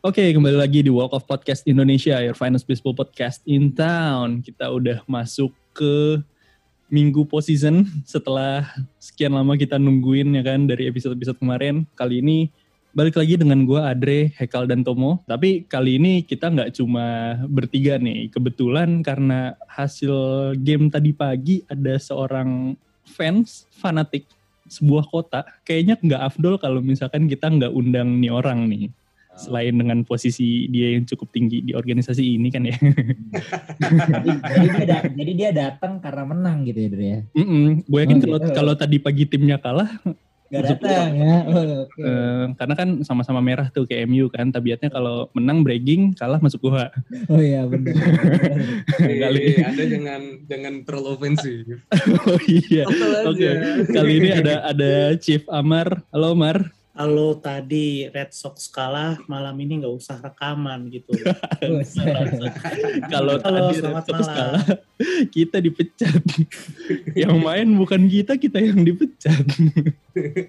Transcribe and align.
Oke, 0.00 0.32
kembali 0.32 0.56
lagi 0.56 0.80
di 0.80 0.88
Walk 0.88 1.12
of 1.12 1.28
Podcast 1.28 1.68
Indonesia, 1.68 2.24
your 2.24 2.32
finest 2.32 2.64
baseball 2.64 2.96
podcast 2.96 3.44
in 3.44 3.68
town. 3.76 4.40
Kita 4.40 4.72
udah 4.72 5.04
masuk 5.04 5.52
ke 5.76 6.16
minggu 6.88 7.28
postseason 7.28 7.84
setelah 8.08 8.64
sekian 8.96 9.36
lama 9.36 9.60
kita 9.60 9.76
nungguin 9.76 10.40
ya 10.40 10.40
kan 10.40 10.64
dari 10.64 10.88
episode-episode 10.88 11.36
kemarin. 11.36 11.84
Kali 12.00 12.24
ini 12.24 12.48
balik 12.96 13.20
lagi 13.20 13.36
dengan 13.36 13.68
gue 13.68 13.76
Adre, 13.76 14.32
Hekal 14.40 14.72
dan 14.72 14.88
Tomo. 14.88 15.20
Tapi 15.28 15.68
kali 15.68 16.00
ini 16.00 16.24
kita 16.24 16.48
nggak 16.48 16.80
cuma 16.80 17.36
bertiga 17.52 18.00
nih. 18.00 18.32
Kebetulan 18.32 19.04
karena 19.04 19.52
hasil 19.68 20.16
game 20.64 20.88
tadi 20.88 21.12
pagi 21.12 21.60
ada 21.68 22.00
seorang 22.00 22.72
fans 23.04 23.68
fanatik 23.76 24.24
sebuah 24.64 25.12
kota. 25.12 25.44
Kayaknya 25.68 26.00
nggak 26.00 26.22
afdol 26.24 26.56
kalau 26.56 26.80
misalkan 26.80 27.28
kita 27.28 27.52
nggak 27.52 27.76
undang 27.76 28.16
nih 28.16 28.32
orang 28.32 28.64
nih 28.64 28.88
selain 29.40 29.72
dengan 29.72 30.04
posisi 30.04 30.68
dia 30.68 30.92
yang 30.92 31.08
cukup 31.08 31.32
tinggi 31.32 31.64
di 31.64 31.72
organisasi 31.72 32.36
ini 32.36 32.48
kan 32.52 32.68
ya. 32.68 32.76
jadi, 34.20 34.30
jadi 34.36 34.68
dia 34.68 34.84
da 34.84 34.98
jadi 35.08 35.32
dia 35.32 35.50
datang 35.56 35.96
karena 36.04 36.24
menang 36.28 36.68
gitu 36.68 36.78
ya, 36.84 36.88
Dre 36.92 37.06
ya. 37.08 37.20
Mm 37.32 37.46
-mm. 37.48 37.66
Gue 37.88 38.00
yakin 38.04 38.18
oh, 38.18 38.22
kalau 38.22 38.38
gitu. 38.38 38.52
kalau 38.52 38.74
tadi 38.76 38.96
pagi 39.00 39.24
timnya 39.24 39.56
kalah 39.56 39.88
Gak 40.50 40.66
datang 40.66 41.14
ya. 41.14 41.34
Oh, 41.46 41.86
okay. 41.86 42.02
uh, 42.02 42.44
karena 42.58 42.74
kan 42.74 42.88
sama-sama 43.06 43.38
merah 43.38 43.70
tuh 43.70 43.86
kayak 43.86 44.10
MU 44.10 44.26
kan. 44.26 44.50
Tabiatnya 44.50 44.90
kalau 44.90 45.30
menang 45.30 45.62
breaking, 45.62 46.18
kalah 46.18 46.42
masuk 46.42 46.66
gua. 46.66 46.90
Oh 47.30 47.38
iya 47.38 47.62
benar. 47.70 47.94
Kali 48.98 49.62
Anda 49.62 49.84
jangan 49.86 50.22
jangan 50.50 50.74
terlalu 50.82 51.08
ofensif. 51.14 51.78
oh 52.26 52.40
iya. 52.50 52.82
Oke. 53.30 53.30
Okay. 53.30 53.54
Kali 53.94 54.12
ini 54.18 54.30
ada 54.34 54.74
ada 54.74 55.14
Chief 55.22 55.46
Amar. 55.46 56.02
Halo 56.10 56.34
Amar 56.34 56.79
kalau 56.90 57.38
tadi 57.38 58.10
Red 58.10 58.34
Sox 58.34 58.66
kalah 58.66 59.16
malam 59.30 59.54
ini 59.62 59.80
nggak 59.80 59.94
usah 59.94 60.18
rekaman 60.18 60.90
gitu. 60.90 61.14
kalau 63.12 63.38
tadi 63.38 63.74
Red 63.78 64.04
Sox 64.04 64.20
kalah 64.26 64.64
kita 65.30 65.62
dipecat. 65.62 66.22
yang 67.14 67.38
main 67.40 67.68
bukan 67.78 68.10
kita, 68.10 68.34
kita 68.36 68.58
yang 68.58 68.82
dipecat. 68.82 69.46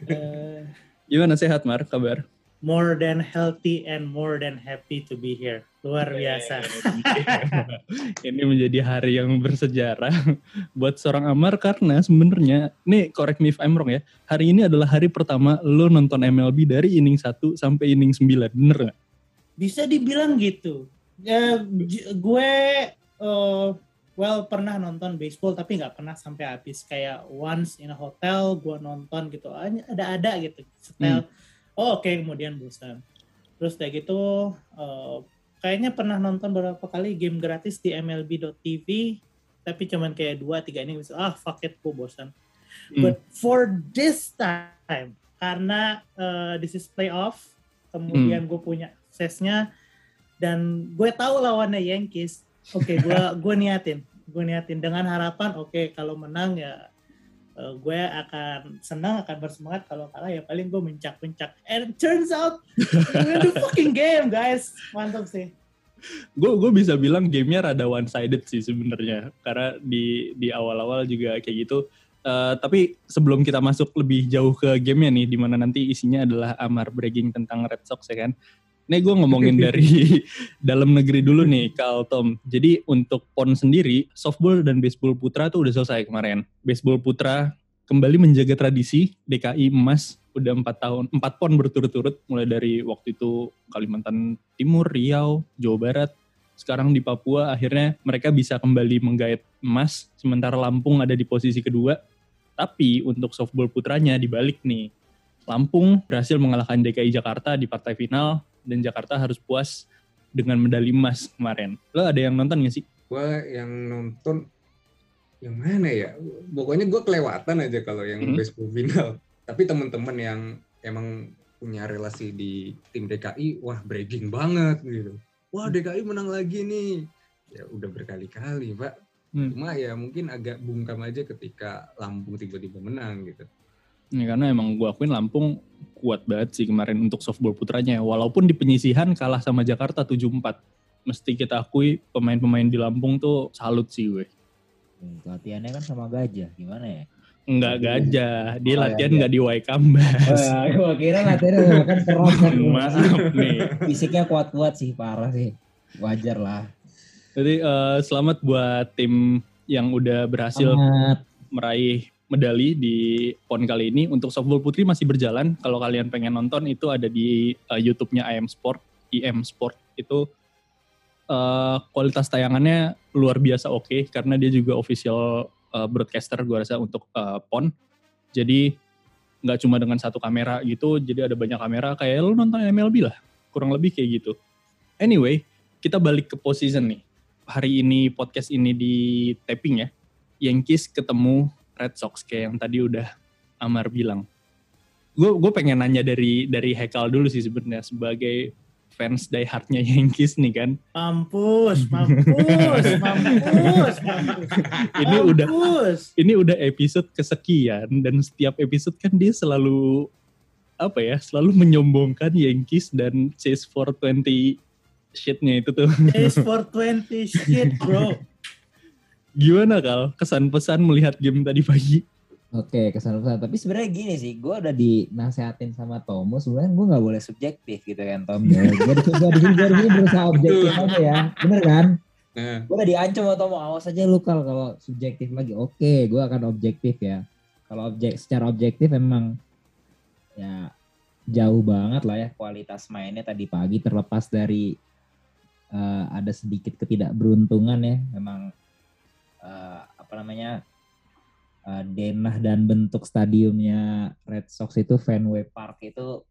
Eh. 0.09 0.65
Gimana 1.05 1.37
sehat 1.37 1.63
Mar 1.63 1.85
kabar? 1.85 2.25
More 2.61 2.93
than 2.93 3.17
healthy 3.17 3.83
and 3.89 4.05
more 4.05 4.37
than 4.37 4.61
happy 4.61 5.01
to 5.01 5.17
be 5.17 5.33
here. 5.33 5.65
Luar 5.81 6.13
biasa. 6.13 6.61
ini 8.29 8.41
menjadi 8.45 8.79
hari 8.85 9.17
yang 9.17 9.41
bersejarah 9.41 10.13
buat 10.77 11.01
seorang 11.01 11.25
Amar 11.25 11.57
karena 11.57 11.97
sebenarnya, 12.05 12.69
nih 12.85 13.09
correct 13.09 13.41
me 13.41 13.49
if 13.49 13.57
I'm 13.57 13.73
wrong 13.73 13.89
ya, 13.89 14.05
hari 14.29 14.53
ini 14.53 14.69
adalah 14.69 14.85
hari 14.85 15.09
pertama 15.09 15.57
lo 15.65 15.89
nonton 15.89 16.21
MLB 16.21 16.69
dari 16.69 17.01
inning 17.01 17.17
1 17.17 17.57
sampai 17.57 17.97
inning 17.97 18.13
9, 18.13 18.29
bener 18.53 18.93
gak? 18.93 18.97
Bisa 19.57 19.89
dibilang 19.89 20.37
gitu. 20.37 20.85
Ya, 21.17 21.65
gue 22.13 22.51
uh, 23.17 23.67
well 24.13 24.45
pernah 24.45 24.77
nonton 24.77 25.17
baseball 25.17 25.57
tapi 25.57 25.81
nggak 25.81 25.97
pernah 25.97 26.13
sampai 26.13 26.45
habis 26.45 26.85
kayak 26.85 27.25
once 27.25 27.81
in 27.81 27.89
a 27.89 27.97
hotel 27.97 28.57
gue 28.57 28.77
nonton 28.81 29.29
gitu 29.29 29.49
ada-ada 29.53 30.37
gitu 30.41 30.61
setel 30.77 31.25
hmm 31.25 31.49
oh 31.81 31.97
oke 31.97 32.05
okay, 32.05 32.21
kemudian 32.21 32.61
bosan 32.61 33.01
terus 33.57 33.73
kayak 33.73 34.05
gitu 34.05 34.53
uh, 34.77 35.25
kayaknya 35.65 35.89
pernah 35.89 36.21
nonton 36.21 36.53
beberapa 36.53 36.85
kali 36.85 37.17
game 37.17 37.41
gratis 37.41 37.81
di 37.81 37.97
MLB.tv 37.97 39.17
tapi 39.61 39.83
cuman 39.89 40.13
kayak 40.13 40.41
dua 40.41 40.61
tiga 40.61 40.85
ini 40.85 41.01
bisa 41.01 41.17
ah 41.17 41.33
fuck 41.33 41.61
it 41.65 41.77
gue 41.81 41.93
bosan 41.93 42.29
hmm. 42.93 43.01
but 43.01 43.17
for 43.33 43.81
this 43.93 44.33
time 44.37 45.17
karena 45.41 46.05
uh, 46.17 46.57
this 46.61 46.77
is 46.77 46.85
playoff 46.85 47.53
kemudian 47.89 48.45
hmm. 48.45 48.49
gue 48.49 48.59
punya 48.61 48.87
aksesnya 49.09 49.73
dan 50.41 50.89
gue 50.93 51.09
tahu 51.13 51.41
lawannya 51.41 51.81
Yankees 51.81 52.45
oke 52.73 52.85
okay, 52.85 52.97
gue 53.01 53.21
gue 53.41 53.53
niatin 53.57 54.01
gue 54.25 54.43
niatin 54.45 54.81
dengan 54.81 55.05
harapan 55.05 55.57
oke 55.57 55.73
okay, 55.73 55.93
kalau 55.93 56.17
menang 56.17 56.57
ya 56.57 56.89
uh, 57.57 57.73
gue 57.79 57.99
akan 57.99 58.79
senang 58.83 59.23
akan 59.23 59.37
bersemangat. 59.39 59.87
Kalau 59.87 60.07
kalah 60.11 60.31
ya 60.31 60.41
paling 60.45 60.67
gue 60.71 60.81
mencak-mencak. 60.81 61.57
And 61.67 61.95
turns 61.97 62.31
out 62.31 62.63
the 62.77 63.51
fucking 63.57 63.95
game 63.95 64.31
guys. 64.31 64.75
Mantap 64.95 65.27
sih. 65.27 65.51
Gue 66.33 66.51
gue 66.57 66.71
bisa 66.73 66.97
bilang 66.97 67.29
gamenya 67.29 67.71
rada 67.71 67.85
one 67.85 68.09
sided 68.09 68.45
sih 68.47 68.63
sebenarnya. 68.63 69.29
Karena 69.43 69.77
di 69.81 70.35
di 70.37 70.49
awal-awal 70.49 71.05
juga 71.05 71.37
kayak 71.39 71.57
gitu. 71.67 71.87
Uh, 72.21 72.53
tapi 72.61 73.01
sebelum 73.09 73.41
kita 73.41 73.57
masuk 73.57 73.97
lebih 73.97 74.29
jauh 74.29 74.53
ke 74.53 74.77
gamenya 74.77 75.09
nih 75.09 75.25
di 75.25 75.37
mana 75.41 75.57
nanti 75.57 75.89
isinya 75.89 76.21
adalah 76.21 76.53
Amar 76.61 76.93
bragging 76.93 77.33
tentang 77.33 77.65
Red 77.65 77.81
Sox 77.81 78.05
ya 78.13 78.29
kan 78.29 78.37
ini 78.91 78.99
gue 78.99 79.15
ngomongin 79.15 79.55
dari 79.71 80.19
dalam 80.59 80.91
negeri 80.91 81.23
dulu 81.23 81.47
nih, 81.47 81.71
Kal 81.71 82.03
Tom. 82.11 82.35
Jadi 82.43 82.83
untuk 82.83 83.23
PON 83.31 83.55
sendiri, 83.55 84.11
softball 84.11 84.59
dan 84.59 84.83
baseball 84.83 85.15
putra 85.15 85.47
tuh 85.47 85.63
udah 85.63 85.71
selesai 85.71 86.03
kemarin. 86.03 86.43
Baseball 86.59 86.99
putra 86.99 87.55
kembali 87.87 88.19
menjaga 88.19 88.67
tradisi 88.67 89.15
DKI 89.23 89.71
emas 89.71 90.19
udah 90.35 90.59
empat 90.59 90.83
tahun, 90.83 91.07
empat 91.11 91.39
pon 91.39 91.55
berturut-turut 91.55 92.19
mulai 92.27 92.43
dari 92.43 92.83
waktu 92.83 93.15
itu 93.15 93.51
Kalimantan 93.71 94.35
Timur, 94.59 94.87
Riau, 94.87 95.43
Jawa 95.59 95.77
Barat, 95.79 96.11
sekarang 96.61 96.93
di 96.93 97.01
Papua 97.01 97.49
akhirnya 97.49 97.97
mereka 98.05 98.29
bisa 98.29 98.61
kembali 98.61 99.01
menggait 99.01 99.41
emas 99.65 100.13
sementara 100.13 100.53
Lampung 100.53 101.01
ada 101.01 101.17
di 101.17 101.25
posisi 101.25 101.57
kedua 101.57 101.97
tapi 102.53 103.01
untuk 103.01 103.33
softball 103.33 103.65
putranya 103.65 104.13
dibalik 104.21 104.61
nih 104.61 104.93
Lampung 105.49 106.05
berhasil 106.05 106.37
mengalahkan 106.37 106.77
DKI 106.85 107.09
Jakarta 107.09 107.57
di 107.57 107.65
partai 107.65 107.97
final 107.97 108.45
dan 108.65 108.79
Jakarta 108.81 109.17
harus 109.17 109.37
puas 109.37 109.89
dengan 110.31 110.55
medali 110.57 110.95
emas 110.95 111.27
kemarin. 111.35 111.75
Lo 111.91 112.07
ada 112.07 112.19
yang 112.19 112.33
nonton 112.33 112.63
gak 112.63 112.73
sih? 112.79 112.85
Gue 113.11 113.27
yang 113.51 113.69
nonton 113.91 114.47
yang 115.43 115.55
mana 115.59 115.89
ya? 115.91 116.09
Pokoknya 116.49 116.87
gue 116.87 117.01
kelewatan 117.03 117.57
aja 117.67 117.79
kalau 117.83 118.03
yang 118.07 118.23
hmm. 118.23 118.37
baseball 118.39 118.71
final. 118.71 119.09
Tapi 119.43 119.61
teman-teman 119.67 120.17
yang 120.17 120.39
emang 120.85 121.35
punya 121.61 121.85
relasi 121.85 122.33
di 122.33 122.73
tim 122.89 123.05
DKI, 123.05 123.61
wah 123.61 123.83
breaking 123.83 124.33
banget 124.33 124.81
gitu. 124.81 125.19
Wah 125.51 125.67
DKI 125.67 126.01
menang 126.07 126.31
lagi 126.31 126.63
nih. 126.63 127.05
Ya 127.51 127.67
udah 127.67 127.91
berkali-kali, 127.91 128.73
Pak. 128.73 128.93
Hmm. 129.35 129.51
Cuma 129.51 129.75
ya 129.75 129.91
mungkin 129.95 130.31
agak 130.31 130.59
bungkam 130.63 131.03
aja 131.03 131.23
ketika 131.27 131.91
Lampung 131.99 132.39
tiba-tiba 132.39 132.79
menang 132.79 133.27
gitu. 133.27 133.43
Ya, 134.11 134.35
karena 134.35 134.51
emang 134.51 134.75
gue 134.75 134.87
akuin 134.91 135.07
Lampung 135.07 135.63
kuat 135.95 136.27
banget 136.27 136.51
sih 136.51 136.65
kemarin 136.67 136.99
untuk 136.99 137.23
softball 137.23 137.55
putranya. 137.55 138.03
Walaupun 138.03 138.43
di 138.43 138.51
penyisihan 138.51 139.07
kalah 139.15 139.39
sama 139.39 139.63
Jakarta 139.63 140.03
7-4. 140.03 140.59
Mesti 141.07 141.33
kita 141.33 141.63
akui 141.63 142.03
pemain-pemain 142.11 142.67
di 142.67 142.77
Lampung 142.77 143.17
tuh 143.17 143.49
salut 143.55 143.87
sih 143.89 144.11
gue. 144.11 144.27
Hmm, 145.01 145.17
latihannya 145.25 145.73
kan 145.73 145.81
sama 145.81 146.05
gajah, 146.05 146.53
gimana 146.53 146.85
ya? 146.85 147.03
Enggak 147.49 147.75
gajah, 147.81 148.61
dia 148.61 148.75
oh, 148.77 148.81
latihan 148.85 149.11
enggak 149.17 149.31
iya. 149.33 149.35
di 149.35 149.39
Waikambas. 149.41 150.41
Oh, 150.45 150.65
gue 150.77 150.93
kira 151.01 151.19
latihan 151.25 151.53
kan 151.89 151.99
keras 152.05 152.35
kan. 152.37 152.53
Maaf 152.53 152.93
nih. 153.33 153.57
Fisiknya 153.89 154.23
kuat-kuat 154.29 154.77
sih, 154.77 154.93
parah 154.93 155.33
sih. 155.33 155.57
Wajar 155.97 156.37
lah. 156.37 156.69
Jadi 157.33 157.63
uh, 157.65 157.97
selamat 158.03 158.45
buat 158.45 158.93
tim 158.93 159.41
yang 159.65 159.89
udah 159.89 160.27
berhasil 160.27 160.69
selamat. 160.69 161.17
meraih 161.49 162.11
medali 162.31 162.71
di 162.71 162.97
PON 163.45 163.67
kali 163.67 163.91
ini. 163.91 164.07
Untuk 164.07 164.31
softball 164.31 164.63
putri 164.63 164.87
masih 164.87 165.03
berjalan. 165.03 165.59
Kalau 165.59 165.83
kalian 165.83 166.07
pengen 166.07 166.31
nonton 166.31 166.63
itu 166.71 166.87
ada 166.87 167.11
di 167.11 167.51
uh, 167.67 167.75
YouTube-nya 167.75 168.23
IM 168.31 168.47
Sport, 168.47 168.79
IM 169.11 169.43
Sport 169.43 169.75
itu 169.99 170.23
uh, 171.27 171.83
kualitas 171.91 172.31
tayangannya 172.31 172.95
luar 173.11 173.43
biasa 173.43 173.67
oke 173.67 173.91
okay, 173.91 174.01
karena 174.07 174.39
dia 174.39 174.47
juga 174.47 174.79
official 174.79 175.51
uh, 175.75 175.87
broadcaster 175.91 176.39
gue 176.47 176.57
rasa 176.63 176.79
untuk 176.79 177.03
uh, 177.11 177.43
PON. 177.51 177.67
Jadi 178.31 178.79
nggak 179.41 179.59
cuma 179.67 179.75
dengan 179.81 179.97
satu 179.99 180.21
kamera 180.21 180.61
gitu, 180.63 181.01
jadi 181.01 181.25
ada 181.27 181.35
banyak 181.35 181.57
kamera 181.57 181.97
kayak 181.97 182.21
lu 182.21 182.37
nonton 182.37 182.61
MLB 182.61 183.09
lah, 183.09 183.17
kurang 183.49 183.73
lebih 183.73 183.89
kayak 183.89 184.21
gitu. 184.21 184.31
Anyway, 185.01 185.41
kita 185.81 185.97
balik 185.97 186.29
ke 186.29 186.37
position 186.37 186.85
nih. 186.85 187.01
Hari 187.49 187.81
ini 187.81 188.13
podcast 188.13 188.53
ini 188.53 188.71
di 188.71 188.95
taping 189.49 189.81
ya. 189.81 189.89
Yankees 190.37 190.85
ketemu 190.87 191.49
Red 191.77 191.93
Sox 191.97 192.23
kayak 192.25 192.43
yang 192.51 192.55
tadi 192.57 192.77
udah 192.83 193.07
Amar 193.61 193.87
bilang. 193.87 194.25
Gue 195.13 195.31
gue 195.37 195.51
pengen 195.53 195.83
nanya 195.83 196.01
dari 196.01 196.47
dari 196.47 196.71
Hekal 196.71 197.11
dulu 197.11 197.27
sih 197.27 197.43
sebenarnya 197.43 197.83
sebagai 197.83 198.55
fans 198.95 199.31
die 199.31 199.47
hardnya 199.47 199.81
Yankees 199.91 200.35
nih 200.37 200.53
kan. 200.53 200.69
Mampus, 200.93 201.87
mampus, 201.93 202.87
mampus, 202.99 203.97
mampus. 204.03 204.45
ini 204.99 205.17
udah 205.19 205.47
ini 206.19 206.33
udah 206.35 206.57
episode 206.59 207.07
kesekian 207.15 208.03
dan 208.03 208.19
setiap 208.21 208.59
episode 208.59 208.95
kan 208.99 209.11
dia 209.15 209.31
selalu 209.31 210.07
apa 210.81 210.97
ya, 210.97 211.17
selalu 211.21 211.53
menyombongkan 211.53 212.33
Yankees 212.33 212.89
dan 212.89 213.29
Chase 213.37 213.69
for 213.69 213.93
20 213.93 214.57
shitnya 215.13 215.61
itu 215.61 215.69
tuh. 215.69 215.89
Chase 216.09 216.41
for 216.41 216.65
20 216.65 217.05
shit, 217.29 217.77
bro. 217.77 218.17
Gimana 219.31 219.79
Kal 219.79 220.11
kesan 220.19 220.51
pesan 220.51 220.83
melihat 220.83 221.15
game 221.17 221.43
tadi 221.43 221.61
pagi? 221.63 221.97
Oke, 222.51 222.91
kesan 222.91 223.23
pesan. 223.23 223.39
Tapi 223.39 223.55
sebenarnya 223.55 223.89
gini 223.89 224.15
sih, 224.19 224.35
gue 224.35 224.51
udah 224.51 224.75
dinasehatin 224.75 225.71
sama 225.71 226.03
Tomo, 226.03 226.35
sebenarnya 226.35 226.71
gue 226.75 226.85
nggak 226.91 227.03
boleh 227.03 227.21
subjektif 227.23 227.79
gitu 227.87 228.03
kan, 228.03 228.27
Tom. 228.27 228.43
Ya. 228.43 228.67
gue 228.67 228.93
di 228.99 229.03
sini, 229.07 229.15
gue 229.23 229.29
di 229.31 229.75
sini 229.79 229.87
berusaha 229.87 230.25
objektif 230.27 230.71
aja 230.75 230.99
ya, 230.99 231.19
bener 231.39 231.61
kan? 231.63 231.85
Nah. 232.35 232.59
Gue 232.67 232.75
udah 232.75 232.89
diancam 232.91 233.23
sama 233.23 233.35
Tomo, 233.39 233.55
awas 233.55 233.87
aja 233.87 234.03
lu 234.03 234.19
kalau 234.19 234.43
kalau 234.43 234.67
subjektif 234.83 235.31
lagi. 235.31 235.55
Oke, 235.55 236.11
gue 236.11 236.19
akan 236.19 236.51
objektif 236.51 236.99
ya. 236.99 237.23
Kalau 237.71 237.87
objek, 237.87 238.19
secara 238.19 238.51
objektif 238.51 238.91
memang 238.91 239.39
ya 240.35 240.75
jauh 241.27 241.63
banget 241.63 242.03
lah 242.03 242.17
ya 242.17 242.27
kualitas 242.35 242.89
mainnya 242.91 243.23
tadi 243.23 243.45
pagi 243.47 243.77
terlepas 243.79 244.27
dari 244.27 244.75
uh, 245.71 246.05
ada 246.11 246.31
sedikit 246.33 246.75
ketidakberuntungan 246.81 247.79
ya 247.79 247.97
memang 248.17 248.51
uh, 249.41 249.81
apa 249.97 250.13
namanya 250.17 250.61
uh, 251.65 251.83
denah 251.85 252.35
dan 252.41 252.65
bentuk 252.65 253.05
stadiumnya 253.05 254.13
Red 254.25 254.49
Sox 254.49 254.77
itu 254.77 254.97
Fenway 254.97 255.45
Park 255.45 255.81
itu 255.85 256.25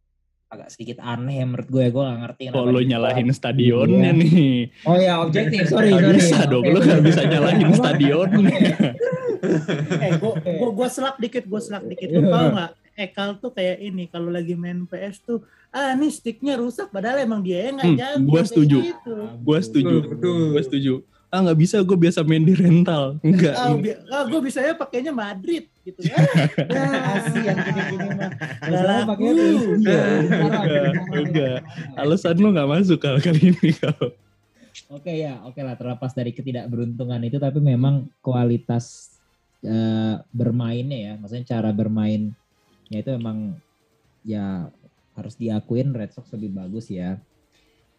agak 0.50 0.66
sedikit 0.74 0.98
aneh 0.98 1.38
ya 1.38 1.46
menurut 1.46 1.68
gue 1.70 1.84
gue 1.94 2.02
gak 2.02 2.20
ngerti 2.26 2.42
oh 2.50 2.66
lo 2.66 2.82
nyalahin 2.82 3.30
stadionnya 3.30 4.10
iya. 4.10 4.18
nih. 4.18 4.54
Oh 4.82 4.98
ya 4.98 5.22
objektif 5.22 5.70
sorry 5.70 5.94
gak 5.94 6.02
sorry. 6.02 6.18
bisa 6.18 6.38
dong 6.50 6.66
okay. 6.66 6.74
lo 6.74 6.78
gak 6.82 7.04
bisa 7.06 7.20
nyalahin 7.22 7.70
stadionnya. 7.78 8.58
Eh 10.02 10.12
gue 10.18 10.70
gue 10.74 10.88
selak 10.90 11.16
dikit 11.22 11.46
gue 11.46 11.60
selak 11.62 11.86
dikit. 11.86 12.10
Lo 12.10 12.26
tau 12.34 12.46
gak 12.50 12.72
Ekal 12.98 13.38
tuh 13.38 13.54
kayak 13.54 13.78
ini 13.80 14.10
kalau 14.10 14.28
lagi 14.28 14.58
main 14.58 14.84
PS 14.90 15.22
tuh 15.22 15.38
ah 15.70 15.94
ini 15.94 16.10
sticknya 16.10 16.58
rusak 16.58 16.90
padahal 16.90 17.22
emang 17.22 17.40
dia 17.46 17.70
yang 17.70 17.78
nggak 17.78 17.86
hmm, 17.94 18.00
jago 18.02 18.26
gue 18.26 18.42
setuju. 18.42 18.78
gitu. 18.90 19.14
gue 19.38 19.58
setuju. 19.62 19.96
Gue 20.50 20.62
setuju 20.66 20.94
ah 21.30 21.38
nggak 21.46 21.58
bisa 21.62 21.76
gue 21.86 21.94
biasa 21.94 22.26
main 22.26 22.42
di 22.42 22.58
rental. 22.58 23.22
Enggak 23.22 23.54
ah, 23.54 23.78
bi 23.78 23.94
ah 23.94 24.26
gue 24.26 24.40
bisa 24.42 24.58
ya 24.58 24.74
pakainya 24.74 25.14
Madrid 25.14 25.70
gitu. 25.86 26.02
Ya 26.10 26.90
asih 27.14 27.42
yang 27.46 27.58
gini-gini 27.62 28.08
mah. 28.18 28.30
Nggak 28.66 29.02
pakainya 29.06 29.44
enggak 29.78 30.04
enggak. 31.14 31.58
Alasan 31.94 32.36
lo 32.42 32.50
nggak 32.50 32.70
masuk 32.70 32.98
kalau 32.98 33.22
kali 33.22 33.54
ini 33.54 33.70
kalau. 33.78 34.10
Oke 34.90 35.22
ya 35.22 35.38
oke 35.46 35.62
lah 35.62 35.78
terlepas 35.78 36.10
dari 36.18 36.34
ketidakberuntungan 36.34 37.22
itu 37.22 37.38
tapi 37.38 37.62
memang 37.62 38.10
kualitas 38.18 39.14
uh, 39.62 40.18
bermainnya 40.34 40.98
ya 40.98 41.12
maksudnya 41.14 41.46
cara 41.46 41.70
bermain 41.70 42.34
ya 42.90 42.98
itu 42.98 43.10
memang 43.14 43.54
ya 44.26 44.66
harus 45.14 45.34
diakuin 45.38 45.94
Red 45.94 46.10
Sox 46.10 46.32
lebih 46.34 46.58
bagus 46.58 46.90
ya 46.90 47.22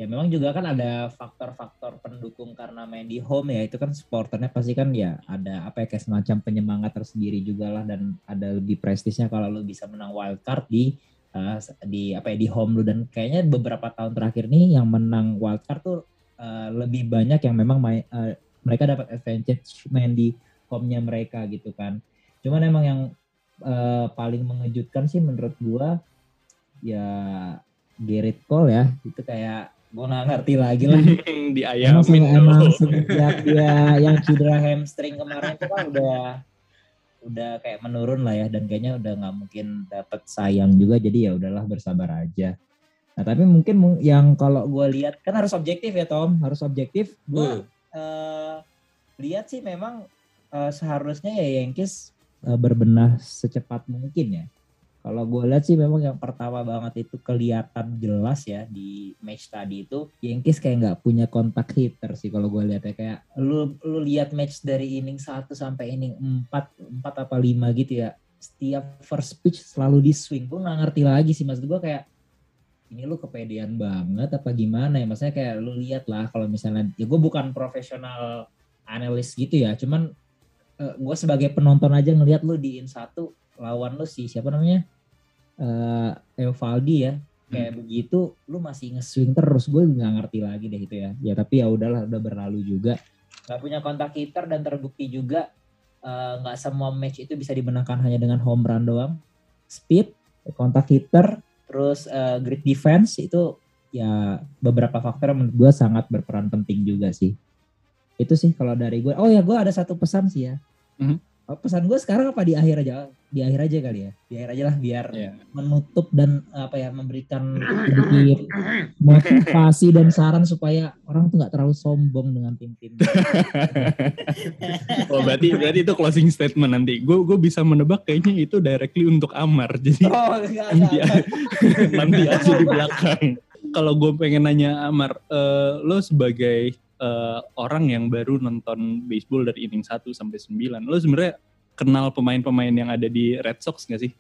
ya 0.01 0.09
memang 0.09 0.33
juga 0.33 0.50
kan 0.50 0.65
ada 0.65 1.13
faktor-faktor 1.13 2.01
pendukung 2.01 2.57
karena 2.57 2.89
main 2.89 3.06
di 3.06 3.21
home 3.21 3.53
ya 3.53 3.69
itu 3.69 3.77
kan 3.77 3.94
supporternya 3.94 4.50
pasti 4.50 4.74
kan 4.74 4.89
ya 4.89 5.21
ada 5.30 5.69
apa 5.69 5.86
ya 5.86 5.94
kayak 5.94 6.09
semacam 6.09 6.42
penyemangat 6.42 6.98
tersendiri 6.98 7.38
juga 7.45 7.69
lah 7.69 7.86
dan 7.86 8.18
ada 8.25 8.57
lebih 8.57 8.81
prestisnya 8.81 9.30
kalau 9.30 9.53
lu 9.53 9.62
bisa 9.62 9.86
menang 9.86 10.09
wild 10.09 10.42
card 10.42 10.65
di 10.74 10.98
uh, 11.38 11.57
di 11.86 12.18
apa 12.18 12.33
ya 12.33 12.38
di 12.42 12.48
home 12.50 12.81
lu. 12.81 12.83
Dan 12.83 13.06
kayaknya 13.13 13.45
beberapa 13.45 13.94
tahun 13.94 14.18
terakhir 14.18 14.50
nih 14.50 14.80
yang 14.80 14.88
menang 14.89 15.38
wild 15.38 15.62
card 15.69 15.81
tuh 15.86 16.00
uh, 16.39 16.69
lebih 16.74 17.06
banyak 17.06 17.38
yang 17.38 17.56
memang 17.56 17.77
main, 17.77 18.01
uh, 18.09 18.33
mereka 18.65 18.89
dapat 18.89 19.06
advantage 19.13 19.86
main 19.89 20.18
di 20.18 20.33
home-nya 20.65 20.97
mereka 21.04 21.44
gitu 21.45 21.75
kan. 21.75 22.00
Cuman 22.42 22.62
emang 22.65 22.83
yang 22.83 23.01
uh, 23.62 24.09
paling 24.18 24.42
mengejutkan 24.42 25.06
sih 25.06 25.21
menurut 25.21 25.54
gua 25.62 26.01
ya 26.81 27.06
Gerrit 28.01 28.42
Cole 28.50 28.74
ya 28.74 28.83
itu 29.06 29.21
kayak 29.21 29.69
gue 29.92 30.06
nggak 30.08 30.26
ngerti 30.32 30.54
lagi 30.56 30.86
lah. 30.88 31.02
Di 31.56 31.62
ayamin 31.68 32.24
emang, 32.24 32.64
emang 32.64 32.72
sejak 32.72 33.36
dia 33.44 34.00
yang 34.00 34.18
cedera 34.24 34.58
hamstring 34.64 35.20
kemarin 35.20 35.60
itu 35.60 35.68
kan 35.68 35.84
udah 35.92 36.20
udah 37.22 37.52
kayak 37.60 37.80
menurun 37.84 38.24
lah 38.24 38.36
ya. 38.40 38.48
Dan 38.48 38.72
kayaknya 38.72 38.96
udah 38.96 39.14
nggak 39.20 39.36
mungkin 39.36 39.66
dapat 39.92 40.22
sayang 40.26 40.72
juga. 40.80 40.96
Jadi 40.96 41.28
ya 41.28 41.32
udahlah 41.36 41.68
bersabar 41.68 42.24
aja. 42.24 42.56
Nah 43.20 43.24
tapi 43.28 43.44
mungkin 43.44 44.00
yang 44.00 44.40
kalau 44.40 44.64
gue 44.64 44.88
lihat 44.96 45.20
kan 45.20 45.36
harus 45.36 45.52
objektif 45.52 45.92
ya 45.92 46.08
Tom. 46.08 46.40
Harus 46.40 46.64
objektif. 46.64 47.20
Gue 47.28 47.68
uh, 47.92 48.56
lihat 49.20 49.52
sih 49.52 49.60
memang 49.60 50.08
uh, 50.56 50.72
seharusnya 50.72 51.36
ya 51.36 51.62
Yankees 51.62 52.16
uh, 52.48 52.56
berbenah 52.56 53.20
secepat 53.20 53.86
mungkin 53.92 54.28
ya 54.40 54.46
kalau 55.01 55.25
gue 55.25 55.50
lihat 55.50 55.65
sih 55.65 55.74
memang 55.74 55.98
yang 55.98 56.18
pertama 56.21 56.62
banget 56.62 57.09
itu 57.09 57.18
kelihatan 57.18 57.98
jelas 57.98 58.45
ya 58.45 58.69
di 58.69 59.18
match 59.18 59.50
tadi 59.50 59.89
itu 59.89 60.13
Yankees 60.21 60.62
kayak 60.62 60.77
nggak 60.77 60.98
punya 61.01 61.25
kontak 61.25 61.74
hitter 61.74 62.13
sih 62.13 62.30
kalau 62.30 62.53
gue 62.53 62.69
lihat 62.69 62.86
ya. 62.86 62.94
Kayak 62.94 63.19
lu 63.42 63.74
lu 63.81 64.00
lihat 64.06 64.30
match 64.30 64.62
dari 64.62 65.01
inning 65.01 65.18
1 65.18 65.50
sampai 65.50 65.98
inning 65.98 66.13
4 66.45 67.01
4 67.01 67.24
apa 67.25 67.36
5 67.36 67.80
gitu 67.81 67.94
ya 68.06 68.13
setiap 68.38 69.01
first 69.01 69.42
pitch 69.42 69.57
selalu 69.65 70.06
di 70.06 70.13
swing. 70.13 70.45
Gue 70.45 70.62
nggak 70.62 70.77
ngerti 70.86 71.01
lagi 71.01 71.31
sih 71.33 71.50
maksud 71.50 71.65
gue 71.65 71.80
kayak 71.81 72.06
ini 72.94 73.07
lu 73.09 73.18
kepedean 73.18 73.81
banget 73.81 74.38
apa 74.38 74.54
gimana 74.54 75.01
ya? 75.01 75.09
Maksudnya 75.09 75.33
kayak 75.33 75.54
lu 75.65 75.81
lihat 75.81 76.06
lah 76.06 76.30
kalau 76.30 76.45
misalnya 76.45 76.94
ya 76.94 77.09
gue 77.09 77.19
bukan 77.19 77.50
profesional 77.57 78.45
analis 78.86 79.33
gitu 79.33 79.56
ya 79.63 79.74
cuman 79.80 80.12
eh, 80.77 80.94
gue 81.00 81.15
sebagai 81.15 81.50
penonton 81.56 81.89
aja 81.95 82.12
ngelihat 82.12 82.44
lu 82.44 82.59
di 82.59 82.77
in 82.77 82.92
satu 82.92 83.31
lawan 83.59 84.00
lu 84.00 84.06
sih 84.07 84.30
siapa 84.30 84.53
namanya? 84.53 84.86
Uh, 85.59 86.12
Eovaldi 86.39 86.95
ya. 87.06 87.13
Kayak 87.51 87.71
hmm. 87.75 87.80
begitu 87.83 88.19
lu 88.48 88.57
masih 88.63 88.95
nge-swing 88.95 89.36
terus. 89.36 89.68
Gue 89.68 89.83
nggak 89.83 90.12
ngerti 90.21 90.39
lagi 90.39 90.65
deh 90.71 90.81
itu 90.81 90.95
ya. 90.95 91.12
Ya 91.19 91.33
tapi 91.36 91.59
ya 91.59 91.68
udahlah 91.68 92.07
udah 92.07 92.19
berlalu 92.21 92.63
juga. 92.63 92.95
Nggak 93.50 93.59
punya 93.59 93.80
kontak 93.83 94.15
hitter 94.15 94.48
dan 94.48 94.63
terbukti 94.63 95.12
juga 95.12 95.51
eh, 96.00 96.33
nggak 96.39 96.56
uh, 96.56 96.59
semua 96.59 96.95
match 96.95 97.19
itu 97.19 97.36
bisa 97.36 97.51
dimenangkan 97.51 98.00
hanya 98.00 98.15
dengan 98.15 98.39
home 98.39 98.63
run 98.63 98.88
doang. 98.88 99.13
Speed 99.68 100.15
kontak 100.56 100.88
hitter 100.88 101.44
terus 101.68 102.07
uh, 102.07 102.39
great 102.39 102.63
defense 102.63 103.19
itu 103.19 103.59
ya 103.92 104.39
beberapa 104.63 105.04
faktor 105.04 105.36
menurut 105.36 105.56
gue 105.56 105.71
sangat 105.75 106.07
berperan 106.07 106.47
penting 106.47 106.88
juga 106.88 107.12
sih. 107.12 107.36
Itu 108.15 108.39
sih 108.39 108.56
kalau 108.56 108.80
dari 108.80 109.04
gue 109.04 109.12
oh 109.12 109.27
ya 109.27 109.44
gue 109.44 109.57
ada 109.59 109.75
satu 109.75 110.00
pesan 110.00 110.31
sih 110.31 110.47
ya. 110.47 110.56
Mm 110.95 111.07
-hmm 111.07 111.31
pesan 111.48 111.90
gue 111.90 112.00
sekarang 112.00 112.32
apa? 112.32 112.42
Di 112.48 112.54
akhir 112.56 112.86
aja. 112.86 113.12
Di 113.32 113.40
akhir 113.44 113.60
aja 113.64 113.78
kali 113.80 114.00
ya. 114.04 114.12
Di 114.28 114.34
akhir 114.40 114.50
aja 114.56 114.64
lah 114.68 114.76
biar 114.76 115.06
yeah. 115.16 115.34
menutup 115.56 116.08
dan 116.12 116.44
apa 116.52 116.76
ya 116.76 116.92
memberikan 116.92 117.60
sedikit 117.88 118.40
motivasi 119.00 119.88
dan 119.96 120.12
saran 120.12 120.44
supaya 120.44 120.92
orang 121.08 121.32
tuh 121.32 121.40
nggak 121.40 121.52
terlalu 121.52 121.76
sombong 121.76 122.36
dengan 122.36 122.54
tim-tim. 122.60 122.96
Oh 125.12 125.24
berarti 125.24 125.52
berarti 125.52 125.80
itu 125.84 125.94
closing 125.96 126.30
statement 126.32 126.72
nanti. 126.72 127.04
Gue 127.04 127.24
gue 127.24 127.36
bisa 127.36 127.64
menebak 127.64 128.07
kayaknya 128.07 128.48
itu 128.48 128.64
directly 128.64 129.07
untuk 129.07 129.31
Amar. 129.36 129.76
Jadi 129.80 130.07
oh, 130.07 130.40
nanti 130.40 130.98
nanti 131.92 132.21
aja 132.28 132.52
di 132.56 132.66
belakang. 132.68 133.24
Kalau 133.76 133.94
gue 133.95 134.12
pengen 134.19 134.48
nanya 134.48 134.88
Amar 134.88 135.19
uh, 135.31 135.80
lo 135.83 136.04
sebagai 136.04 136.76
uh, 137.02 137.42
orang 137.58 137.90
yang 137.90 138.08
baru 138.08 138.38
nonton 138.38 139.10
baseball 139.10 139.44
dari 139.44 139.66
inning 139.66 139.84
1 139.84 140.06
sampai 140.14 140.38
9. 140.38 140.86
Lo 140.86 140.96
sebenarnya 141.02 141.42
kenal 141.74 142.14
pemain-pemain 142.14 142.72
yang 142.72 142.94
ada 142.94 143.10
di 143.10 143.42
Red 143.42 143.60
Sox 143.60 143.90
gak 143.90 144.06
sih? 144.06 144.14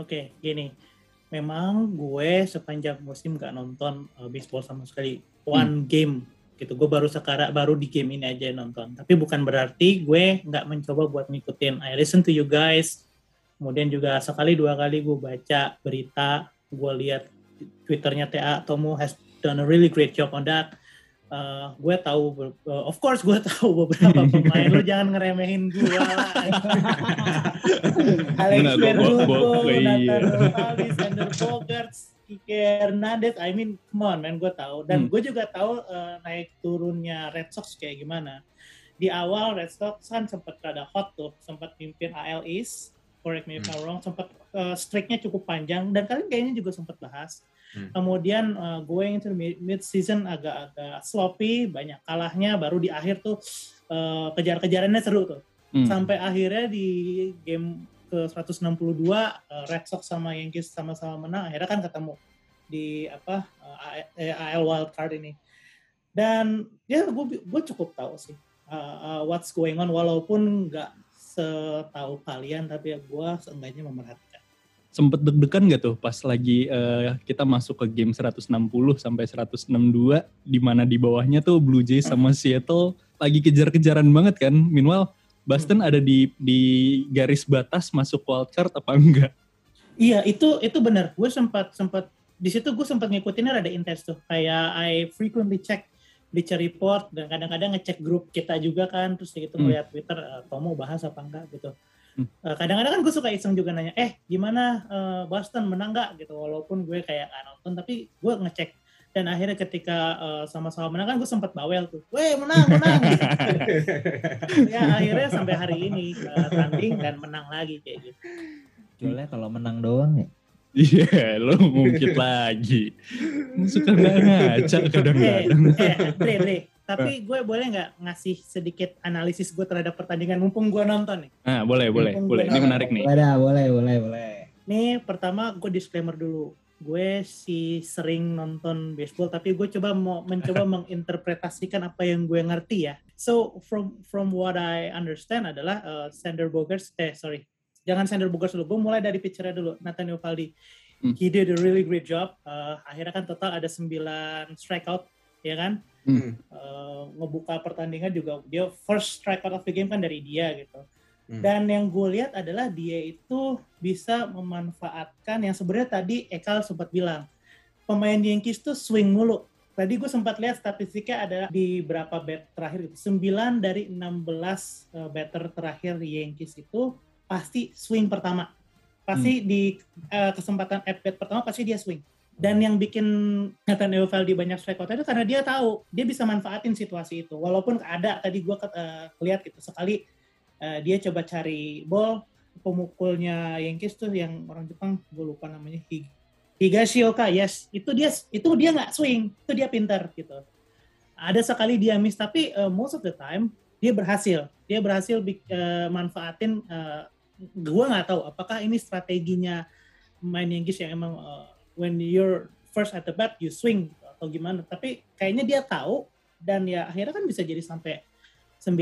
Oke, 0.00 0.32
okay, 0.32 0.40
gini. 0.40 0.72
Memang 1.28 1.92
gue 1.92 2.48
sepanjang 2.48 3.00
musim 3.04 3.36
gak 3.36 3.52
nonton 3.52 4.08
uh, 4.16 4.28
baseball 4.32 4.64
sama 4.64 4.88
sekali. 4.88 5.20
One 5.44 5.84
hmm. 5.84 5.88
game 5.88 6.14
gitu. 6.56 6.72
Gue 6.78 6.88
baru 6.88 7.10
sekarang 7.10 7.50
baru 7.52 7.76
di 7.76 7.90
game 7.90 8.16
ini 8.16 8.24
aja 8.30 8.48
nonton. 8.54 8.96
Tapi 8.96 9.12
bukan 9.18 9.42
berarti 9.42 10.06
gue 10.06 10.46
nggak 10.46 10.64
mencoba 10.70 11.10
buat 11.10 11.26
ngikutin. 11.26 11.82
I 11.82 11.98
listen 11.98 12.22
to 12.22 12.30
you 12.30 12.46
guys. 12.46 13.02
Kemudian 13.58 13.90
juga 13.90 14.22
sekali 14.22 14.54
dua 14.54 14.78
kali 14.78 15.02
gue 15.02 15.18
baca 15.18 15.78
berita, 15.82 16.50
gue 16.70 16.92
lihat 17.02 17.30
Twitternya 17.86 18.26
TA 18.26 18.62
Tomo 18.62 18.98
has 18.98 19.14
done 19.42 19.62
a 19.62 19.66
really 19.66 19.90
great 19.90 20.14
job 20.14 20.34
on 20.34 20.46
that 20.46 20.74
uh, 21.32 21.72
gue 21.80 21.96
tahu 22.04 22.52
uh, 22.68 22.84
of 22.84 23.00
course 23.00 23.24
gue 23.24 23.40
tahu 23.48 23.88
beberapa 23.88 24.28
pemain. 24.32 24.68
Lo 24.68 24.84
jangan 24.84 25.16
ngeremehin 25.16 25.72
gue 25.72 25.96
Alex 28.42 28.64
Verdugo, 28.76 29.64
Nathan 29.64 30.22
Gonzalez, 30.28 30.96
Ender 31.00 31.30
Bogarts, 31.32 32.12
Kike 32.28 32.60
Hernandez. 32.84 33.36
I 33.40 33.56
mean 33.56 33.80
come 33.88 34.04
on 34.04 34.20
man 34.20 34.36
gue 34.36 34.52
tahu. 34.52 34.84
Dan 34.84 35.08
hmm. 35.08 35.10
gue 35.10 35.20
juga 35.32 35.48
tahu 35.48 35.80
uh, 35.80 36.20
naik 36.22 36.52
turunnya 36.60 37.32
Red 37.32 37.48
Sox 37.50 37.74
kayak 37.80 38.04
gimana. 38.04 38.44
Di 39.00 39.08
awal 39.08 39.56
Red 39.58 39.72
Sox 39.72 40.06
kan 40.12 40.28
sempat 40.28 40.60
ada 40.62 40.84
hot 40.92 41.16
tuh 41.16 41.32
sempat 41.40 41.74
pimpin 41.80 42.12
AL 42.12 42.44
East. 42.44 42.92
Correct 43.22 43.46
me 43.46 43.62
if 43.62 43.66
I'm 43.70 43.80
hmm. 43.80 43.86
wrong 43.86 44.00
sempat 44.04 44.28
uh, 44.52 44.76
streaknya 44.76 45.16
cukup 45.22 45.48
panjang. 45.48 45.90
Dan 45.94 46.04
kalian 46.04 46.28
kayaknya 46.28 46.52
juga 46.60 46.70
sempat 46.74 47.00
bahas 47.00 47.40
Hmm. 47.72 47.88
Kemudian 47.92 48.52
uh, 48.54 48.80
going 48.84 49.16
into 49.16 49.32
mid 49.36 49.80
season 49.80 50.28
agak-agak 50.28 51.00
sloppy, 51.04 51.66
banyak 51.68 51.98
kalahnya, 52.04 52.60
baru 52.60 52.76
di 52.76 52.92
akhir 52.92 53.24
tuh 53.24 53.40
uh, 53.88 54.32
kejar-kejarannya 54.36 55.00
seru 55.00 55.24
tuh. 55.24 55.40
Hmm. 55.72 55.88
Sampai 55.88 56.20
akhirnya 56.20 56.68
di 56.68 56.88
game 57.48 57.88
ke 58.12 58.28
162 58.28 59.08
uh, 59.08 59.32
Red 59.72 59.88
Sox 59.88 60.04
sama 60.04 60.36
Yankees 60.36 60.68
sama-sama 60.68 61.24
menang, 61.24 61.48
akhirnya 61.48 61.68
kan 61.68 61.80
ketemu 61.80 62.14
di 62.68 63.08
apa 63.08 63.48
uh, 63.64 64.04
AL 64.20 64.62
wild 64.64 64.90
card 64.92 65.16
ini. 65.16 65.32
Dan 66.12 66.68
ya 66.84 67.08
gue 67.08 67.40
gue 67.40 67.62
cukup 67.72 67.96
tahu 67.96 68.20
sih 68.20 68.36
uh, 68.72 68.96
uh, 69.00 69.22
what's 69.28 69.52
going 69.52 69.76
on 69.76 69.88
walaupun 69.92 70.68
nggak 70.72 70.92
setahu 71.12 72.20
kalian 72.24 72.68
tapi 72.68 72.96
ya 72.96 72.98
gue 73.00 73.28
seenggaknya 73.44 73.84
memerhatikan. 73.84 74.31
Sempet 74.92 75.24
deg-degan 75.24 75.72
gak 75.72 75.88
tuh 75.88 75.96
pas 75.96 76.12
lagi 76.20 76.68
uh, 76.68 77.16
kita 77.24 77.48
masuk 77.48 77.80
ke 77.80 78.04
game 78.04 78.12
160 78.12 78.44
sampai 79.00 79.24
162 79.24 79.72
di 80.44 80.58
mana 80.60 80.84
di 80.84 81.00
bawahnya 81.00 81.40
tuh 81.40 81.56
Blue 81.56 81.80
Jays 81.80 82.12
sama 82.12 82.36
Seattle 82.36 82.92
lagi 83.16 83.40
kejar-kejaran 83.40 84.04
banget 84.12 84.36
kan. 84.36 84.52
Meanwhile 84.52 85.08
Boston 85.48 85.80
ada 85.80 85.96
di 85.98 86.30
di 86.38 86.60
garis 87.10 87.48
batas 87.48 87.88
masuk 87.90 88.22
wildcard 88.22 88.70
apa 88.76 88.92
enggak? 88.92 89.32
Iya, 89.96 90.22
itu 90.28 90.60
itu 90.62 90.78
benar. 90.78 91.16
Gue 91.16 91.32
sempat 91.32 91.72
sempat 91.72 92.12
di 92.36 92.50
situ 92.50 92.68
gue 92.74 92.86
sempat 92.86 93.08
ngikutinnya 93.08 93.64
ada 93.64 93.70
intens 93.70 94.06
tuh. 94.06 94.18
Kayak 94.28 94.64
I 94.76 94.92
frequently 95.14 95.56
check 95.56 95.88
Bleacher 96.32 96.56
Report 96.56 97.12
dan 97.12 97.28
kadang-kadang 97.28 97.76
ngecek 97.76 98.00
grup 98.00 98.32
kita 98.32 98.56
juga 98.56 98.88
kan 98.88 99.14
terus 99.20 99.36
gitu 99.36 99.52
hmm. 99.56 99.62
melihat 99.68 99.86
Twitter 99.92 100.16
uh, 100.16 100.42
Tomo 100.48 100.72
bahas 100.72 101.04
apa 101.04 101.20
enggak 101.20 101.44
gitu. 101.52 101.70
Hmm. 102.12 102.28
Uh, 102.44 102.56
kadang-kadang 102.60 102.92
kan 102.98 103.00
gue 103.00 103.14
suka 103.14 103.32
iseng 103.32 103.56
juga 103.56 103.72
nanya, 103.72 103.96
eh 103.96 104.20
gimana 104.28 104.84
uh, 104.92 105.22
Boston 105.28 105.64
menang 105.68 105.96
nggak 105.96 106.20
gitu 106.20 106.36
walaupun 106.36 106.84
gue 106.84 107.00
kayak 107.00 107.32
nggak 107.32 107.44
nonton 107.48 107.72
tapi 107.72 108.12
gue 108.12 108.34
ngecek 108.36 108.70
dan 109.12 109.28
akhirnya 109.28 109.56
ketika 109.60 110.16
uh, 110.16 110.44
sama-sama 110.48 110.88
menang 110.88 111.12
kan 111.12 111.16
gue 111.20 111.28
sempat 111.28 111.52
bawel 111.52 111.84
tuh, 111.84 112.00
weh 112.08 112.32
menang 112.32 112.64
menang. 112.64 113.00
ya 114.72 114.88
akhirnya 114.96 115.28
sampai 115.28 115.52
hari 115.52 115.76
ini 115.92 116.16
uh, 116.16 116.48
tanding 116.48 116.96
dan 116.96 117.20
menang 117.20 117.44
lagi 117.52 117.84
kayak 117.84 118.08
gitu. 118.08 118.18
Soalnya 118.96 119.28
kalau 119.28 119.52
menang 119.52 119.84
doang 119.84 120.16
ya. 120.16 120.28
Iya, 120.72 121.04
yeah, 121.04 121.32
lo 121.36 121.60
mungkin 121.60 122.16
lagi. 122.16 122.96
Suka 123.68 123.92
nggak 123.92 124.16
ngaca 124.24 124.78
kadang-kadang. 124.88 125.60
Eh, 125.76 125.84
eh, 125.84 125.96
Dre, 126.16 126.34
Dre. 126.40 126.58
Tapi 126.82 127.22
gue 127.22 127.38
boleh 127.46 127.66
nggak 127.72 127.90
ngasih 128.02 128.36
sedikit 128.42 128.98
analisis 129.06 129.54
gue 129.54 129.62
terhadap 129.62 129.94
pertandingan 129.94 130.42
mumpung 130.42 130.68
gue 130.68 130.82
nonton 130.82 131.26
nih? 131.26 131.30
Ah, 131.46 131.62
boleh, 131.62 131.88
boleh, 131.94 132.12
mumpung 132.18 132.36
boleh. 132.36 132.44
Ini 132.50 132.58
menarik 132.58 132.88
nih. 132.90 133.04
Boleh, 133.06 133.32
boleh, 133.38 133.66
boleh, 133.70 133.96
boleh. 134.02 134.30
Nih, 134.66 135.02
pertama 135.02 135.54
gue 135.54 135.70
disclaimer 135.70 136.18
dulu. 136.18 136.54
Gue 136.82 137.22
si 137.22 137.78
sering 137.86 138.34
nonton 138.34 138.98
baseball, 138.98 139.30
tapi 139.30 139.54
gue 139.54 139.70
coba 139.78 139.94
mau 139.94 140.26
mencoba 140.26 140.66
menginterpretasikan 140.82 141.86
apa 141.86 142.02
yang 142.02 142.26
gue 142.26 142.42
ngerti 142.42 142.90
ya. 142.90 142.98
So 143.14 143.62
from 143.62 144.02
from 144.02 144.34
what 144.34 144.58
I 144.58 144.90
understand 144.90 145.46
adalah 145.46 145.78
uh, 145.86 146.06
Sander 146.10 146.50
Bogarts, 146.50 146.90
eh 146.98 147.14
sorry, 147.14 147.46
jangan 147.86 148.10
Sander 148.10 148.26
Bogarts 148.26 148.58
dulu. 148.58 148.74
Gue 148.74 148.80
mulai 148.82 148.98
dari 148.98 149.22
pitchernya 149.22 149.54
dulu, 149.54 149.78
Nathaniel 149.78 150.18
Valdi. 150.18 150.50
Hmm. 151.02 151.14
He 151.18 151.30
did 151.30 151.50
a 151.50 151.58
really 151.58 151.82
great 151.82 152.06
job. 152.06 152.38
Uh, 152.46 152.78
akhirnya 152.86 153.14
kan 153.14 153.24
total 153.26 153.58
ada 153.58 153.66
9 153.66 154.54
strikeout, 154.54 155.06
ya 155.42 155.54
kan? 155.58 155.72
Hmm. 156.02 156.34
Uh, 156.50 157.14
ngebuka 157.14 157.62
pertandingan 157.62 158.10
juga 158.10 158.42
dia 158.50 158.66
first 158.82 159.22
strikeout 159.22 159.54
of 159.54 159.62
the 159.62 159.70
game 159.70 159.86
kan 159.86 160.02
dari 160.02 160.18
dia 160.18 160.50
gitu. 160.56 160.82
Hmm. 161.30 161.42
Dan 161.42 161.70
yang 161.70 161.86
gue 161.86 162.18
lihat 162.18 162.34
adalah 162.34 162.66
dia 162.66 162.98
itu 162.98 163.58
bisa 163.78 164.26
memanfaatkan 164.26 165.38
yang 165.46 165.54
sebenarnya 165.54 166.02
tadi 166.02 166.26
Ekal 166.26 166.66
sempat 166.66 166.90
bilang 166.90 167.30
pemain 167.86 168.18
Yankees 168.18 168.62
tuh 168.62 168.74
swing 168.74 169.14
mulu. 169.14 169.46
Tadi 169.72 169.96
gue 169.96 170.10
sempat 170.10 170.36
lihat 170.36 170.60
statistiknya 170.60 171.16
ada 171.24 171.40
di 171.48 171.80
berapa 171.80 172.12
bet 172.20 172.50
terakhir 172.52 172.92
gitu. 172.92 173.16
9 173.16 173.62
dari 173.62 173.88
16 173.88 173.96
uh, 174.92 175.08
batter 175.08 175.48
terakhir 175.48 175.96
Yankees 176.02 176.58
itu 176.60 176.92
pasti 177.24 177.72
swing 177.72 178.10
pertama. 178.10 178.52
Pasti 179.02 179.40
hmm. 179.40 179.46
di 179.48 179.62
uh, 180.12 180.32
kesempatan 180.36 180.84
at 180.84 181.00
bat 181.00 181.16
pertama 181.16 181.40
pasti 181.40 181.64
dia 181.64 181.80
swing. 181.80 182.04
Dan 182.32 182.58
yang 182.58 182.80
bikin 182.80 183.06
Nathan 183.68 183.92
Eovaldi 183.94 184.34
banyak 184.34 184.58
strikeout 184.58 184.90
itu 184.90 185.04
karena 185.06 185.22
dia 185.22 185.40
tahu 185.44 185.84
dia 185.92 186.02
bisa 186.02 186.26
manfaatin 186.26 186.74
situasi 186.74 187.28
itu. 187.28 187.36
Walaupun 187.38 187.78
ada 187.84 188.18
tadi 188.18 188.42
gue 188.42 188.56
uh, 188.56 189.06
lihat 189.22 189.44
gitu 189.46 189.60
sekali 189.62 190.08
uh, 190.58 190.78
dia 190.82 190.98
coba 190.98 191.22
cari 191.22 191.86
ball 191.86 192.24
pemukulnya 192.60 193.60
Yankees 193.62 193.96
tuh 193.96 194.10
yang 194.12 194.44
orang 194.50 194.66
Jepang 194.66 195.00
gue 195.12 195.24
lupa 195.24 195.48
namanya 195.48 195.80
Hig 195.86 196.08
Higashioka 196.62 197.26
yes. 197.30 197.66
Itu 197.74 197.90
dia 197.92 198.10
itu 198.10 198.48
dia 198.58 198.70
nggak 198.74 198.90
swing 198.94 199.30
itu 199.34 199.52
dia 199.52 199.68
pinter 199.70 200.08
gitu. 200.14 200.42
Ada 201.14 201.54
sekali 201.54 201.78
dia 201.78 202.00
miss 202.00 202.18
tapi 202.18 202.50
uh, 202.56 202.72
most 202.72 202.96
of 202.98 203.02
the 203.04 203.14
time 203.14 203.52
dia 203.78 203.92
berhasil. 203.94 204.48
Dia 204.66 204.78
berhasil 204.80 205.20
uh, 205.20 205.88
manfaatin 205.92 206.64
uh, 206.66 207.06
gue 207.38 207.84
nggak 207.86 208.06
tahu 208.08 208.20
apakah 208.24 208.62
ini 208.62 208.78
strateginya 208.78 209.66
main 210.22 210.46
Yankees 210.46 210.78
yang 210.78 210.94
emang 210.94 211.18
uh, 211.18 211.51
when 211.78 212.00
you're 212.00 212.48
first 212.72 212.96
at 212.96 213.04
the 213.04 213.14
bat 213.14 213.36
you 213.38 213.52
swing 213.52 213.92
atau 214.02 214.26
gimana 214.28 214.64
tapi 214.64 215.02
kayaknya 215.18 215.44
dia 215.44 215.60
tahu 215.64 216.06
dan 216.42 216.66
ya 216.66 216.88
akhirnya 216.88 217.14
kan 217.14 217.24
bisa 217.26 217.42
jadi 217.42 217.62
sampai 217.62 218.02
9 218.62 218.78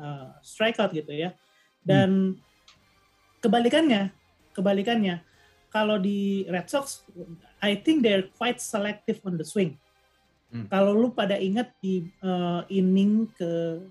uh, 0.00 0.36
strikeout 0.40 0.92
gitu 0.92 1.12
ya 1.12 1.36
dan 1.84 2.36
hmm. 2.36 3.42
kebalikannya 3.44 4.12
kebalikannya 4.52 5.20
kalau 5.68 6.00
di 6.00 6.48
Red 6.48 6.68
Sox 6.72 7.04
I 7.60 7.76
think 7.76 8.00
they're 8.00 8.28
quite 8.36 8.60
selective 8.60 9.20
on 9.28 9.36
the 9.36 9.44
swing 9.44 9.76
hmm. 10.50 10.66
kalau 10.72 10.96
lu 10.96 11.12
pada 11.12 11.36
ingat 11.36 11.72
di 11.84 12.08
uh, 12.24 12.64
inning 12.72 13.28
ke 13.36 13.82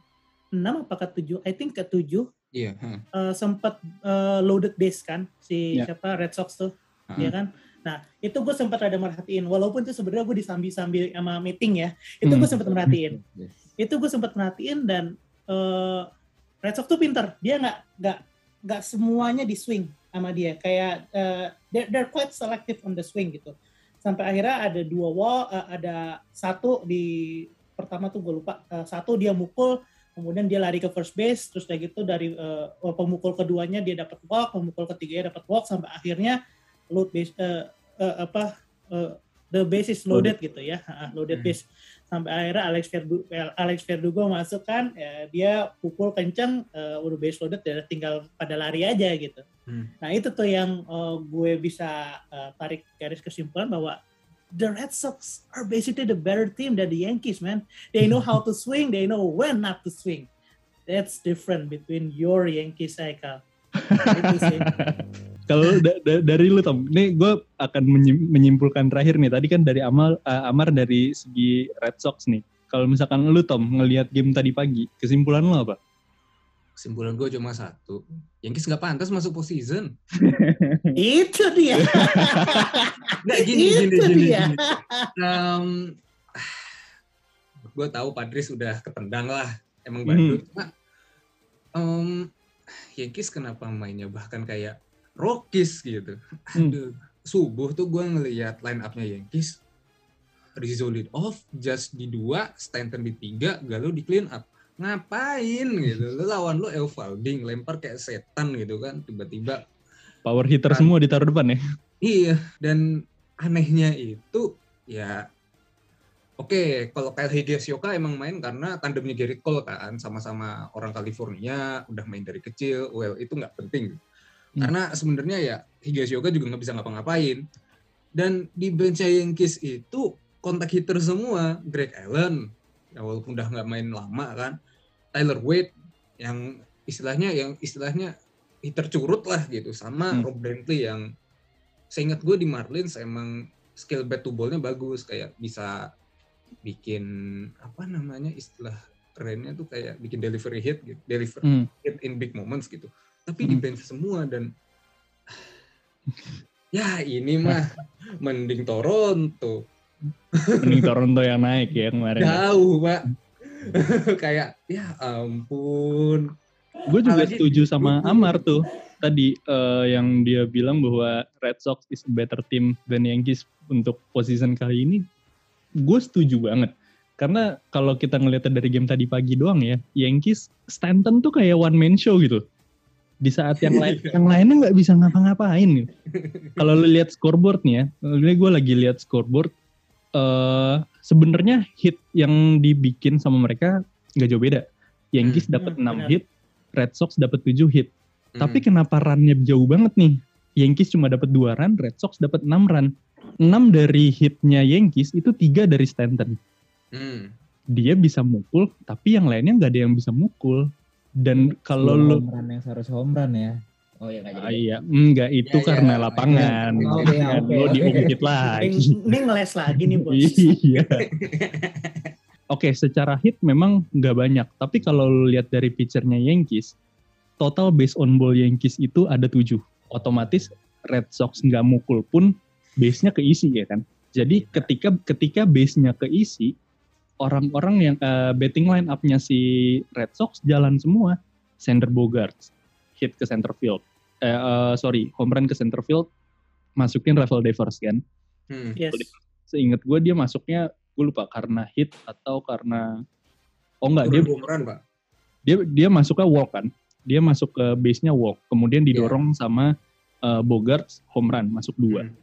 6 0.49 0.59
apakah 0.63 1.09
7 1.13 1.45
I 1.45 1.53
think 1.53 1.77
ke 1.77 1.83
7 1.85 2.29
Iya. 2.55 2.71
Hmm. 2.79 2.99
Uh, 3.11 3.33
sempat 3.35 3.77
uh, 4.01 4.39
loaded 4.39 4.79
base 4.79 5.03
kan 5.03 5.27
si 5.43 5.77
yeah. 5.77 5.85
siapa 5.85 6.15
Red 6.15 6.31
Sox 6.31 6.55
tuh, 6.55 6.71
hmm. 7.11 7.19
ya 7.19 7.29
kan? 7.29 7.45
Nah 7.87 8.03
itu 8.19 8.35
gue 8.43 8.51
sempat 8.51 8.83
ada 8.83 8.99
merhatiin, 8.99 9.47
walaupun 9.47 9.87
itu 9.87 9.95
sebenarnya 9.95 10.27
gue 10.27 10.37
disambi-sambil 10.43 11.07
sama 11.15 11.39
meeting 11.39 11.87
ya, 11.87 11.89
itu 12.19 12.27
hmm. 12.27 12.41
gue 12.43 12.49
sempat 12.51 12.67
merhatiin. 12.67 13.13
yes. 13.39 13.55
Itu 13.79 13.95
gue 13.95 14.11
sempat 14.11 14.35
merhatiin 14.35 14.83
dan 14.83 15.15
uh, 15.47 16.11
Red 16.59 16.75
Sox 16.75 16.91
tuh 16.91 16.99
pinter, 16.99 17.39
dia 17.39 17.55
nggak 17.55 17.77
nggak 17.95 18.19
nggak 18.67 18.81
semuanya 18.83 19.47
di 19.47 19.55
swing 19.55 19.87
sama 20.11 20.35
dia, 20.35 20.59
kayak 20.59 21.07
uh, 21.15 21.47
they're, 21.71 21.87
they're 21.87 22.11
quite 22.11 22.35
selective 22.35 22.83
on 22.83 22.91
the 22.91 23.05
swing 23.05 23.31
gitu. 23.31 23.55
Sampai 24.03 24.27
akhirnya 24.27 24.67
ada 24.67 24.81
dua 24.83 25.07
wall, 25.07 25.47
uh, 25.47 25.71
ada 25.71 26.19
satu 26.35 26.83
di 26.83 27.47
pertama 27.79 28.11
tuh 28.11 28.19
gue 28.19 28.33
lupa, 28.43 28.67
uh, 28.67 28.83
satu 28.83 29.15
dia 29.15 29.31
mukul 29.31 29.79
kemudian 30.17 30.49
dia 30.49 30.57
lari 30.57 30.81
ke 30.81 30.89
first 30.89 31.13
base 31.13 31.53
terus 31.53 31.69
kayak 31.69 31.93
gitu 31.93 32.01
dari 32.01 32.33
uh, 32.33 32.73
pemukul 32.97 33.37
keduanya 33.37 33.85
dia 33.85 33.93
dapat 34.01 34.17
walk 34.25 34.49
pemukul 34.57 34.89
ketiganya 34.89 35.29
dapat 35.29 35.45
walk 35.45 35.69
sampai 35.69 35.93
akhirnya 35.93 36.41
load 36.89 37.13
base 37.13 37.37
uh, 37.37 37.69
uh, 37.99 38.15
apa 38.23 38.57
uh, 38.93 39.17
the 39.51 39.63
base 39.63 39.89
is 39.91 40.03
loaded, 40.03 40.37
gitu 40.39 40.59
ya 40.59 40.83
uh, 40.87 41.09
loaded 41.15 41.39
hmm. 41.39 41.47
base 41.47 41.63
sampai 42.07 42.31
akhirnya 42.31 42.63
Alex 42.71 42.83
Verdugo, 42.87 43.23
Alex 43.59 43.77
Verdugo 43.83 44.23
masuk 44.31 44.63
kan 44.63 44.95
ya, 44.95 45.27
dia 45.27 45.51
pukul 45.83 46.15
kenceng 46.15 46.63
uh, 46.71 47.03
udah 47.03 47.19
base 47.19 47.37
loaded 47.43 47.59
ya 47.67 47.83
tinggal 47.87 48.23
pada 48.39 48.55
lari 48.55 48.87
aja 48.87 49.11
gitu 49.15 49.43
hmm. 49.67 49.99
nah 49.99 50.09
itu 50.15 50.31
tuh 50.31 50.47
yang 50.47 50.87
uh, 50.87 51.19
gue 51.19 51.59
bisa 51.59 52.19
uh, 52.31 52.49
tarik 52.55 52.87
garis 52.95 53.19
kesimpulan 53.19 53.67
bahwa 53.67 53.99
the 54.55 54.71
Red 54.71 54.93
Sox 54.93 55.43
are 55.51 55.65
basically 55.65 56.05
the 56.05 56.15
better 56.15 56.47
team 56.47 56.75
than 56.75 56.89
the 56.89 57.03
Yankees, 57.03 57.41
man. 57.41 57.67
They 57.93 58.07
know 58.07 58.19
how 58.19 58.39
to 58.47 58.53
swing, 58.53 58.91
they 58.91 59.07
know 59.07 59.25
when 59.25 59.61
not 59.61 59.83
to 59.83 59.91
swing. 59.91 60.29
That's 60.87 61.19
different 61.19 61.69
between 61.69 62.15
your 62.15 62.47
Yankees, 62.47 62.95
Eka. 62.95 63.43
Kalau 65.49 65.79
da 65.79 65.95
da 66.03 66.19
dari 66.19 66.51
lu 66.51 66.59
Tom, 66.59 66.91
ini 66.91 67.15
gue 67.15 67.39
akan 67.55 67.83
menyimpulkan 68.35 68.91
terakhir 68.91 69.15
nih. 69.15 69.31
Tadi 69.31 69.47
kan 69.47 69.63
dari 69.63 69.79
Amal, 69.79 70.19
uh, 70.27 70.43
Amar 70.51 70.75
dari 70.75 71.15
segi 71.15 71.71
Red 71.79 72.03
Sox 72.03 72.27
nih. 72.27 72.43
Kalau 72.67 72.83
misalkan 72.83 73.23
lu 73.31 73.39
Tom 73.47 73.63
ngelihat 73.63 74.11
game 74.11 74.35
tadi 74.35 74.51
pagi, 74.51 74.91
kesimpulan 74.99 75.47
lu 75.47 75.55
apa? 75.55 75.79
kesimpulan 76.77 77.17
gue 77.17 77.33
cuma 77.33 77.57
satu 77.57 78.05
Yankees 78.45 78.69
nggak 78.69 78.77
pantas 78.77 79.09
masuk 79.09 79.41
postseason 79.41 79.97
itu 80.93 81.43
dia 81.57 81.81
nggak 83.25 83.39
gini 83.49 83.63
itu 83.73 83.81
gini 83.81 83.97
gini, 83.97 84.25
dia. 84.29 84.45
gini. 84.45 84.57
Um, 85.17 85.97
gue 87.73 87.87
tahu 87.89 88.13
Padres 88.13 88.53
sudah 88.53 88.77
ketendang 88.85 89.25
lah 89.25 89.57
emang 89.81 90.05
Bandung 90.05 90.37
hmm. 90.37 90.47
cuma 90.53 90.63
um, 91.73 92.29
Yankees 92.99 93.31
kenapa 93.31 93.67
mainnya 93.71 94.11
bahkan 94.11 94.43
kayak 94.43 94.79
Rockies 95.17 95.81
gitu? 95.81 96.19
Hmm. 96.53 96.69
aduh 96.69 96.91
subuh 97.27 97.75
tuh 97.75 97.91
gue 97.91 98.03
ngelihat 98.07 98.63
line 98.63 98.79
upnya 98.79 99.03
Yankees. 99.03 99.59
Rizzo 100.57 100.89
lead 100.89 101.05
off, 101.13 101.45
just 101.53 101.93
di 101.93 102.09
dua, 102.09 102.49
Stanton 102.57 103.05
di 103.05 103.13
tiga, 103.13 103.61
Galo 103.61 103.93
di 103.93 104.01
clean 104.01 104.25
up. 104.33 104.47
Ngapain 104.81 105.69
gitu? 105.69 106.05
Lu 106.17 106.23
lawan 106.25 106.57
lu 106.57 106.71
Evaldi 106.71 107.45
lempar 107.45 107.77
kayak 107.77 108.01
setan 108.01 108.57
gitu 108.57 108.81
kan 108.81 109.05
tiba-tiba 109.05 109.69
power 110.25 110.45
hitter 110.49 110.73
kan, 110.73 110.79
semua 110.81 110.97
ditaruh 110.97 111.29
depan 111.29 111.53
ya. 111.53 111.59
Iya 111.97 112.35
dan 112.57 113.05
anehnya 113.37 113.93
itu 113.93 114.57
ya 114.89 115.29
oke 116.37 116.53
okay, 116.53 116.69
kalau 116.93 117.11
kayak 117.17 117.33
Higashioka 117.33 117.97
emang 117.97 118.15
main 118.15 118.37
karena 118.37 118.77
tandemnya 118.77 119.17
Gerrit 119.17 119.41
Cole 119.41 119.65
kan 119.65 119.97
sama-sama 119.97 120.69
orang 120.77 120.93
California 120.93 121.83
udah 121.89 122.05
main 122.05 122.21
dari 122.21 122.39
kecil 122.39 122.93
well 122.93 123.17
itu 123.17 123.33
nggak 123.33 123.57
penting 123.57 123.97
hmm. 123.97 124.61
karena 124.61 124.81
sebenarnya 124.93 125.37
ya 125.41 125.57
Higashioka 125.81 126.29
juga 126.29 126.53
nggak 126.53 126.61
bisa 126.61 126.73
ngapa-ngapain 126.77 127.49
dan 128.13 128.49
di 128.53 128.69
bench 128.69 129.01
Yankees 129.01 129.59
itu 129.65 130.13
kontak 130.39 130.69
hitter 130.71 131.01
semua 131.01 131.57
Greg 131.65 131.91
Allen 131.97 132.53
ya 132.93 133.01
walaupun 133.01 133.33
udah 133.33 133.49
nggak 133.49 133.67
main 133.67 133.89
lama 133.89 134.27
kan 134.37 134.53
Tyler 135.11 135.41
Wade 135.41 135.73
yang 136.21 136.61
istilahnya 136.87 137.33
yang 137.33 137.57
istilahnya 137.59 138.15
hitter 138.61 138.87
curut 138.89 139.25
lah 139.25 139.45
gitu 139.49 139.73
sama 139.73 140.13
Hmm. 140.13 140.23
Rob 140.25 140.37
Brantley 140.39 140.85
yang 140.85 141.13
seingat 141.87 142.21
gue 142.21 142.35
di 142.37 142.47
Marlins 142.47 142.99
emang 142.99 143.47
skill 143.77 144.03
bat 144.03 144.25
to 144.25 144.33
ball-nya 144.33 144.57
bagus 144.57 145.05
kayak 145.05 145.37
bisa 145.37 145.93
bikin 146.59 147.03
apa 147.57 147.83
namanya 147.83 148.29
istilah 148.29 148.75
kerennya 149.11 149.53
tuh 149.53 149.65
kayak 149.65 149.97
bikin 149.97 150.19
delivery 150.19 150.59
hit 150.59 150.81
gitu 150.81 150.99
deliver 151.03 151.41
Hmm. 151.41 151.65
hit 151.81 151.97
in 152.01 152.17
big 152.17 152.31
moments 152.31 152.65
gitu 152.65 152.89
tapi 153.23 153.45
di 153.45 153.55
Hmm. 153.55 153.63
bench 153.63 153.81
semua 153.81 154.23
dan 154.23 154.53
ya 156.69 156.99
ini 156.99 157.37
mah 157.37 157.65
mending 158.23 158.63
Toronto 158.63 159.65
Mending 160.61 160.83
Toronto 160.87 161.21
yang 161.21 161.41
naik 161.41 161.73
ya 161.73 161.89
kemarin. 161.89 162.21
jauh 162.21 162.77
pak 162.79 163.01
kayak 164.21 164.55
ya 164.65 164.93
ampun 164.97 166.37
Gue 166.87 167.01
juga 167.01 167.25
Apalagi- 167.25 167.35
setuju 167.35 167.61
sama 167.65 167.99
Amar 168.01 168.37
tuh 168.39 168.61
tadi 168.97 169.33
eh, 169.35 169.85
yang 169.89 170.21
dia 170.21 170.45
bilang 170.45 170.79
bahwa 170.79 171.25
Red 171.37 171.57
Sox 171.57 171.83
is 171.89 172.05
a 172.05 172.11
better 172.11 172.39
team 172.45 172.77
than 172.85 173.03
Yankees 173.03 173.43
untuk 173.67 173.99
position 174.09 174.53
kali 174.53 174.85
ini. 174.85 174.97
Gue 175.77 175.99
setuju 176.01 176.41
banget. 176.41 176.73
Karena 177.17 177.57
kalau 177.73 177.97
kita 177.97 178.21
ngelihat 178.21 178.45
dari 178.49 178.69
game 178.69 178.85
tadi 178.85 179.09
pagi 179.09 179.33
doang 179.33 179.61
ya, 179.65 179.81
Yankees 179.97 180.53
Stanton 180.69 181.21
tuh 181.21 181.33
kayak 181.33 181.57
one 181.57 181.73
man 181.73 181.97
show 181.97 182.21
gitu. 182.21 182.45
Di 183.17 183.33
saat 183.33 183.57
yang 183.65 183.81
lain 183.81 183.97
yang 184.15 184.25
lainnya 184.29 184.55
nggak 184.65 184.77
bisa 184.77 184.93
ngapa-ngapain 184.93 185.65
gitu. 185.85 185.91
Kalau 186.53 186.77
lu 186.77 186.85
lihat 186.85 187.09
scoreboard 187.09 187.65
nih 187.65 187.73
ya, 187.81 187.83
ini 188.05 188.33
gue 188.37 188.49
lagi 188.53 188.73
lihat 188.77 189.01
scoreboard. 189.01 189.49
eh 190.13 190.77
Sebenarnya 191.01 191.63
hit 191.79 191.95
yang 192.11 192.59
dibikin 192.59 193.15
sama 193.15 193.39
mereka 193.47 193.79
nggak 194.19 194.27
jauh 194.27 194.43
beda. 194.43 194.61
Yankees 195.15 195.47
Hmm, 195.47 195.55
dapat 195.55 195.73
hmm, 195.79 195.87
6 195.87 195.87
benar. 195.87 196.07
hit, 196.11 196.23
Red 196.75 196.91
Sox 196.99 197.15
dapat 197.15 197.39
7 197.47 197.65
hit. 197.71 197.87
Hmm. 198.35 198.43
Tapi 198.43 198.59
kenapa 198.59 198.99
runnya 198.99 199.39
jauh 199.47 199.63
banget 199.63 199.95
nih? 199.95 200.19
Yankees 200.59 200.91
cuma 200.91 201.07
dapat 201.07 201.31
2 201.31 201.55
run, 201.55 201.79
Red 201.79 201.95
Sox 201.95 202.19
dapat 202.19 202.43
6 202.43 202.67
run. 202.67 202.91
6 203.37 203.45
dari 203.69 204.09
hitnya 204.09 204.61
Yankees 204.61 205.13
itu 205.13 205.29
3 205.29 205.65
dari 205.65 205.85
Stanton. 205.85 206.33
Hmm. 206.89 207.29
Dia 207.67 207.93
bisa 207.93 208.23
mukul, 208.23 208.71
tapi 208.83 209.15
yang 209.15 209.27
lainnya 209.27 209.53
nggak 209.55 209.71
ada 209.71 209.81
yang 209.83 209.93
bisa 209.93 210.09
mukul. 210.09 210.71
Dan 211.11 211.57
kalau 211.61 211.97
lu 211.97 212.21
home 212.21 212.29
run 212.29 212.47
yang 212.49 212.61
seharusnya 212.61 212.93
home 212.93 213.13
run 213.13 213.31
ya. 213.33 213.53
Oh 213.97 214.07
ya 214.07 214.21
nggak 214.21 214.37
Ah, 214.37 214.53
iya, 214.53 214.77
enggak 214.79 215.29
itu 215.33 215.57
Ya, 215.57 215.61
ya, 215.61 215.65
karena 215.65 215.93
ya. 215.93 216.01
lapangan. 216.05 216.71
Oh, 216.77 217.01
Kan 217.01 217.13
iya, 217.13 217.27
oke, 217.41 217.49
lo 217.51 217.65
oke. 217.65 217.73
diungkit 217.73 218.21
lagi. 218.21 218.79
ini 218.93 219.17
ngeles 219.25 219.51
lagi 219.53 219.83
nih 219.85 219.97
bos. 219.97 220.15
Iya. 220.37 220.83
Oke, 222.47 222.71
secara 222.71 223.19
hit 223.19 223.35
memang 223.43 223.83
nggak 223.91 224.15
banyak. 224.15 224.47
Tapi 224.55 224.79
kalau 224.79 225.03
lu 225.03 225.27
lihat 225.27 225.51
dari 225.51 225.67
pitchernya 225.67 226.15
Yankees, 226.15 226.79
total 227.35 227.75
base 227.75 227.91
on 227.99 228.15
ball 228.15 228.31
Yankees 228.31 228.79
itu 228.79 229.03
ada 229.03 229.27
tujuh. 229.27 229.59
Otomatis 229.91 230.47
Red 230.87 231.11
Sox 231.11 231.43
nggak 231.43 231.67
mukul 231.67 232.07
pun 232.07 232.31
base-nya 232.77 233.11
keisi 233.11 233.51
ya 233.51 233.65
kan. 233.65 233.81
Jadi 234.13 234.47
ketika 234.53 234.95
ketika 235.03 235.43
base-nya 235.43 235.91
keisi, 235.97 236.55
orang-orang 237.19 237.75
yang 237.81 237.95
eh, 237.99 238.31
betting 238.37 238.69
line 238.69 238.87
up-nya 238.87 239.17
si 239.17 239.81
Red 239.97 240.13
Sox 240.15 240.39
jalan 240.45 240.77
semua. 240.79 241.19
Sander 241.57 241.89
Bogarts 241.89 242.53
hit 242.93 243.17
ke 243.17 243.25
center 243.25 243.49
field. 243.57 243.81
Eh, 244.21 244.29
eh, 244.29 244.73
sorry, 244.77 245.09
home 245.17 245.33
run 245.33 245.49
ke 245.49 245.57
center 245.57 245.81
field, 245.81 246.05
masukin 246.77 247.17
Rafael 247.17 247.41
Devers 247.41 247.81
kan 247.81 247.99
Hmm. 248.47 248.71
Yes. 248.79 248.95
seingat 249.43 249.83
gue 249.83 249.99
dia 249.99 250.15
masuknya 250.15 250.71
gue 250.95 251.03
lupa 251.03 251.27
karena 251.27 251.67
hit 251.75 251.91
atau 252.07 252.39
karena 252.39 253.03
oh 253.83 253.91
enggak 253.91 254.07
dia 254.07 254.21
home 254.23 254.47
run, 254.47 254.61
pak 254.63 254.79
dia 255.43 255.55
dia 255.67 255.87
masuknya 255.91 256.27
walk 256.27 256.55
kan 256.55 256.71
dia 257.03 257.19
masuk 257.19 257.51
ke 257.51 257.65
base 257.75 258.07
nya 258.07 258.15
walk 258.15 258.39
kemudian 258.47 258.87
didorong 258.87 259.35
sama 259.35 259.75
uh, 260.23 260.39
Bogarts 260.39 261.03
home 261.11 261.27
run 261.27 261.51
masuk 261.51 261.75
dua 261.75 262.07
Hmm. 262.07 262.15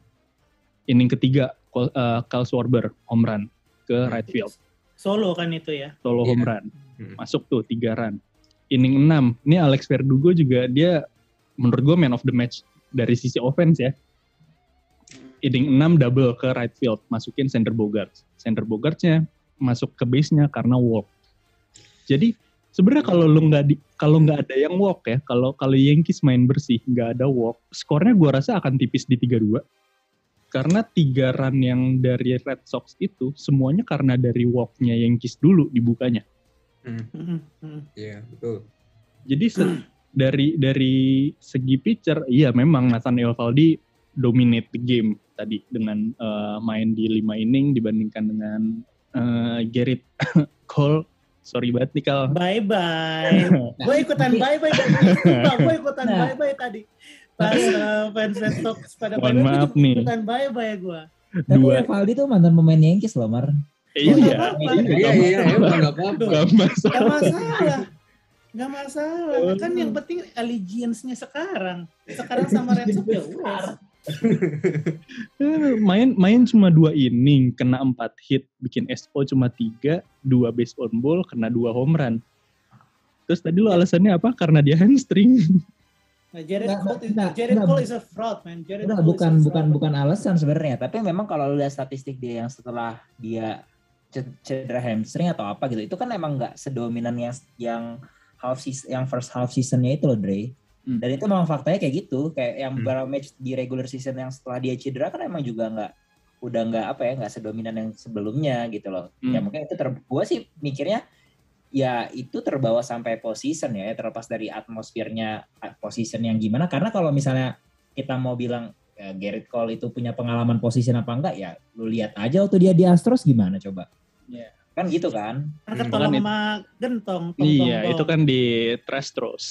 Inning 0.87 1.11
ketiga 1.11 1.53
uh, 1.77 2.21
Kyle 2.29 2.47
Schwarber 2.47 2.93
home 3.09 3.25
run 3.25 3.43
ke 3.85 4.09
right 4.09 4.27
field. 4.29 4.55
Solo 4.95 5.35
kan 5.37 5.51
itu 5.53 5.75
ya. 5.75 5.93
solo 6.01 6.25
Iya. 6.25 6.31
home 6.33 6.45
run. 6.47 6.65
Hmm. 6.95 7.19
masuk 7.19 7.43
tuh 7.51 7.67
tiga 7.67 7.99
run. 7.99 8.23
Inning 8.71 9.11
6 9.11 9.35
ini 9.45 9.57
Alex 9.59 9.91
Verdugo 9.91 10.31
juga 10.31 10.71
dia 10.71 11.03
menurut 11.59 11.83
gue 11.83 11.97
man 11.99 12.15
of 12.15 12.23
the 12.23 12.31
match 12.31 12.63
dari 12.95 13.19
sisi 13.19 13.43
offense 13.43 13.83
ya. 13.83 13.91
Inning 15.43 15.75
6 15.77 16.01
double 16.01 16.33
ke 16.39 16.55
right 16.55 16.73
field 16.79 17.03
masukin 17.11 17.51
Sander 17.51 17.75
Bogarts. 17.75 18.23
Sander 18.39 18.65
Bogartsnya 18.65 19.27
masuk 19.59 19.93
ke 19.99 20.07
base-nya 20.07 20.47
karena 20.49 20.79
walk. 20.79 21.11
Jadi 22.07 22.33
sebenarnya 22.75 23.05
kalau 23.07 23.27
lu 23.31 23.51
nggak 23.51 23.65
di 23.71 23.75
kalau 23.95 24.19
nggak 24.23 24.51
ada 24.51 24.57
yang 24.59 24.75
walk 24.79 25.07
ya 25.07 25.23
kalau 25.31 25.55
kalau 25.55 25.79
Yankees 25.79 26.27
main 26.27 26.45
bersih 26.51 26.83
nggak 26.91 27.19
ada 27.19 27.31
walk 27.31 27.63
skornya 27.71 28.19
gua 28.19 28.35
rasa 28.35 28.59
akan 28.59 28.75
tipis 28.75 29.07
di 29.07 29.15
3-2 29.15 29.63
karena 30.55 30.87
tiga 30.87 31.35
run 31.35 31.59
yang 31.59 31.81
dari 31.99 32.39
Red 32.39 32.63
Sox 32.63 32.95
itu 32.97 33.35
semuanya 33.35 33.83
karena 33.83 34.15
dari 34.15 34.47
walknya 34.47 34.95
Yankees 34.95 35.37
dulu 35.37 35.67
dibukanya 35.69 36.23
Hmm. 36.85 37.01
Mm, 37.17 37.41
mm. 37.65 37.81
Iya, 37.97 38.21
betul. 38.29 38.69
Jadi 39.25 39.47
se- 39.49 39.81
dari 40.13 40.53
dari 40.55 40.95
segi 41.41 41.81
pitcher, 41.81 42.29
iya 42.29 42.53
memang 42.53 42.93
Nathan 42.93 43.17
Eovaldi 43.17 43.81
dominate 44.13 44.69
the 44.69 44.79
game 44.79 45.17
tadi 45.33 45.65
dengan 45.67 46.13
eh, 46.13 46.57
main 46.61 46.93
di 46.93 47.09
lima 47.09 47.35
inning 47.35 47.73
dibandingkan 47.73 48.25
dengan 48.29 48.61
eh, 49.11 49.61
Garrett 49.73 50.05
Cole. 50.71 51.09
Sorry 51.41 51.73
banget 51.73 51.93
nih 51.93 52.05
Kal. 52.05 52.29
Bye 52.31 52.61
bye. 52.61 53.49
gue 53.81 53.97
ikutan 54.01 54.37
bye 54.37 54.57
bye. 54.57 54.73
gue 55.57 55.75
ikutan 55.81 56.05
Nah. 56.05 56.21
bye 56.21 56.37
bye 56.37 56.53
tadi. 56.53 56.85
Pas 57.35 57.59
uh, 57.59 58.15
fans 58.15 58.37
Red 58.39 58.57
Sox 58.63 58.79
pada 58.95 59.19
Mohon 59.19 59.39
maaf 59.43 59.71
gue 59.71 59.83
nih. 59.83 59.95
ikutan 60.01 60.21
bye 60.23 60.49
bye 60.49 60.75
gue. 60.79 61.01
Tapi 61.35 61.59
Dua. 61.59 61.83
Evaldi 61.83 62.13
tuh 62.15 62.27
mantan 62.31 62.55
pemain 62.55 62.79
Yankees 62.79 63.15
loh, 63.19 63.27
Mar. 63.27 63.51
Iya. 63.95 64.55
Iya, 64.59 65.11
iya, 65.13 65.39
emang 65.51 65.83
nggak 65.83 65.95
apa-apa. 65.95 66.23
Gak 66.23 66.31
Gak 66.31 66.51
masalah. 66.55 67.03
masalah. 67.11 67.81
Gak 68.55 68.71
masalah. 68.71 69.39
Kan 69.59 69.73
yang 69.75 69.91
penting 69.91 70.23
allegiance-nya 70.35 71.19
sekarang. 71.19 71.91
Sekarang 72.07 72.47
sama 72.47 72.79
Red 72.79 72.95
Sox 72.95 73.07
ya. 73.07 73.23
Eh, 75.43 75.75
Main 75.89 76.15
main 76.15 76.45
cuma 76.45 76.69
dua 76.71 76.93
inning, 76.93 77.51
kena 77.51 77.81
empat 77.81 78.15
hit, 78.21 78.47
bikin 78.61 78.87
SO 78.95 79.25
cuma 79.25 79.49
tiga, 79.49 80.05
dua 80.23 80.55
base 80.55 80.77
on 80.77 80.93
ball, 81.03 81.27
kena 81.27 81.51
dua 81.51 81.75
home 81.75 81.97
run. 81.97 82.15
Terus 83.25 83.41
tadi 83.41 83.59
lo 83.59 83.73
alasannya 83.73 84.15
apa? 84.15 84.31
Karena 84.37 84.63
dia 84.63 84.79
hamstring. 84.79 85.41
Nah, 86.35 86.43
Jared 86.43 86.67
Nggak, 86.67 86.83
Cole, 86.83 86.99
is- 86.99 87.13
nggak, 87.15 87.31
Jared 87.33 87.55
nggak. 87.55 87.69
Cole 87.71 87.81
is 87.81 87.93
a 87.95 88.01
fraud, 88.03 88.39
man. 88.43 88.59
Jared 88.61 88.85
Udah, 88.85 88.99
Cole 88.99 89.07
bukan 89.07 89.33
is 89.33 89.39
a 89.39 89.45
bukan 89.47 89.65
fraud. 89.65 89.75
bukan 89.79 89.93
alasan 89.95 90.35
sebenarnya, 90.35 90.77
tapi 90.77 90.97
memang 90.99 91.25
kalau 91.25 91.47
lu 91.47 91.57
lihat 91.57 91.71
statistik 91.71 92.19
dia 92.19 92.43
yang 92.43 92.51
setelah 92.51 92.99
dia 93.15 93.63
ce- 94.11 94.35
cedera 94.43 94.83
hamstring 94.83 95.31
atau 95.31 95.47
apa 95.47 95.71
gitu, 95.71 95.79
itu 95.81 95.95
kan 95.95 96.11
emang 96.11 96.35
nggak 96.35 96.59
sedominan 96.59 97.15
yang 97.15 97.35
yang 97.55 97.83
half 98.37 98.59
season, 98.59 98.91
yang 98.91 99.07
first 99.07 99.31
half 99.31 99.49
seasonnya 99.49 99.95
itu 99.95 100.05
loh, 100.05 100.19
Dre. 100.19 100.51
Hmm. 100.83 100.99
Dan 100.99 101.15
itu 101.15 101.25
memang 101.25 101.47
faktanya 101.47 101.79
kayak 101.79 101.95
gitu, 102.03 102.35
kayak 102.35 102.55
yang 102.61 102.73
Hmm. 102.75 102.83
beberapa 102.83 103.07
match 103.07 103.31
di 103.39 103.55
regular 103.55 103.87
season 103.87 104.19
yang 104.19 104.29
setelah 104.29 104.59
dia 104.59 104.75
cedera 104.75 105.09
kan 105.09 105.23
emang 105.23 105.41
juga 105.41 105.71
nggak 105.71 105.93
udah 106.43 106.63
nggak 106.67 106.87
apa 106.91 107.03
ya 107.07 107.13
nggak 107.15 107.33
sedominan 107.33 107.73
yang 107.73 107.89
sebelumnya 107.95 108.67
gitu 108.69 108.91
loh. 108.91 109.15
Ya 109.23 109.39
Hmm. 109.39 109.47
mungkin 109.47 109.65
itu 109.65 109.79
ter, 109.79 109.87
gua 110.05 110.27
sih 110.27 110.51
mikirnya 110.59 111.07
ya 111.75 112.07
itu 112.15 112.39
terbawa 112.39 112.87
sampai 112.87 113.19
position 113.19 113.75
ya 113.75 113.91
terlepas 113.99 114.31
dari 114.31 114.47
atmosfernya 114.47 115.43
uh, 115.59 115.75
position 115.83 116.23
yang 116.23 116.39
gimana 116.39 116.71
karena 116.71 116.95
kalau 116.95 117.11
misalnya 117.11 117.59
kita 117.99 118.15
mau 118.15 118.39
bilang 118.39 118.71
ya, 118.95 119.11
Garrett 119.11 119.51
Cole 119.51 119.75
itu 119.75 119.91
punya 119.91 120.15
pengalaman 120.15 120.63
position 120.63 120.95
apa 120.95 121.11
enggak 121.11 121.35
ya 121.35 121.59
lu 121.75 121.91
lihat 121.91 122.15
aja 122.15 122.47
waktu 122.47 122.63
dia 122.63 122.73
di 122.79 122.87
Astros 122.87 123.27
gimana 123.27 123.59
coba 123.59 123.91
Iya. 124.31 124.55
kan 124.75 124.87
gitu 124.87 125.11
kan 125.11 125.51
ketolong 125.67 126.15
sama 126.15 126.63
gentong. 126.79 127.25
tong, 127.35 127.43
Iya, 127.43 127.83
tong, 127.83 127.93
itu 127.95 128.05
kan 128.07 128.21
di 128.23 128.43
trash 128.87 129.11
terus. 129.11 129.45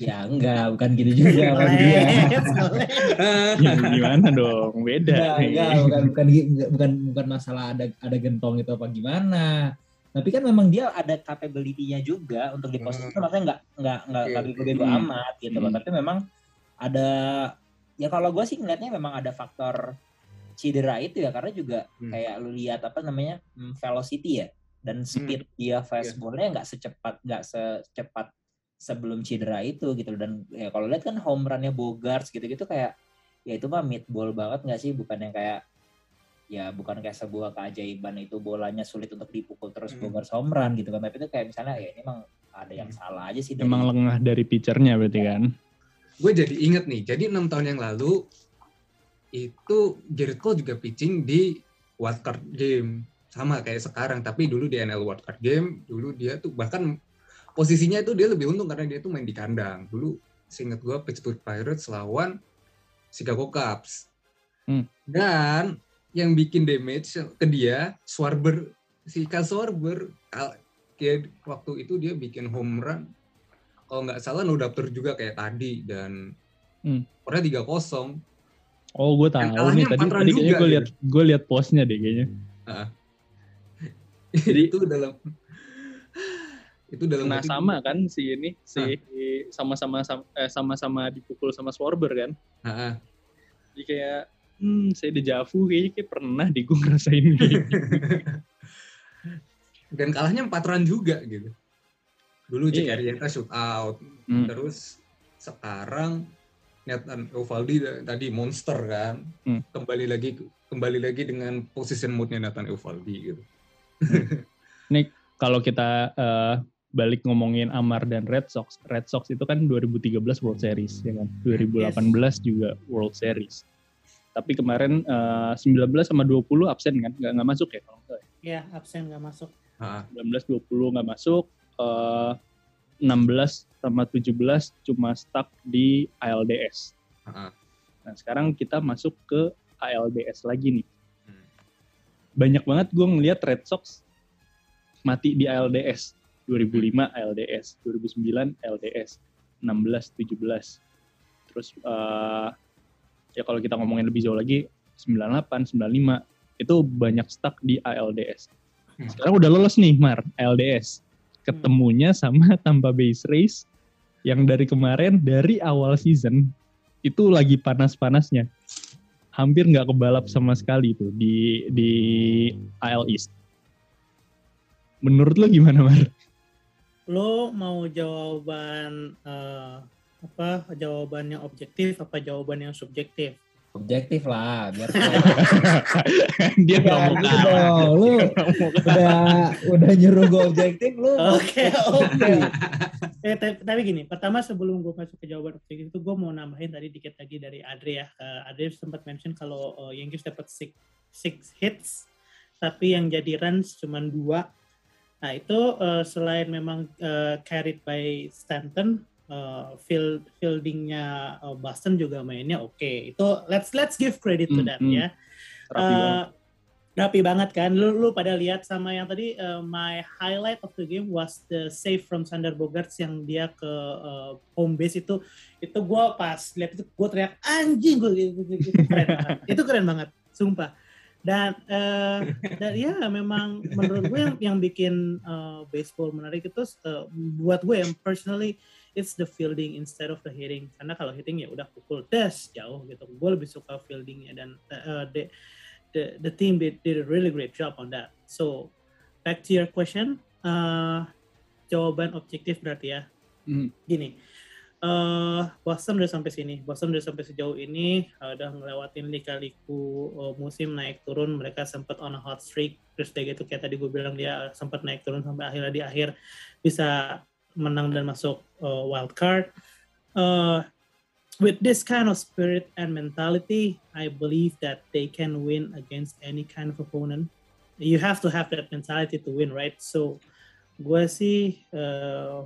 ya 0.00 0.24
enggak 0.24 0.72
bukan 0.72 0.90
gitu 0.98 1.10
juga 1.20 1.52
kan. 1.52 1.68
Ya, 3.60 3.72
gimana 3.76 4.26
dong? 4.32 4.82
Beda. 4.82 5.36
enggak, 5.36 5.36
enggak, 5.46 5.70
bukan 5.84 6.02
bukan 6.10 6.26
bukan 6.74 6.90
bukan 7.12 7.26
masalah 7.28 7.76
ada 7.76 7.86
ada 8.00 8.16
gentong 8.18 8.62
itu 8.64 8.70
apa 8.72 8.86
gimana 8.88 9.76
tapi 10.12 10.28
kan 10.28 10.44
memang 10.44 10.68
dia 10.68 10.92
ada 10.92 11.16
capability-nya 11.16 12.04
juga 12.04 12.52
untuk 12.52 12.68
di 12.68 12.78
posisi 12.78 13.08
itu 13.08 13.16
makanya 13.16 13.42
enggak 13.42 13.60
enggak 13.80 14.00
enggak 14.06 14.22
Oke, 14.22 14.28
enggak 14.28 14.42
oke. 14.44 14.48
bego-bego 14.52 14.84
Hmm. 14.84 14.96
amat 15.00 15.34
gitu 15.40 15.58
loh 15.58 15.70
Hmm. 15.72 15.76
tapi 15.80 15.88
memang 15.90 16.18
ada 16.76 17.08
ya 17.96 18.08
kalau 18.12 18.28
gue 18.32 18.44
sih 18.44 18.58
ngeliatnya 18.60 18.90
memang 18.92 19.12
ada 19.16 19.32
faktor 19.32 19.96
cedera 20.52 21.00
itu 21.00 21.24
ya 21.24 21.32
karena 21.32 21.50
juga 21.56 21.78
Hmm. 21.96 22.12
kayak 22.12 22.34
lu 22.44 22.50
lihat 22.52 22.80
apa 22.84 23.00
namanya 23.00 23.40
hmm, 23.56 23.72
velocity 23.80 24.44
ya 24.44 24.48
dan 24.84 25.06
speed 25.06 25.48
dia 25.56 25.80
fastballnya 25.80 26.60
nggak 26.60 26.66
secepat 26.68 27.14
nggak 27.24 27.42
secepat 27.46 28.26
sebelum 28.76 29.22
cedera 29.22 29.62
itu 29.62 29.94
gitu 29.94 30.10
loh. 30.12 30.20
dan 30.20 30.32
ya 30.50 30.68
kalau 30.74 30.90
lihat 30.90 31.06
kan 31.06 31.16
home 31.22 31.46
runnya 31.46 31.70
Bogarts 31.70 32.34
gitu-gitu 32.34 32.66
kayak 32.66 32.98
ya 33.46 33.54
itu 33.56 33.66
mah 33.70 33.80
mid 33.86 34.04
ball 34.10 34.34
banget 34.34 34.66
nggak 34.66 34.80
sih 34.82 34.90
bukan 34.92 35.18
yang 35.22 35.32
kayak 35.34 35.62
ya 36.52 36.68
bukan 36.68 37.00
kayak 37.00 37.16
sebuah 37.16 37.56
keajaiban 37.56 38.20
itu 38.20 38.36
bolanya 38.36 38.84
sulit 38.84 39.08
untuk 39.08 39.32
dipukul 39.32 39.72
terus 39.72 39.96
Hmm. 39.96 40.04
Bogarts 40.04 40.28
home 40.36 40.52
run 40.52 40.76
gitu 40.76 40.92
kan 40.92 41.00
tapi 41.00 41.16
itu 41.16 41.28
kayak 41.32 41.48
misalnya 41.48 41.80
ya 41.80 41.88
ini 41.96 42.00
emang 42.04 42.28
ada 42.52 42.72
yang 42.76 42.92
salah 42.92 43.32
aja 43.32 43.40
sih. 43.40 43.56
Emang 43.56 43.88
lengah 43.88 44.20
dari 44.20 44.44
pitchernya 44.44 45.00
berarti 45.00 45.20
kan? 45.24 45.42
Gue 46.20 46.36
jadi 46.36 46.52
inget 46.52 46.84
nih, 46.84 47.00
jadi 47.08 47.32
enam 47.32 47.48
tahun 47.48 47.72
yang 47.72 47.80
lalu 47.80 48.28
itu 49.32 49.78
Garrett 50.12 50.36
Cole 50.36 50.60
juga 50.60 50.76
pitching 50.76 51.24
di 51.24 51.56
wildcard 51.96 52.44
game 52.52 53.08
sama 53.32 53.64
kayak 53.64 53.80
sekarang 53.80 54.20
tapi 54.20 54.44
dulu 54.44 54.68
di 54.68 54.76
NL 54.76 55.00
wildcard 55.00 55.40
game 55.40 55.80
dulu 55.88 56.12
dia 56.12 56.36
tuh 56.36 56.52
bahkan 56.52 57.00
posisinya 57.56 58.04
itu 58.04 58.12
dia 58.12 58.28
lebih 58.28 58.52
untung 58.52 58.68
karena 58.68 58.84
dia 58.84 59.00
tuh 59.00 59.08
main 59.08 59.24
di 59.24 59.32
kandang 59.32 59.88
dulu 59.88 60.20
seingat 60.44 60.84
gue 60.84 60.92
Pittsburgh 61.00 61.40
Pirates 61.40 61.88
lawan 61.88 62.36
Chicago 63.08 63.48
Cubs 63.48 64.12
Hmm. 64.62 64.86
dan 65.02 65.74
yang 66.12 66.32
bikin 66.32 66.62
damage 66.62 67.08
ke 67.34 67.46
dia 67.46 67.96
Schwarber 68.02 68.68
si 69.02 69.24
Kyle 69.24 69.42
Schwarber 69.42 69.98
kal- 70.28 70.60
kayak 70.94 71.32
waktu 71.42 71.82
itu 71.82 71.96
dia 71.96 72.12
bikin 72.12 72.46
home 72.46 72.78
run 72.78 73.08
kalau 73.84 74.04
nggak 74.04 74.20
salah 74.20 74.40
no 74.40 74.54
daftar 74.54 74.88
juga 74.88 75.12
kayak 75.12 75.34
tadi 75.34 75.82
dan 75.82 76.36
Hmm. 76.80 77.06
Korea 77.22 77.38
3-0 77.38 78.18
Oh, 78.92 79.14
gue 79.14 79.30
tahu 79.30 79.40
nih 79.72 79.86
tadi 79.86 80.02
tadi 80.02 80.10
kayaknya 80.10 80.34
juga, 80.34 80.42
gue 80.52 80.58
gitu. 80.58 80.64
liat 80.68 80.86
gue 81.00 81.22
liat 81.24 81.42
postnya 81.46 81.82
deh 81.82 81.94
kayaknya. 81.96 82.26
Jadi- 84.34 84.66
itu 84.66 84.78
dalam 84.82 85.12
itu 86.88 87.04
dalam 87.06 87.24
Nah 87.24 87.40
sama 87.40 87.80
kan 87.80 88.04
si 88.04 88.28
ini 88.28 88.52
si 88.60 89.00
sama-sama 89.48 90.02
sam- 90.02 90.28
eh, 90.34 90.50
sama-sama 90.50 91.08
dipukul 91.08 91.48
sama 91.48 91.70
Swarber 91.70 92.12
kan. 92.12 92.30
Ha-ha. 92.64 93.00
Jadi 93.72 93.82
kayak 93.86 94.22
hmm 94.60 94.92
saya 94.92 95.10
dejavu 95.14 95.68
kayaknya 95.68 95.90
kayak 95.96 96.08
pernah 96.08 96.46
deh 96.50 96.64
gue 96.64 96.76
ngerasain 96.76 97.24
gitu. 97.24 97.46
dan 99.98 100.08
kalahnya 100.08 100.48
empat 100.48 100.64
run 100.64 100.84
juga 100.84 101.20
gitu 101.24 101.52
dulu 102.48 102.68
Iya. 102.68 102.74
Jack 102.76 102.88
Arrieta 102.98 103.26
shoot 103.28 103.48
out 103.52 104.00
Hmm. 104.28 104.46
terus 104.46 105.02
sekarang 105.36 106.30
Nathan 106.86 107.28
Eovaldi 107.34 107.82
da- 107.82 108.02
tadi 108.14 108.30
monster 108.30 108.78
kan 108.86 109.26
Hmm. 109.44 109.62
kembali 109.70 110.06
lagi 110.08 110.38
kembali 110.70 110.98
lagi 111.02 111.22
dengan 111.28 111.66
position 111.70 112.16
moodnya 112.16 112.40
Nathan 112.40 112.68
Eovaldi 112.68 113.16
gitu 113.32 113.42
Kalau 115.42 115.58
kita 115.58 116.14
eh, 116.14 116.54
balik 116.94 117.26
ngomongin 117.26 117.74
Amar 117.74 118.06
dan 118.06 118.30
Red 118.30 118.46
Sox, 118.46 118.78
Red 118.86 119.10
Sox 119.10 119.26
itu 119.26 119.42
kan 119.42 119.66
2013 119.66 120.38
World 120.38 120.62
Series 120.62 121.02
ya 121.02 121.18
kan, 121.18 121.26
2018 121.42 122.38
juga 122.38 122.78
World 122.86 123.18
Series. 123.18 123.66
Tapi 124.32 124.52
kemarin 124.56 125.04
eh, 125.04 125.52
19 125.56 125.92
sama 126.08 126.24
20 126.24 126.72
absen 126.72 126.94
kan, 127.00 127.12
nggak 127.16 127.32
nggak 127.36 127.48
masuk 127.48 127.68
ya 127.72 127.80
kalau 127.84 127.96
nggak 128.00 128.08
salah 128.08 128.20
ya. 128.20 128.28
Ya, 128.42 128.60
absen 128.72 129.02
nggak 129.12 129.22
masuk. 129.22 129.50
Ha, 129.82 130.06
19 130.14 130.62
20 130.68 130.94
nggak 130.96 131.08
masuk 131.08 131.44
eh, 131.78 132.32
16 133.02 133.66
sama 133.82 134.02
17 134.06 134.86
cuma 134.86 135.10
stuck 135.18 135.50
di 135.66 136.06
ALDS. 136.22 136.94
ha, 137.26 137.50
Nah, 138.02 138.14
sekarang 138.18 138.50
kita 138.54 138.82
masuk 138.82 139.14
ke 139.30 139.50
ALDS 139.78 140.42
lagi 140.46 140.82
nih. 140.82 140.86
Hmm. 141.26 141.46
Banyak 142.34 142.62
banget 142.66 142.88
gue 142.90 143.06
ngeliat 143.06 143.38
Red 143.42 143.62
Sox 143.66 144.02
mati 145.06 145.34
di 145.34 145.46
ALDS. 145.46 146.18
2005 146.50 147.14
ALDS, 147.14 147.78
2009 147.86 148.58
ALDS, 148.66 149.22
16 149.62 150.18
17. 150.18 150.82
Terus 151.50 151.68
eh, 151.78 152.48
ya 153.32 153.42
kalau 153.44 153.58
kita 153.60 153.76
ngomongin 153.76 154.08
lebih 154.08 154.24
jauh 154.24 154.36
lagi 154.36 154.68
98 155.00 155.74
95 155.74 156.60
itu 156.60 156.74
banyak 156.84 157.26
stuck 157.26 157.58
di 157.64 157.80
ALDS. 157.82 158.52
Hmm. 159.00 159.08
Sekarang 159.10 159.34
udah 159.42 159.50
lolos 159.50 159.80
nih 159.80 159.96
Mar 159.98 160.22
ALDS. 160.38 161.02
Ketemunya 161.42 162.14
sama 162.14 162.54
Tampa 162.64 162.94
Bay 162.94 163.16
Rays 163.26 163.66
yang 164.22 164.46
dari 164.46 164.68
kemarin 164.68 165.18
dari 165.18 165.58
awal 165.58 165.98
season 165.98 166.54
itu 167.02 167.26
lagi 167.26 167.58
panas-panasnya. 167.58 168.46
Hampir 169.32 169.66
nggak 169.66 169.88
kebalap 169.90 170.28
sama 170.28 170.52
sekali 170.54 170.94
tuh 170.94 171.10
di 171.16 171.66
di 171.72 171.90
AL 172.84 173.08
East. 173.10 173.32
Menurut 175.02 175.34
lo 175.34 175.50
gimana 175.50 175.82
Mar? 175.82 176.00
Lo 177.10 177.50
mau 177.50 177.90
jawaban 177.90 179.18
eh, 179.26 179.76
apa? 180.22 180.64
Jawaban 180.78 181.34
yang 181.34 181.42
objektif 181.42 181.98
apa 181.98 182.22
jawaban 182.22 182.70
yang 182.70 182.74
subjektif? 182.74 183.34
Objektif 183.72 184.28
lah, 184.28 184.68
biar 184.68 184.92
Dia 186.68 186.76
nggak 186.84 186.92
Ya, 186.92 187.08
mau 187.08 187.14
gitu 187.16 187.36
kalah. 187.40 187.88
Lu 187.88 188.08
udah 188.84 189.16
udah 189.72 189.92
nyuruh 189.96 190.24
gue 190.28 190.42
objektif 190.52 190.92
lu. 191.00 191.08
Oke, 191.40 191.72
oke. 191.72 192.32
Eh, 193.24 193.36
tapi, 193.40 193.80
gini, 193.80 194.04
pertama 194.04 194.44
sebelum 194.44 194.84
gue 194.84 194.92
masuk 194.92 195.16
ke 195.16 195.24
jawaban 195.24 195.56
objektif 195.56 195.88
itu 195.88 195.98
gue 196.04 196.14
mau 196.20 196.28
nambahin 196.28 196.68
tadi 196.68 196.92
dikit 196.92 197.16
lagi 197.16 197.40
dari 197.40 197.64
Adri 197.64 197.96
ya. 197.96 198.12
Eh, 198.20 198.50
Adri 198.52 198.76
sempat 198.76 199.08
mention 199.08 199.32
kalau 199.32 199.72
eh, 199.88 200.04
Yankees 200.04 200.20
dapat 200.20 200.52
six, 200.52 200.76
six 201.08 201.56
hits, 201.56 202.04
tapi 202.60 202.92
yang 202.92 203.08
jadi 203.08 203.40
runs 203.40 203.80
cuma 203.80 204.04
dua. 204.04 204.52
Nah 205.24 205.32
itu 205.32 205.80
eh, 205.80 206.04
selain 206.04 206.52
memang 206.52 206.92
eh, 207.00 207.40
carried 207.40 207.80
by 207.88 208.28
Stanton, 208.28 209.00
eh, 209.32 209.64
field 209.88 210.28
fieldingnya 210.36 211.38
eh, 211.40 211.56
Boston 211.56 211.96
juga 211.96 212.20
mainnya 212.20 212.60
oke. 212.60 213.16
Itu 213.16 213.40
let's 213.48 213.72
let's 213.72 213.96
give 213.96 214.20
credit 214.20 214.52
to 214.52 214.60
Hmm, 214.60 214.68
them 214.68 214.82
hmm. 214.84 214.92
ya. 215.00 215.06
Rapi 215.72 215.94
banget. 215.96 216.12
Eh, 216.12 216.24
rapi 216.92 217.20
banget 217.24 217.50
kan. 217.56 217.70
Lu 217.72 217.96
lu 217.96 218.12
pada 218.12 218.36
lihat 218.36 218.68
sama 218.68 218.92
yang 218.92 219.08
tadi 219.08 219.32
uh, 219.40 219.64
my 219.64 220.04
highlight 220.20 220.60
of 220.60 220.76
the 220.76 220.84
game 220.84 221.08
was 221.08 221.40
the 221.48 221.72
save 221.72 222.04
from 222.04 222.28
Sander 222.28 222.52
Bogarts 222.52 223.00
yang 223.00 223.24
dia 223.24 223.48
ke 223.48 223.72
uh, 224.04 224.36
home 224.52 224.76
base 224.76 225.00
itu 225.00 225.24
itu 225.64 225.78
gua 225.80 226.12
pas 226.20 226.52
lihat 226.52 226.76
itu 226.76 226.84
gua 226.92 227.08
teriak 227.08 227.40
anjing 227.40 227.96
gue 227.96 228.12
itu, 228.12 228.40
itu, 228.44 228.76
itu 228.76 228.80
keren 228.84 229.08
banget. 229.08 229.38
itu 229.48 229.62
keren 229.64 229.84
banget 229.88 230.08
sumpah 230.36 230.70
dan 231.22 231.54
eh, 231.70 232.20
dan 232.58 232.72
ya 232.74 232.94
memang 233.06 233.62
menurut 233.78 234.10
gue 234.10 234.20
yang 234.20 234.36
yang 234.42 234.56
bikin 234.58 235.22
uh, 235.22 235.62
baseball 235.70 236.10
menarik 236.10 236.42
itu 236.42 236.62
uh, 236.82 237.06
buat 237.38 237.62
gue 237.62 237.78
yang 237.78 237.94
personally 238.02 238.58
it's 238.92 239.16
the 239.16 239.24
fielding 239.24 239.76
instead 239.76 240.12
of 240.12 240.20
the 240.24 240.32
hitting. 240.32 240.68
Karena 240.76 240.92
kalau 240.96 241.12
hitting 241.12 241.44
ya 241.44 241.48
udah 241.48 241.68
pukul 241.72 242.04
des 242.08 242.52
jauh 242.52 242.84
gitu. 242.88 243.04
Gue 243.16 243.30
lebih 243.32 243.48
suka 243.48 243.80
fieldingnya 243.84 244.32
dan 244.36 244.48
uh, 244.72 245.04
the, 245.10 245.28
the 245.96 246.16
the 246.20 246.32
team 246.32 246.60
did, 246.60 246.80
did 246.84 247.00
a 247.00 247.06
really 247.06 247.32
great 247.32 247.52
job 247.56 247.76
on 247.80 247.88
that. 247.92 248.12
So 248.28 248.70
back 249.24 249.44
to 249.48 249.50
your 249.56 249.68
question 249.68 250.20
uh, 250.44 251.08
jawaban 251.72 252.12
objektif 252.12 252.60
berarti 252.60 252.88
ya. 252.96 253.02
Hmm. 253.42 253.74
gini 253.90 254.14
eh 254.82 255.42
Boston 255.62 256.02
udah 256.02 256.10
sampai 256.10 256.34
sini. 256.34 256.58
Boston 256.58 256.90
udah 256.90 257.02
sampai 257.02 257.22
sejauh 257.22 257.54
ini 257.54 258.10
uh, 258.18 258.34
udah 258.34 258.50
ngelewatin 258.50 259.14
lika-liku 259.14 260.10
uh, 260.10 260.34
musim 260.34 260.74
naik 260.74 261.06
turun. 261.06 261.38
Mereka 261.38 261.62
sempat 261.62 262.02
on 262.02 262.18
a 262.18 262.20
hot 262.20 262.42
streak. 262.42 262.82
Terus 262.98 263.14
kayak 263.14 263.38
gitu 263.38 263.46
kayak 263.46 263.62
tadi 263.62 263.78
gue 263.78 263.86
bilang 263.86 264.18
dia 264.18 264.50
sempat 264.58 264.82
naik 264.82 265.06
turun 265.06 265.22
sampai 265.22 265.54
akhirnya 265.54 265.70
di 265.70 265.82
akhir 265.86 266.18
bisa 266.66 267.22
menang 267.54 267.92
dan 267.92 268.08
masuk 268.08 268.40
uh, 268.60 268.84
wild 268.88 269.12
card. 269.16 269.50
Uh, 270.12 270.64
with 271.40 271.56
this 271.64 271.80
kind 271.80 272.06
of 272.06 272.20
spirit 272.20 272.68
and 272.76 272.92
mentality 272.92 273.80
I 273.96 274.12
believe 274.12 274.54
that 274.60 274.84
they 274.92 275.08
can 275.08 275.42
win 275.42 275.72
against 275.72 276.20
any 276.20 276.44
kind 276.44 276.68
of 276.68 276.76
opponent. 276.78 277.32
You 277.80 277.98
have 277.98 278.20
to 278.22 278.30
have 278.30 278.52
that 278.52 278.68
mentality 278.68 279.16
to 279.18 279.30
win 279.32 279.50
right? 279.50 279.74
So 279.80 280.20
gue 280.76 281.08
sih 281.08 281.64
uh, 281.72 282.44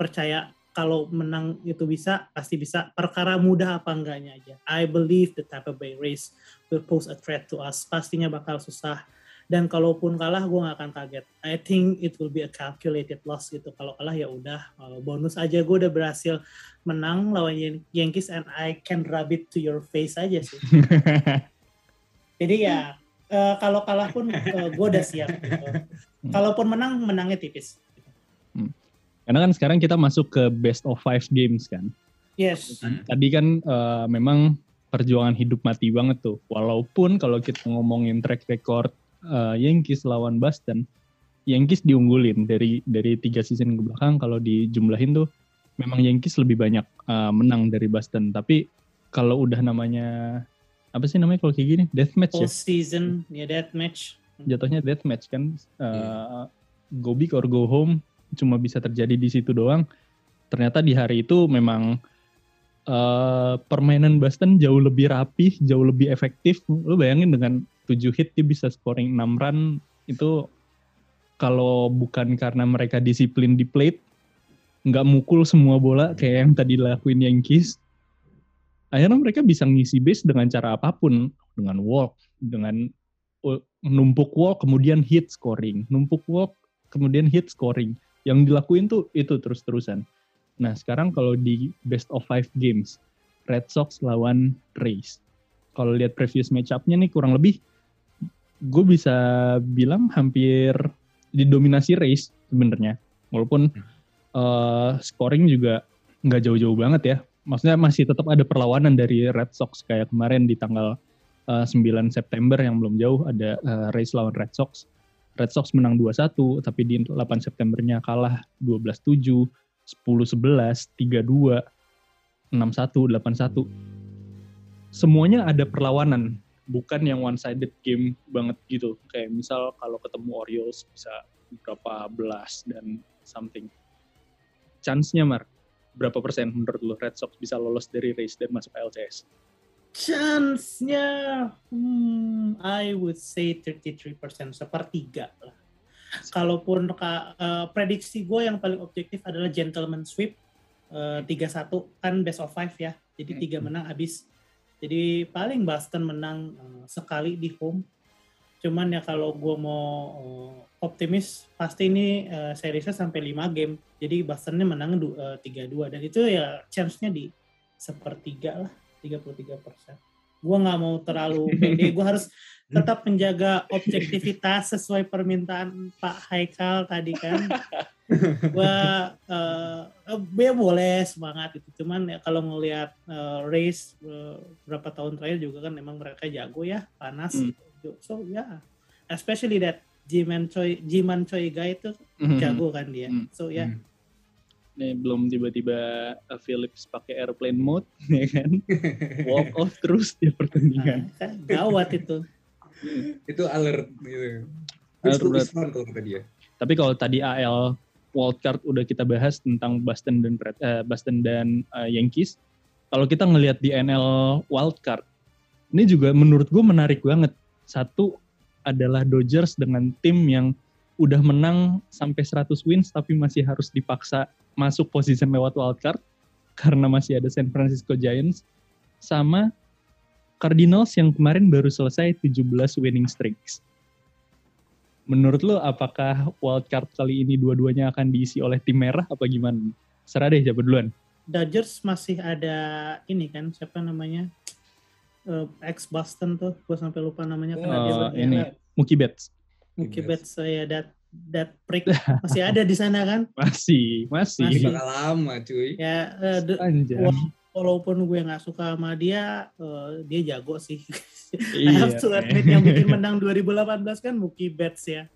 percaya 0.00 0.50
kalau 0.72 1.04
menang 1.12 1.60
itu 1.68 1.84
bisa 1.84 2.32
pasti 2.32 2.56
bisa. 2.56 2.88
Perkara 2.96 3.36
mudah 3.36 3.76
apa 3.76 3.92
enggaknya 3.92 4.40
aja. 4.40 4.54
I 4.64 4.88
believe 4.88 5.36
the 5.36 5.44
Tampa 5.44 5.76
Bay 5.76 6.00
Rays 6.00 6.32
will 6.72 6.80
pose 6.80 7.12
a 7.12 7.16
threat 7.16 7.44
to 7.52 7.60
us. 7.60 7.84
Pastinya 7.84 8.32
bakal 8.32 8.56
susah 8.56 9.04
dan 9.50 9.70
kalaupun 9.70 10.18
kalah 10.18 10.44
gue 10.44 10.60
nggak 10.60 10.76
akan 10.78 10.90
kaget. 10.92 11.24
I 11.42 11.58
think 11.58 12.02
it 12.02 12.18
will 12.18 12.30
be 12.30 12.42
a 12.42 12.50
calculated 12.50 13.22
loss 13.26 13.50
gitu. 13.50 13.70
Kalau 13.74 13.94
kalah 13.96 14.14
ya 14.14 14.26
udah. 14.30 14.60
Uh, 14.78 14.98
bonus 15.02 15.38
aja 15.38 15.62
gue 15.62 15.76
udah 15.82 15.90
berhasil 15.90 16.42
menang 16.82 17.30
lawan 17.30 17.54
Yan- 17.54 17.84
Yankees 17.90 18.30
and 18.30 18.46
I 18.52 18.82
can 18.82 19.06
rub 19.06 19.30
it 19.30 19.50
to 19.54 19.58
your 19.58 19.82
face 19.82 20.18
aja 20.18 20.42
sih. 20.42 20.60
Jadi 22.42 22.56
ya 22.66 22.98
uh, 23.30 23.54
kalau 23.62 23.86
kalah 23.86 24.10
pun 24.10 24.30
uh, 24.30 24.68
gue 24.70 24.86
udah 24.86 25.04
siap 25.04 25.30
gitu. 25.40 25.66
kalaupun 26.30 26.66
menang 26.70 26.98
menangnya 27.02 27.38
tipis. 27.38 27.78
Karena 29.22 29.48
kan 29.48 29.52
sekarang 29.54 29.78
kita 29.78 29.94
masuk 29.94 30.34
ke 30.34 30.50
best 30.50 30.82
of 30.82 30.98
five 30.98 31.22
games 31.30 31.70
kan. 31.70 31.90
yes. 32.34 32.82
Tadi 32.82 33.26
kan 33.30 33.62
eh, 33.62 34.04
memang 34.10 34.58
perjuangan 34.90 35.32
hidup 35.38 35.62
mati 35.62 35.94
banget 35.94 36.20
tuh. 36.20 36.42
Walaupun 36.50 37.16
kalau 37.22 37.38
kita 37.38 37.64
ngomongin 37.70 38.20
track 38.20 38.44
record 38.50 38.90
eh, 39.26 39.54
Yankees 39.62 40.02
lawan 40.02 40.42
Boston, 40.42 40.86
Yankees 41.46 41.82
diunggulin 41.82 42.46
dari 42.46 42.82
dari 42.86 43.18
tiga 43.18 43.42
season 43.42 43.78
ke 43.78 43.82
belakang. 43.82 44.18
Kalau 44.18 44.38
dijumlahin 44.42 45.14
tuh 45.14 45.26
memang 45.78 46.02
Yankees 46.02 46.38
lebih 46.38 46.58
banyak 46.58 46.84
eh, 46.84 47.32
menang 47.34 47.70
dari 47.70 47.86
Boston. 47.86 48.30
Tapi 48.34 48.66
kalau 49.12 49.44
udah 49.44 49.60
namanya 49.60 50.40
apa 50.92 51.04
sih 51.08 51.16
namanya 51.16 51.40
kalau 51.40 51.56
kayak 51.56 51.68
gini 51.68 51.84
death 51.96 52.12
match 52.20 52.36
ya? 52.36 52.48
season 52.48 53.24
ya 53.32 53.48
that 53.48 53.72
match 53.72 54.20
Jatuhnya 54.42 54.82
death 54.82 55.04
match 55.06 55.30
kan. 55.30 55.54
eh, 55.78 56.44
Go 57.00 57.16
big 57.16 57.32
or 57.32 57.46
go 57.48 57.64
home. 57.64 58.02
cuma 58.32 58.56
bisa 58.56 58.80
terjadi 58.80 59.12
di 59.12 59.28
situ 59.28 59.52
doang. 59.52 59.84
Ternyata 60.48 60.80
di 60.80 60.96
hari 60.96 61.20
itu 61.20 61.44
memang 61.48 62.00
uh, 62.88 63.60
permainan 63.68 64.16
Boston 64.16 64.56
jauh 64.56 64.80
lebih 64.80 65.12
rapih, 65.12 65.60
jauh 65.60 65.84
lebih 65.84 66.08
efektif. 66.08 66.64
Lu 66.64 66.96
bayangin 66.96 67.28
dengan 67.28 67.60
7 67.90 68.14
hit 68.14 68.34
dia 68.34 68.44
bisa 68.46 68.70
scoring 68.70 69.14
6 69.14 69.42
run 69.42 69.58
itu 70.06 70.46
kalau 71.42 71.90
bukan 71.90 72.38
karena 72.38 72.62
mereka 72.62 73.02
disiplin 73.02 73.58
di 73.58 73.66
plate, 73.66 73.98
nggak 74.86 75.02
mukul 75.02 75.42
semua 75.42 75.82
bola 75.82 76.14
kayak 76.14 76.36
yang 76.38 76.52
tadi 76.54 76.78
lakuin 76.78 77.18
Yankees, 77.18 77.82
akhirnya 78.94 79.18
mereka 79.18 79.42
bisa 79.42 79.66
ngisi 79.66 79.98
base 79.98 80.22
dengan 80.22 80.46
cara 80.46 80.78
apa 80.78 80.94
pun, 80.94 81.34
dengan 81.58 81.82
walk, 81.82 82.14
dengan 82.38 82.86
numpuk 83.82 84.30
walk 84.38 84.62
kemudian 84.62 85.02
hit 85.02 85.34
scoring, 85.34 85.82
numpuk 85.90 86.22
walk 86.30 86.54
kemudian 86.94 87.26
hit 87.26 87.50
scoring. 87.50 87.98
Yang 88.22 88.54
dilakuin 88.54 88.86
tuh 88.86 89.10
itu 89.18 89.34
terus-terusan. 89.42 90.06
Nah 90.62 90.78
sekarang 90.78 91.10
kalau 91.10 91.34
di 91.34 91.74
best 91.90 92.06
of 92.14 92.22
five 92.30 92.46
games, 92.54 93.02
Red 93.50 93.66
Sox 93.66 93.98
lawan 93.98 94.54
Rays. 94.78 95.18
Kalau 95.74 95.98
lihat 95.98 96.14
previous 96.14 96.54
match-up-nya 96.54 96.94
nih 97.02 97.10
kurang 97.10 97.34
lebih, 97.34 97.58
gue 98.62 98.84
bisa 98.86 99.16
bilang 99.74 100.06
hampir 100.14 100.70
didominasi 101.34 101.98
Rays 101.98 102.30
sebenarnya. 102.52 102.94
Walaupun 103.34 103.72
uh, 104.36 105.00
scoring 105.00 105.48
juga 105.48 105.82
nggak 106.22 106.42
jauh-jauh 106.46 106.76
banget 106.78 107.02
ya. 107.02 107.16
Maksudnya 107.42 107.74
masih 107.74 108.06
tetap 108.06 108.30
ada 108.30 108.46
perlawanan 108.46 108.94
dari 108.94 109.26
Red 109.26 109.50
Sox 109.50 109.82
kayak 109.82 110.14
kemarin 110.14 110.46
di 110.46 110.54
tanggal 110.54 110.94
uh, 111.50 111.66
eh, 111.66 111.66
9 111.66 112.14
September 112.14 112.54
yang 112.54 112.78
belum 112.78 113.02
jauh 113.02 113.26
ada 113.26 113.58
uh, 113.66 113.90
race 113.98 114.14
lawan 114.14 114.30
Red 114.38 114.54
Sox. 114.54 114.86
Red 115.40 115.50
Sox 115.50 115.74
menang 115.74 115.98
2-1 115.98 116.62
tapi 116.62 116.86
di 116.86 117.02
8 117.02 117.18
Septembernya 117.42 117.98
kalah 118.04 118.46
12-7, 118.62 119.48
10-11, 120.06 120.94
3-2, 120.94 121.58
6-1, 122.54 122.54
8-1. 122.54 123.66
Semuanya 124.92 125.48
ada 125.48 125.64
perlawanan, 125.64 126.36
bukan 126.72 127.04
yang 127.04 127.20
one 127.20 127.36
sided 127.36 127.70
game 127.84 128.16
banget 128.32 128.56
gitu. 128.72 128.96
Kayak 129.12 129.36
misal 129.36 129.76
kalau 129.76 130.00
ketemu 130.00 130.30
Orioles 130.32 130.88
bisa 130.88 131.12
berapa 131.60 132.08
belas 132.08 132.64
dan 132.64 133.04
something. 133.22 133.68
Chance-nya 134.82 135.22
Mar, 135.22 135.46
berapa 135.94 136.18
persen 136.18 136.50
menurut 136.50 136.80
lo 136.82 136.94
Red 136.98 137.14
Sox 137.14 137.36
bisa 137.38 137.60
lolos 137.60 137.86
dari 137.86 138.16
race 138.16 138.34
dan 138.40 138.50
masuk 138.50 138.72
LCS? 138.74 139.28
Chance-nya, 139.92 141.06
hmm, 141.68 142.58
I 142.64 142.96
would 142.96 143.20
say 143.20 143.60
33%, 143.60 144.16
sepertiga 144.56 145.28
lah. 145.44 145.52
Kalaupun 146.32 146.92
uh, 146.92 147.68
prediksi 147.72 148.24
gue 148.24 148.48
yang 148.48 148.56
paling 148.56 148.80
objektif 148.80 149.20
adalah 149.24 149.52
gentleman 149.52 150.04
sweep, 150.08 150.40
uh, 150.92 151.20
3-1, 151.24 151.68
kan 152.00 152.14
best 152.24 152.40
of 152.40 152.52
five 152.52 152.72
ya, 152.80 152.96
jadi 153.16 153.32
tiga 153.36 153.58
hmm. 153.60 153.68
menang 153.68 153.84
habis. 153.84 154.31
Jadi 154.82 155.30
paling 155.30 155.62
Boston 155.62 156.02
menang 156.10 156.58
uh, 156.58 156.84
sekali 156.90 157.38
di 157.38 157.54
home. 157.54 157.86
Cuman 158.58 158.90
ya 158.90 158.98
kalau 158.98 159.30
gue 159.30 159.54
mau 159.54 159.86
uh, 160.18 160.52
optimis, 160.82 161.46
pasti 161.54 161.86
ini 161.86 162.26
uh, 162.26 162.50
seriesnya 162.58 162.90
sampai 162.90 163.30
5 163.30 163.54
game. 163.54 163.78
Jadi 164.02 164.26
Bostonnya 164.26 164.66
menang 164.66 164.98
uh, 164.98 165.38
3-2, 165.38 165.94
dan 165.94 166.00
itu 166.02 166.20
ya 166.26 166.66
chance-nya 166.66 167.14
di 167.14 167.30
sepertiga 167.78 168.66
lah 168.66 168.72
33 169.06 169.62
persen. 169.62 169.94
Gue 170.42 170.56
nggak 170.58 170.78
mau 170.78 170.98
terlalu 171.00 171.48
pede, 171.60 171.94
gue 171.94 172.04
harus 172.04 172.26
tetap 172.72 173.04
menjaga 173.04 173.68
objektivitas 173.68 174.72
sesuai 174.74 175.06
permintaan 175.06 175.92
Pak 176.00 176.16
Haikal 176.32 176.88
tadi 176.88 177.14
kan. 177.14 177.46
gue 178.56 178.74
uh, 179.32 179.80
ya 180.36 180.52
boleh 180.52 181.00
semangat 181.08 181.56
itu, 181.56 181.68
cuman 181.80 182.04
ya 182.12 182.18
kalau 182.20 182.44
ngelihat 182.44 182.92
uh, 183.08 183.46
race 183.48 183.96
uh, 184.04 184.36
berapa 184.68 184.92
tahun 184.92 185.16
terakhir 185.16 185.38
juga 185.40 185.68
kan 185.68 185.72
memang 185.72 185.96
mereka 185.96 186.28
jago 186.28 186.60
ya, 186.66 186.84
panas. 187.00 187.32
Gitu. 187.38 187.96
So 188.04 188.20
ya, 188.26 188.44
yeah. 188.44 188.50
especially 189.08 189.56
that 189.62 189.80
Jiman 190.04 190.50
Choi 190.50 190.82
Jiman 190.82 191.24
Choi 191.24 191.48
guy 191.48 191.78
itu 191.78 191.94
hmm. 192.20 192.36
jago 192.36 192.68
kan 192.74 192.90
dia. 192.90 193.08
Hmm. 193.08 193.30
So 193.32 193.48
ya. 193.48 193.68
Yeah. 193.68 193.70
Hmm 193.78 193.91
nih 194.82 194.98
belum 194.98 195.30
tiba-tiba 195.30 195.78
uh, 196.18 196.40
Philips 196.42 196.90
pakai 196.90 197.22
airplane 197.22 197.54
mode 197.54 197.86
ya 198.10 198.26
kan? 198.26 198.58
Walk 199.30 199.54
off 199.62 199.78
terus 199.78 200.18
di 200.18 200.34
pertandingan. 200.34 201.14
Nah, 201.22 201.32
gawat 201.46 201.94
itu. 201.94 202.26
Itu 203.30 203.46
alert 203.46 203.86
gitu. 204.02 204.42
Alert 205.06 205.54
kalau 205.54 205.86
kata 205.86 206.02
dia. 206.02 206.26
Tapi 206.58 206.72
kalau 206.74 206.98
tadi 206.98 207.22
AL 207.22 207.78
wildcard 208.12 208.60
udah 208.66 208.82
kita 208.82 209.06
bahas 209.06 209.38
tentang 209.38 209.78
Boston 209.80 210.20
dan 210.20 210.34
uh, 210.60 210.82
Boston 210.82 211.22
dan 211.22 211.62
uh, 211.72 211.86
Yankees. 211.86 212.36
Kalau 212.92 213.08
kita 213.08 213.24
ngelihat 213.24 213.62
di 213.62 213.72
NL 213.72 214.42
wildcard 214.52 215.06
ini 215.72 215.88
juga 215.88 216.12
menurut 216.12 216.52
gue 216.52 216.60
menarik 216.60 217.00
banget. 217.00 217.32
Satu 217.64 218.20
adalah 218.62 219.02
Dodgers 219.08 219.56
dengan 219.56 219.90
tim 220.04 220.28
yang 220.28 220.52
udah 221.02 221.18
menang 221.18 221.82
sampai 221.90 222.22
100 222.22 222.46
wins 222.62 222.94
tapi 222.94 223.18
masih 223.18 223.42
harus 223.42 223.74
dipaksa 223.74 224.30
masuk 224.54 224.86
posisi 224.86 225.26
lewat 225.26 225.58
wildcard 225.58 225.98
karena 226.54 226.86
masih 226.86 227.18
ada 227.18 227.26
San 227.26 227.50
Francisco 227.50 227.98
Giants 227.98 228.46
sama 229.02 229.50
Cardinals 230.38 230.94
yang 230.94 231.10
kemarin 231.10 231.50
baru 231.50 231.70
selesai 231.70 232.18
17 232.22 232.42
winning 232.78 233.06
streaks. 233.10 233.62
Menurut 235.06 235.42
lo 235.42 235.58
apakah 235.58 236.30
wildcard 236.38 236.86
kali 236.94 237.26
ini 237.26 237.34
dua-duanya 237.34 237.90
akan 237.90 238.14
diisi 238.14 238.38
oleh 238.38 238.62
tim 238.62 238.78
merah 238.78 239.06
apa 239.10 239.26
gimana? 239.26 239.58
Serah 240.06 240.30
deh 240.30 240.42
siapa 240.42 240.62
duluan. 240.62 240.94
Dodgers 241.26 241.82
masih 241.86 242.18
ada 242.18 242.58
ini 243.06 243.30
kan 243.30 243.54
siapa 243.54 243.78
namanya 243.78 244.26
uh, 245.26 245.46
ex 245.62 245.86
Boston 245.86 246.34
tuh 246.38 246.58
gue 246.66 246.76
sampai 246.78 246.98
lupa 246.98 247.22
namanya 247.22 247.58
oh, 247.58 247.62
dia 247.62 248.26
ini 248.26 248.38
Mookie 248.74 248.98
Betts. 248.98 249.30
Mookie 249.76 250.04
Betts 250.04 250.36
saya 250.36 250.68
dat 250.68 250.86
that 251.32 251.52
prick 251.68 251.84
masih 252.24 252.42
ada 252.44 252.64
di 252.64 252.76
sana 252.76 253.04
kan? 253.04 253.20
Masih, 253.36 254.08
masih. 254.08 254.48
masih. 254.48 254.64
Bakal 254.68 254.86
lama 254.88 255.34
cuy. 255.44 255.76
Ya, 255.76 256.16
uh, 256.16 257.12
walaupun 257.52 258.00
gue 258.08 258.18
nggak 258.24 258.42
suka 258.42 258.72
sama 258.72 258.96
dia, 258.96 259.52
uh, 259.60 260.00
dia 260.08 260.36
jago 260.36 260.56
sih. 260.56 260.84
I 261.56 261.72
have 261.76 261.96
to 262.00 262.12
admit 262.12 262.48
yang 262.48 262.64
bikin 262.64 262.88
menang 262.88 263.20
2018 263.20 264.04
kan 264.04 264.14
Mookie 264.16 264.52
Betts 264.52 264.88
ya. 264.88 265.08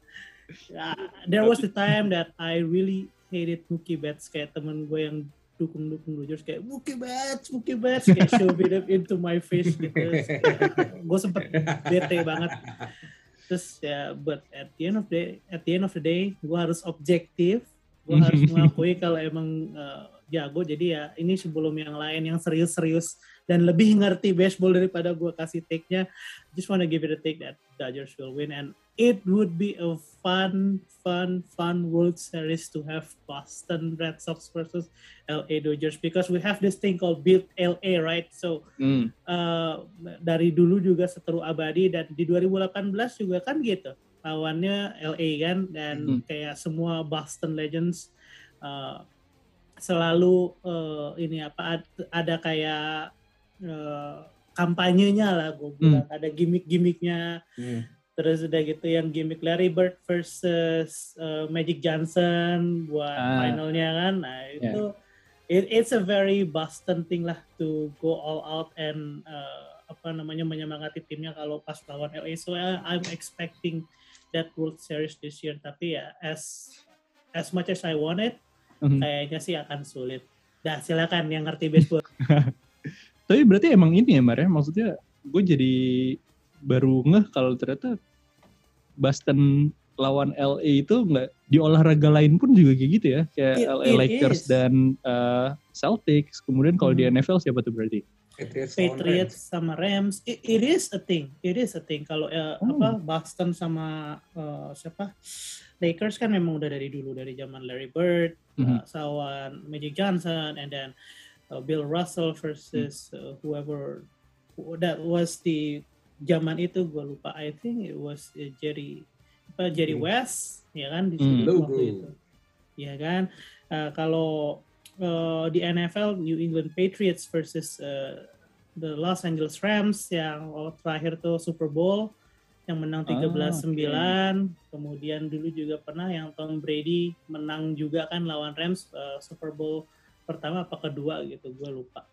Uh, 0.70 1.10
there 1.26 1.42
was 1.42 1.58
the 1.58 1.72
time 1.72 2.12
that 2.12 2.30
I 2.38 2.62
really 2.62 3.08
hated 3.32 3.64
Mookie 3.66 3.98
Betts 3.98 4.28
kayak 4.28 4.54
temen 4.54 4.86
gue 4.86 5.00
yang 5.00 5.18
dukung-dukung 5.56 6.20
Dodgers 6.20 6.44
kayak 6.44 6.60
Mookie 6.60 7.00
Betts, 7.00 7.48
Mookie 7.48 7.76
Betts 7.76 8.06
kayak 8.08 8.28
shove 8.28 8.60
it 8.60 8.84
into 8.92 9.16
my 9.16 9.40
face 9.40 9.72
gitu. 9.72 9.96
gue 11.08 11.18
sempet 11.20 11.48
bete 11.88 12.20
banget 12.20 12.52
terus 13.46 13.78
ya 13.78 14.12
but 14.12 14.42
at 14.50 14.68
the 14.76 14.84
end 14.90 14.96
of 14.98 15.06
the 15.08 15.38
at 15.48 15.62
the 15.62 15.72
end 15.78 15.84
of 15.86 15.92
the 15.94 16.02
day 16.02 16.34
gue 16.38 16.58
harus 16.58 16.82
objektif. 16.84 17.64
Gue 18.06 18.18
harus 18.26 18.42
mengakui 18.46 18.98
kalau 18.98 19.18
emang 19.18 19.72
uh, 19.74 20.10
jago. 20.30 20.60
Jadi 20.66 20.94
ya 20.94 21.14
ini 21.18 21.38
sebelum 21.38 21.74
yang 21.74 21.94
lain 21.94 22.22
yang 22.34 22.38
serius-serius 22.38 23.18
dan 23.46 23.62
lebih 23.62 24.02
ngerti 24.02 24.34
baseball 24.34 24.74
daripada 24.74 25.14
gue 25.14 25.30
kasih 25.30 25.62
take-nya. 25.70 26.10
Just 26.58 26.66
wanna 26.66 26.86
give 26.86 27.06
it 27.06 27.14
a 27.14 27.18
take 27.22 27.38
that 27.38 27.56
Dodgers 27.78 28.18
will 28.18 28.34
win. 28.34 28.50
And 28.50 28.74
it 28.98 29.22
would 29.22 29.54
be 29.54 29.78
a 29.78 29.94
fun 30.20 30.82
fun 31.06 31.46
fun 31.54 31.94
World 31.94 32.18
Series 32.18 32.66
to 32.74 32.82
have 32.90 33.06
Boston 33.30 33.94
Red 33.94 34.18
Sox 34.18 34.50
versus 34.50 34.90
LA 35.30 35.62
Dodgers. 35.62 35.94
Because 35.94 36.26
we 36.26 36.42
have 36.42 36.58
this 36.58 36.74
thing 36.74 36.98
called 36.98 37.22
Build 37.22 37.46
LA 37.54 38.02
right? 38.02 38.26
So 38.34 38.66
mm. 38.82 39.14
uh, 39.30 39.86
dari 40.18 40.50
dulu 40.50 40.82
juga 40.82 41.06
seteru 41.06 41.46
abadi. 41.46 41.86
Dan 41.86 42.10
di 42.10 42.26
2018 42.26 43.22
juga 43.22 43.38
kan 43.46 43.62
gitu 43.62 43.94
lawannya 44.26 44.98
LA 45.14 45.30
kan? 45.38 45.58
Dan 45.70 45.96
mm. 46.02 46.20
kayak 46.26 46.58
semua 46.58 47.06
Boston 47.06 47.54
Legends 47.54 48.10
uh, 48.58 49.06
selalu 49.76 50.56
uh, 50.64 51.12
ini 51.20 51.44
apa 51.44 51.84
ada 52.08 52.34
kayak 52.40 53.12
uh, 53.64 54.26
kampanyenya 54.56 55.28
lah 55.32 55.48
gue 55.54 55.70
hmm. 55.72 55.78
bilang 55.80 56.06
hmm. 56.08 56.16
ada 56.16 56.28
gimmick-gimmicknya 56.32 57.20
hmm. 57.56 57.80
terus 58.16 58.44
udah 58.44 58.60
gitu 58.64 58.86
yang 58.88 59.12
gimmick 59.12 59.44
Larry 59.44 59.68
Bird 59.68 60.00
versus 60.08 61.12
uh, 61.20 61.44
Magic 61.52 61.84
Johnson 61.84 62.88
buat 62.88 63.16
ah. 63.16 63.44
finalnya 63.44 63.88
kan 63.92 64.14
nah 64.24 64.40
itu 64.48 64.82
yeah. 65.48 65.60
it, 65.60 65.64
it's 65.68 65.92
a 65.92 66.00
very 66.00 66.44
Boston 66.44 67.04
thing 67.04 67.24
lah 67.28 67.40
to 67.60 67.92
go 68.00 68.16
all 68.16 68.40
out 68.44 68.72
and 68.80 69.20
uh, 69.28 69.76
apa 69.86 70.10
namanya 70.10 70.42
menyemangati 70.42 70.98
timnya 71.06 71.30
kalau 71.36 71.62
pas 71.62 71.78
lawan 71.86 72.10
LA 72.10 72.34
so 72.34 72.56
uh, 72.56 72.82
I'm 72.82 73.06
expecting 73.12 73.86
that 74.34 74.50
World 74.58 74.82
Series 74.82 75.14
this 75.20 75.38
year 75.44 75.60
tapi 75.62 75.94
ya 75.94 76.16
as 76.18 76.72
as 77.36 77.52
much 77.52 77.68
as 77.68 77.84
I 77.84 77.94
want 77.94 78.18
it 78.24 78.40
hmm 78.80 79.00
Kayaknya 79.00 79.38
sih 79.40 79.54
akan 79.56 79.80
sulit. 79.86 80.22
Dah 80.60 80.82
silakan 80.82 81.30
yang 81.30 81.46
ngerti 81.46 81.70
baseball. 81.70 82.04
Tapi 83.26 83.42
berarti 83.42 83.74
emang 83.74 83.90
ini 83.90 84.16
ya 84.16 84.22
Mar 84.22 84.38
ya, 84.38 84.46
maksudnya 84.46 84.94
gue 85.26 85.42
jadi 85.42 85.74
baru 86.62 87.02
ngeh 87.02 87.24
kalau 87.30 87.52
ternyata 87.54 87.98
Boston 88.96 89.70
lawan 89.96 90.36
LA 90.36 90.84
itu 90.84 91.04
nggak 91.04 91.28
di 91.48 91.56
olahraga 91.56 92.12
lain 92.12 92.36
pun 92.36 92.52
juga 92.52 92.76
kayak 92.76 92.90
gitu 93.00 93.06
ya 93.08 93.22
kayak 93.32 93.56
It- 93.56 93.68
LA 93.68 93.84
it 93.84 93.96
Lakers 93.96 94.40
is. 94.44 94.46
dan 94.46 94.72
uh, 95.02 95.56
Celtics 95.72 96.38
kemudian 96.40 96.76
kalau 96.76 96.92
di 96.92 97.02
Hmm. 97.02 97.16
NFL 97.16 97.40
siapa 97.40 97.60
tuh 97.60 97.72
berarti 97.72 98.04
Patriots, 98.36 99.48
sama 99.48 99.72
Rams, 99.72 100.20
it, 100.28 100.44
it 100.44 100.60
is 100.60 100.92
a 100.92 101.00
thing, 101.00 101.32
it 101.40 101.56
is 101.56 101.72
a 101.72 101.80
thing. 101.80 102.04
Kalau 102.04 102.28
eh, 102.28 102.60
Oh. 102.60 102.68
apa 102.68 103.00
Boston 103.00 103.56
sama 103.56 104.20
eh, 104.36 104.70
siapa 104.76 105.16
Lakers 105.80 106.20
kan 106.20 106.28
memang 106.28 106.60
udah 106.60 106.68
dari 106.68 106.92
dulu 106.92 107.16
dari 107.16 107.32
zaman 107.32 107.64
Larry 107.64 107.88
Bird, 107.88 108.36
Mhm. 108.60 108.68
uh, 108.68 108.82
Sawan 108.84 109.64
Magic 109.64 109.96
Johnson, 109.96 110.60
and 110.60 110.68
then 110.68 110.92
uh, 111.50 111.60
Bill 111.62 111.84
Russell 111.84 112.32
versus 112.34 113.10
uh, 113.14 113.34
whoever 113.42 114.04
that 114.80 114.98
was 114.98 115.36
di 115.40 115.84
zaman 116.22 116.56
itu 116.56 116.86
gue 116.88 117.04
lupa. 117.16 117.36
I 117.36 117.52
think 117.52 117.84
it 117.84 117.96
was 117.98 118.32
uh, 118.34 118.48
Jerry 118.62 119.04
apa 119.56 119.72
Jerry 119.72 119.96
Hmm. 119.96 120.04
West, 120.04 120.66
ya 120.76 120.92
kan 120.92 121.08
di 121.08 121.16
Hmm. 121.16 121.48
waktu 121.48 121.82
itu, 121.96 122.08
ya 122.76 122.94
kan. 123.00 123.32
Uh, 123.66 123.90
kalau 123.96 124.60
uh, 125.00 125.46
di 125.50 125.60
NFL 125.64 126.20
New 126.20 126.38
England 126.38 126.72
Patriots 126.76 127.26
versus 127.26 127.80
uh, 127.80 128.24
the 128.76 128.92
Los 128.94 129.24
Angeles 129.24 129.58
Rams 129.64 130.06
yang 130.12 130.52
oh, 130.52 130.70
terakhir 130.84 131.16
tuh 131.18 131.40
Super 131.40 131.66
Bowl 131.66 132.12
yang 132.66 132.82
menang 132.82 133.06
Ah, 133.06 133.22
13-9 133.22 133.72
kemudian 134.74 135.30
dulu 135.30 135.48
juga 135.54 135.78
pernah 135.78 136.10
yang 136.10 136.34
Tom 136.34 136.58
Brady 136.58 137.14
menang 137.30 137.78
juga 137.78 138.10
kan 138.10 138.26
lawan 138.26 138.52
Rams 138.58 138.90
uh, 138.90 139.22
Super 139.22 139.54
Bowl 139.54 139.86
pertama 140.26 140.66
apa 140.66 140.76
kedua 140.76 141.22
gitu 141.22 141.54
gue 141.54 141.70
lupa. 141.70 142.04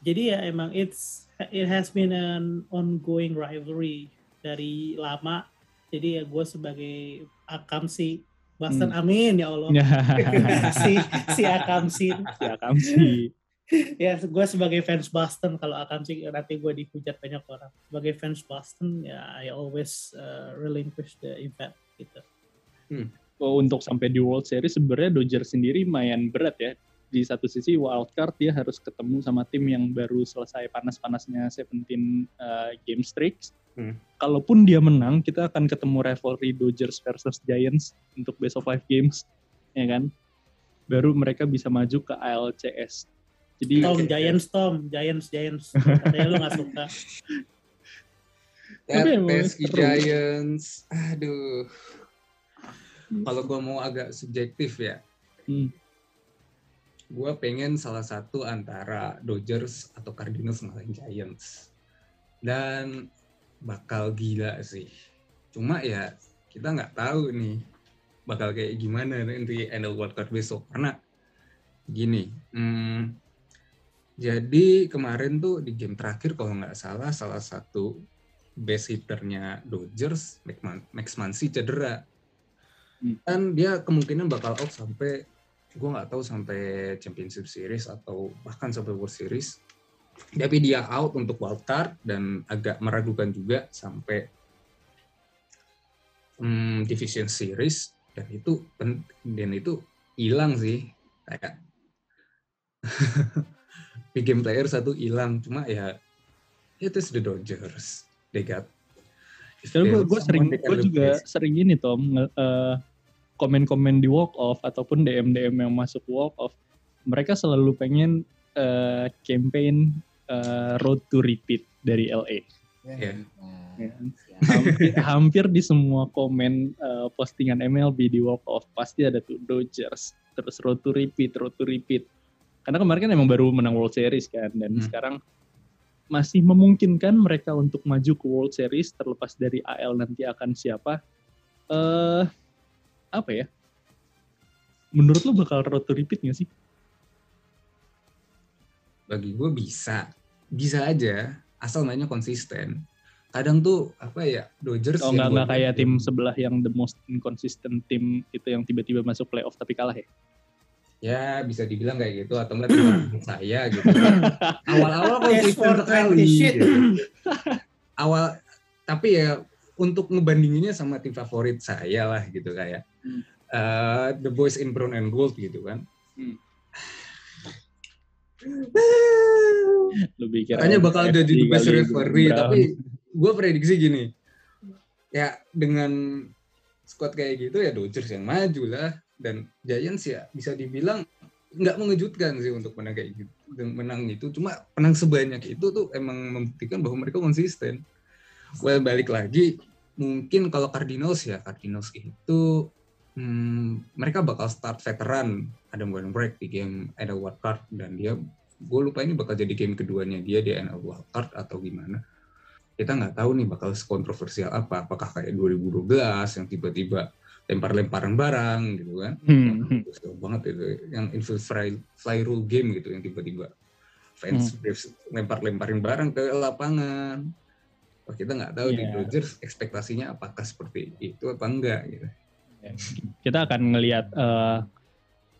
Jadi 0.00 0.32
ya 0.32 0.40
emang 0.44 0.72
it's 0.72 1.28
it 1.52 1.68
has 1.68 1.92
been 1.92 2.12
an 2.12 2.64
ongoing 2.72 3.36
rivalry 3.36 4.08
dari 4.40 4.96
lama. 4.96 5.44
Jadi 5.92 6.18
ya 6.18 6.22
gue 6.24 6.44
sebagai 6.44 7.28
akam 7.46 7.86
sih 7.86 8.24
Boston 8.56 8.90
Hmm. 8.90 9.00
amin 9.04 9.34
ya 9.38 9.48
Allah. 9.52 9.70
Si 10.82 10.92
si 11.36 11.42
akam 11.44 11.92
si 11.92 12.08
Akam 12.40 12.76
sih. 12.80 13.30
Ya 13.96 14.20
gue 14.20 14.44
sebagai 14.44 14.84
fans 14.84 15.08
Boston 15.08 15.56
kalau 15.56 15.80
akan 15.80 16.04
sih 16.04 16.20
nanti 16.28 16.60
gue 16.60 16.84
dihujat 16.84 17.16
banyak 17.16 17.40
orang. 17.48 17.72
Sebagai 17.88 18.12
fans 18.20 18.44
Boston 18.44 19.08
ya 19.08 19.24
I 19.40 19.48
always 19.56 20.12
uh, 20.12 20.52
relinquish 20.60 21.16
the 21.24 21.32
event 21.40 21.72
gitu. 21.96 22.20
Oh, 23.40 23.58
untuk 23.58 23.80
sampai 23.82 24.12
di 24.12 24.20
World 24.22 24.46
Series 24.46 24.76
sebenarnya 24.76 25.16
Dodgers 25.18 25.56
sendiri 25.56 25.82
lumayan 25.82 26.28
berat 26.28 26.56
ya. 26.60 26.72
Di 27.14 27.22
satu 27.22 27.46
sisi 27.46 27.78
wild 27.78 28.10
card 28.18 28.34
dia 28.42 28.50
harus 28.50 28.82
ketemu 28.82 29.22
sama 29.22 29.46
tim 29.46 29.62
yang 29.70 29.94
baru 29.94 30.26
selesai 30.26 30.66
panas-panasnya 30.74 31.46
17 31.46 31.70
uh, 32.42 32.74
game 32.82 33.06
streaks. 33.06 33.54
Hmm. 33.78 33.94
Kalaupun 34.18 34.66
dia 34.66 34.82
menang, 34.82 35.22
kita 35.22 35.46
akan 35.46 35.70
ketemu 35.70 36.02
rivalry 36.02 36.50
Dodgers 36.50 36.98
versus 36.98 37.38
Giants 37.46 37.94
untuk 38.18 38.34
best 38.42 38.58
of 38.58 38.66
five 38.66 38.82
games, 38.90 39.22
ya 39.78 39.86
kan? 39.86 40.10
Baru 40.90 41.14
mereka 41.14 41.46
bisa 41.46 41.70
maju 41.70 42.02
ke 42.02 42.14
ALCS. 42.18 43.06
Jadi 43.62 43.86
Tom. 43.86 43.98
Giants 44.10 44.46
Tom 44.50 44.72
Giants 44.90 45.26
Giants 45.30 45.70
katanya 46.02 46.26
lu 46.26 46.36
gak 46.42 46.54
suka 46.58 46.84
PSG. 48.90 49.70
Giants. 49.70 50.90
Aduh. 50.90 51.70
Kalau 53.22 53.42
gue 53.46 53.60
mau 53.62 53.78
agak 53.78 54.10
subjektif 54.10 54.82
ya, 54.82 54.98
Hmm. 55.44 55.68
Gue 57.14 57.30
pengen 57.38 57.78
salah 57.78 58.02
satu 58.02 58.42
antara 58.42 59.22
Dodgers 59.22 59.94
atau 59.94 60.10
Cardinals 60.18 60.66
ngalahin 60.66 60.90
Giants. 60.90 61.70
Dan 62.42 63.06
bakal 63.62 64.10
gila 64.18 64.58
sih. 64.66 64.90
Cuma 65.54 65.78
ya 65.80 66.18
kita 66.50 66.74
nggak 66.74 66.98
tahu 66.98 67.30
nih 67.30 67.62
bakal 68.26 68.50
kayak 68.50 68.74
gimana 68.82 69.22
nanti 69.22 69.70
NL 69.70 69.94
Wildcard 69.94 70.34
besok. 70.34 70.66
Karena 70.74 70.98
gini, 71.86 72.34
hmm, 72.50 73.14
jadi 74.18 74.90
kemarin 74.90 75.38
tuh 75.38 75.62
di 75.62 75.78
game 75.78 75.94
terakhir 75.94 76.34
kalau 76.34 76.58
nggak 76.58 76.74
salah 76.74 77.14
salah 77.14 77.38
satu 77.38 78.02
base 78.58 78.94
hitternya 78.94 79.62
Dodgers, 79.62 80.42
Max 80.90 81.14
Muncy 81.14 81.46
cedera. 81.54 82.02
Hmm. 82.98 83.22
Dan 83.22 83.40
dia 83.54 83.82
kemungkinan 83.86 84.26
bakal 84.26 84.58
out 84.58 84.70
sampai 84.70 85.30
gue 85.74 85.88
nggak 85.90 86.08
tahu 86.08 86.22
sampai 86.22 86.94
championship 87.02 87.50
series 87.50 87.90
atau 87.90 88.30
bahkan 88.46 88.70
sampai 88.70 88.94
world 88.94 89.10
series. 89.10 89.58
Tapi 90.14 90.62
dia 90.62 90.86
out 90.86 91.18
untuk 91.18 91.42
wild 91.42 91.66
card 91.66 91.98
dan 92.06 92.46
agak 92.46 92.78
meragukan 92.78 93.34
juga 93.34 93.66
sampai 93.74 94.30
hmm, 96.38 96.86
division 96.86 97.26
series. 97.26 97.90
Dan 98.14 98.30
itu 98.30 98.62
dan 98.78 99.50
itu 99.50 99.82
hilang 100.14 100.54
sih 100.54 100.86
kayak 101.26 101.58
big 104.14 104.22
game 104.22 104.46
player 104.46 104.70
satu 104.70 104.94
hilang. 104.94 105.42
Cuma 105.42 105.66
ya 105.66 105.98
it 106.78 106.94
is 106.94 107.10
the 107.10 107.18
Dodgers. 107.18 108.06
They 108.30 108.46
got 108.46 108.70
gue 110.04 110.20
sering 110.20 110.46
gue 110.52 110.76
juga 110.84 111.18
sering 111.24 111.54
ini 111.56 111.74
Tom 111.80 112.12
eh, 112.20 112.74
komen-komen 113.36 113.98
di 113.98 114.06
walk 114.06 114.32
off 114.34 114.62
ataupun 114.62 115.02
DM 115.02 115.34
DM 115.34 115.58
yang 115.58 115.74
masuk 115.74 116.02
walk 116.06 116.34
off 116.38 116.54
mereka 117.04 117.34
selalu 117.34 117.74
pengen 117.76 118.10
eh, 118.54 119.10
campaign 119.22 119.90
eh, 120.26 120.74
road 120.80 121.02
to 121.10 121.20
repeat 121.20 121.66
dari 121.82 122.08
LA. 122.08 122.40
Iya. 122.84 123.12
Nah, 123.40 123.62
Ya. 123.74 123.90
siap. 123.90 124.38
Hampir, 124.46 124.90
hampir 124.94 125.44
di 125.50 125.58
semua 125.58 126.06
komen 126.14 126.78
eh, 126.78 127.08
postingan 127.18 127.58
MLB 127.58 128.06
di 128.06 128.22
walk 128.22 128.46
off 128.46 128.64
pasti 128.72 129.02
ada 129.02 129.18
tuh 129.18 129.34
Dodgers 129.42 130.14
terus 130.34 130.62
road 130.62 130.78
to 130.86 130.94
repeat, 130.94 131.34
road 131.34 131.50
to 131.58 131.66
repeat. 131.66 132.06
Karena 132.62 132.78
kemarin 132.78 133.10
kan 133.10 133.12
emang 133.12 133.26
baru 133.26 133.50
menang 133.50 133.74
World 133.74 133.92
Series 133.92 134.30
kan 134.30 134.54
dan 134.54 134.78
Hmm. 134.78 134.82
sekarang 134.82 135.14
masih 136.06 136.46
memungkinkan 136.46 137.18
mereka 137.18 137.50
untuk 137.50 137.82
maju 137.82 138.12
ke 138.14 138.24
World 138.24 138.54
Series 138.54 138.94
terlepas 138.94 139.34
dari 139.34 139.58
AL 139.66 139.98
nanti 139.98 140.22
akan 140.22 140.54
siapa. 140.54 141.02
Eh 141.66 142.22
apa 143.22 143.30
ya? 143.30 143.46
Menurut 144.94 145.22
lo 145.26 145.32
bakal 145.34 145.62
road 145.66 145.86
to 145.86 145.94
repeat 145.94 146.22
nggak 146.22 146.38
sih? 146.42 146.48
bagi 149.04 149.36
gue 149.36 149.50
bisa 149.52 150.08
bisa 150.48 150.88
aja 150.88 151.36
asal 151.60 151.84
mainnya 151.84 152.08
konsisten 152.08 152.84
kadang 153.34 153.58
tuh 153.58 153.90
apa 153.98 154.22
ya 154.24 154.44
Dodgers 154.62 155.02
Oh 155.02 155.10
yang 155.10 155.18
nggak 155.18 155.30
nggak 155.34 155.48
kayak 155.50 155.72
tim 155.76 155.92
sebelah 155.98 156.36
yang 156.38 156.62
the 156.62 156.72
most 156.72 156.96
inconsistent 157.10 157.82
tim 157.90 158.22
itu 158.30 158.46
yang 158.46 158.62
tiba-tiba 158.62 159.02
masuk 159.02 159.28
playoff 159.28 159.58
tapi 159.58 159.74
kalah 159.74 159.96
ya? 159.96 160.06
ya 161.04 161.22
bisa 161.44 161.68
dibilang 161.68 162.00
kayak 162.00 162.24
gitu 162.24 162.38
atau 162.40 162.56
enggak 162.56 162.70
tim 162.72 163.20
saya 163.28 163.60
gitu 163.68 163.84
awal-awal 164.70 165.16
konsisten 165.20 165.74
sekali 165.84 166.24
gitu. 166.24 166.66
awal 167.98 168.38
tapi 168.86 169.20
ya 169.20 169.42
untuk 169.74 170.08
ngebandinginnya 170.14 170.72
sama 170.72 171.02
tim 171.02 171.12
favorit 171.12 171.58
saya 171.60 172.06
lah 172.08 172.22
gitu 172.30 172.54
kayak 172.54 172.86
Hmm. 173.04 173.20
eh, 173.52 174.08
the 174.24 174.32
boys 174.32 174.56
in 174.56 174.72
brown 174.72 174.96
and 174.96 175.12
gold 175.12 175.36
gitu 175.36 175.60
kan 175.62 175.84
Hmm. 176.14 176.38
Lu 180.18 180.26
pikir 180.30 180.58
Makanya 180.58 180.78
bakal 180.82 181.10
AFC 181.10 181.22
jadi 181.22 181.32
the 181.34 181.46
best 181.50 181.68
referee, 181.70 182.30
tapi 182.30 182.60
gue 183.14 183.32
prediksi 183.34 183.74
gini, 183.78 184.10
ya 185.14 185.38
dengan 185.54 186.22
squad 186.82 187.14
kayak 187.14 187.50
gitu 187.50 187.62
ya 187.62 187.70
Dodgers 187.70 188.10
yang 188.10 188.26
maju 188.26 188.62
lah, 188.66 188.90
dan 189.14 189.46
Giants 189.62 190.06
ya 190.10 190.26
bisa 190.34 190.54
dibilang 190.58 191.06
nggak 191.54 191.78
mengejutkan 191.78 192.42
sih 192.42 192.50
untuk 192.50 192.74
menang 192.74 192.98
kayak 192.98 193.14
gitu, 193.14 193.30
menang 193.62 194.10
itu 194.10 194.34
cuma 194.34 194.66
menang 194.74 194.94
sebanyak 194.98 195.54
itu 195.54 195.66
tuh 195.70 195.94
emang 195.94 196.18
membuktikan 196.34 196.82
bahwa 196.82 197.06
mereka 197.06 197.22
konsisten. 197.22 197.86
Well 198.62 198.82
balik 198.82 199.10
lagi, 199.10 199.58
mungkin 199.94 200.50
kalau 200.50 200.70
Cardinals 200.74 201.22
ya 201.26 201.38
Cardinals 201.38 201.94
itu 201.94 202.70
hmm, 203.14 203.96
mereka 203.98 204.22
bakal 204.22 204.46
start 204.50 204.82
veteran. 204.82 205.50
Adam 205.74 205.90
Wainwright 205.90 206.38
di 206.38 206.46
game 206.46 206.94
ada 206.94 207.18
wild 207.18 207.42
card 207.42 207.66
dan 207.70 207.98
dia 207.98 208.14
gue 208.64 208.80
lupa 208.80 209.02
ini 209.02 209.12
bakal 209.18 209.34
jadi 209.34 209.50
game 209.52 209.74
keduanya 209.74 210.22
dia 210.22 210.40
di 210.40 210.54
NL 210.54 210.78
Wildcard 210.78 211.34
atau 211.34 211.58
gimana. 211.58 212.00
Kita 212.74 212.94
nggak 212.94 213.14
tahu 213.18 213.30
nih 213.38 213.46
bakal 213.46 213.70
kontroversial 213.86 214.50
apa. 214.50 214.86
Apakah 214.86 215.10
kayak 215.14 215.34
2012 215.34 216.38
yang 216.38 216.46
tiba-tiba 216.50 217.00
lempar-lemparan 217.44 218.14
barang 218.16 218.62
gitu 218.80 218.92
kan? 218.98 219.14
Hmm. 219.26 219.84
Seru 219.90 220.14
banget 220.18 220.54
itu. 220.54 220.64
Yang 220.90 221.06
fly, 221.38 221.78
fly 221.98 222.18
rule 222.26 222.42
game 222.46 222.74
gitu 222.74 222.94
yang 222.94 223.02
tiba-tiba 223.02 223.50
fans 224.14 224.54
Hmm. 224.54 225.14
Lempar-lemparin 225.14 225.82
barang 225.82 226.10
ke 226.14 226.22
lapangan. 226.34 227.26
Kita 228.04 228.32
nggak 228.36 228.54
tahu 228.54 228.68
di 228.74 228.84
Iya. 228.84 228.90
Dodgers 229.00 229.40
ekspektasinya 229.40 230.14
apakah 230.14 230.44
seperti 230.44 230.92
itu 231.00 231.24
apa 231.32 231.44
enggak 231.48 231.82
gitu 231.88 232.06
Kita 233.20 233.44
akan 233.44 233.76
ngelihat 233.76 234.06
eh, 234.14 234.58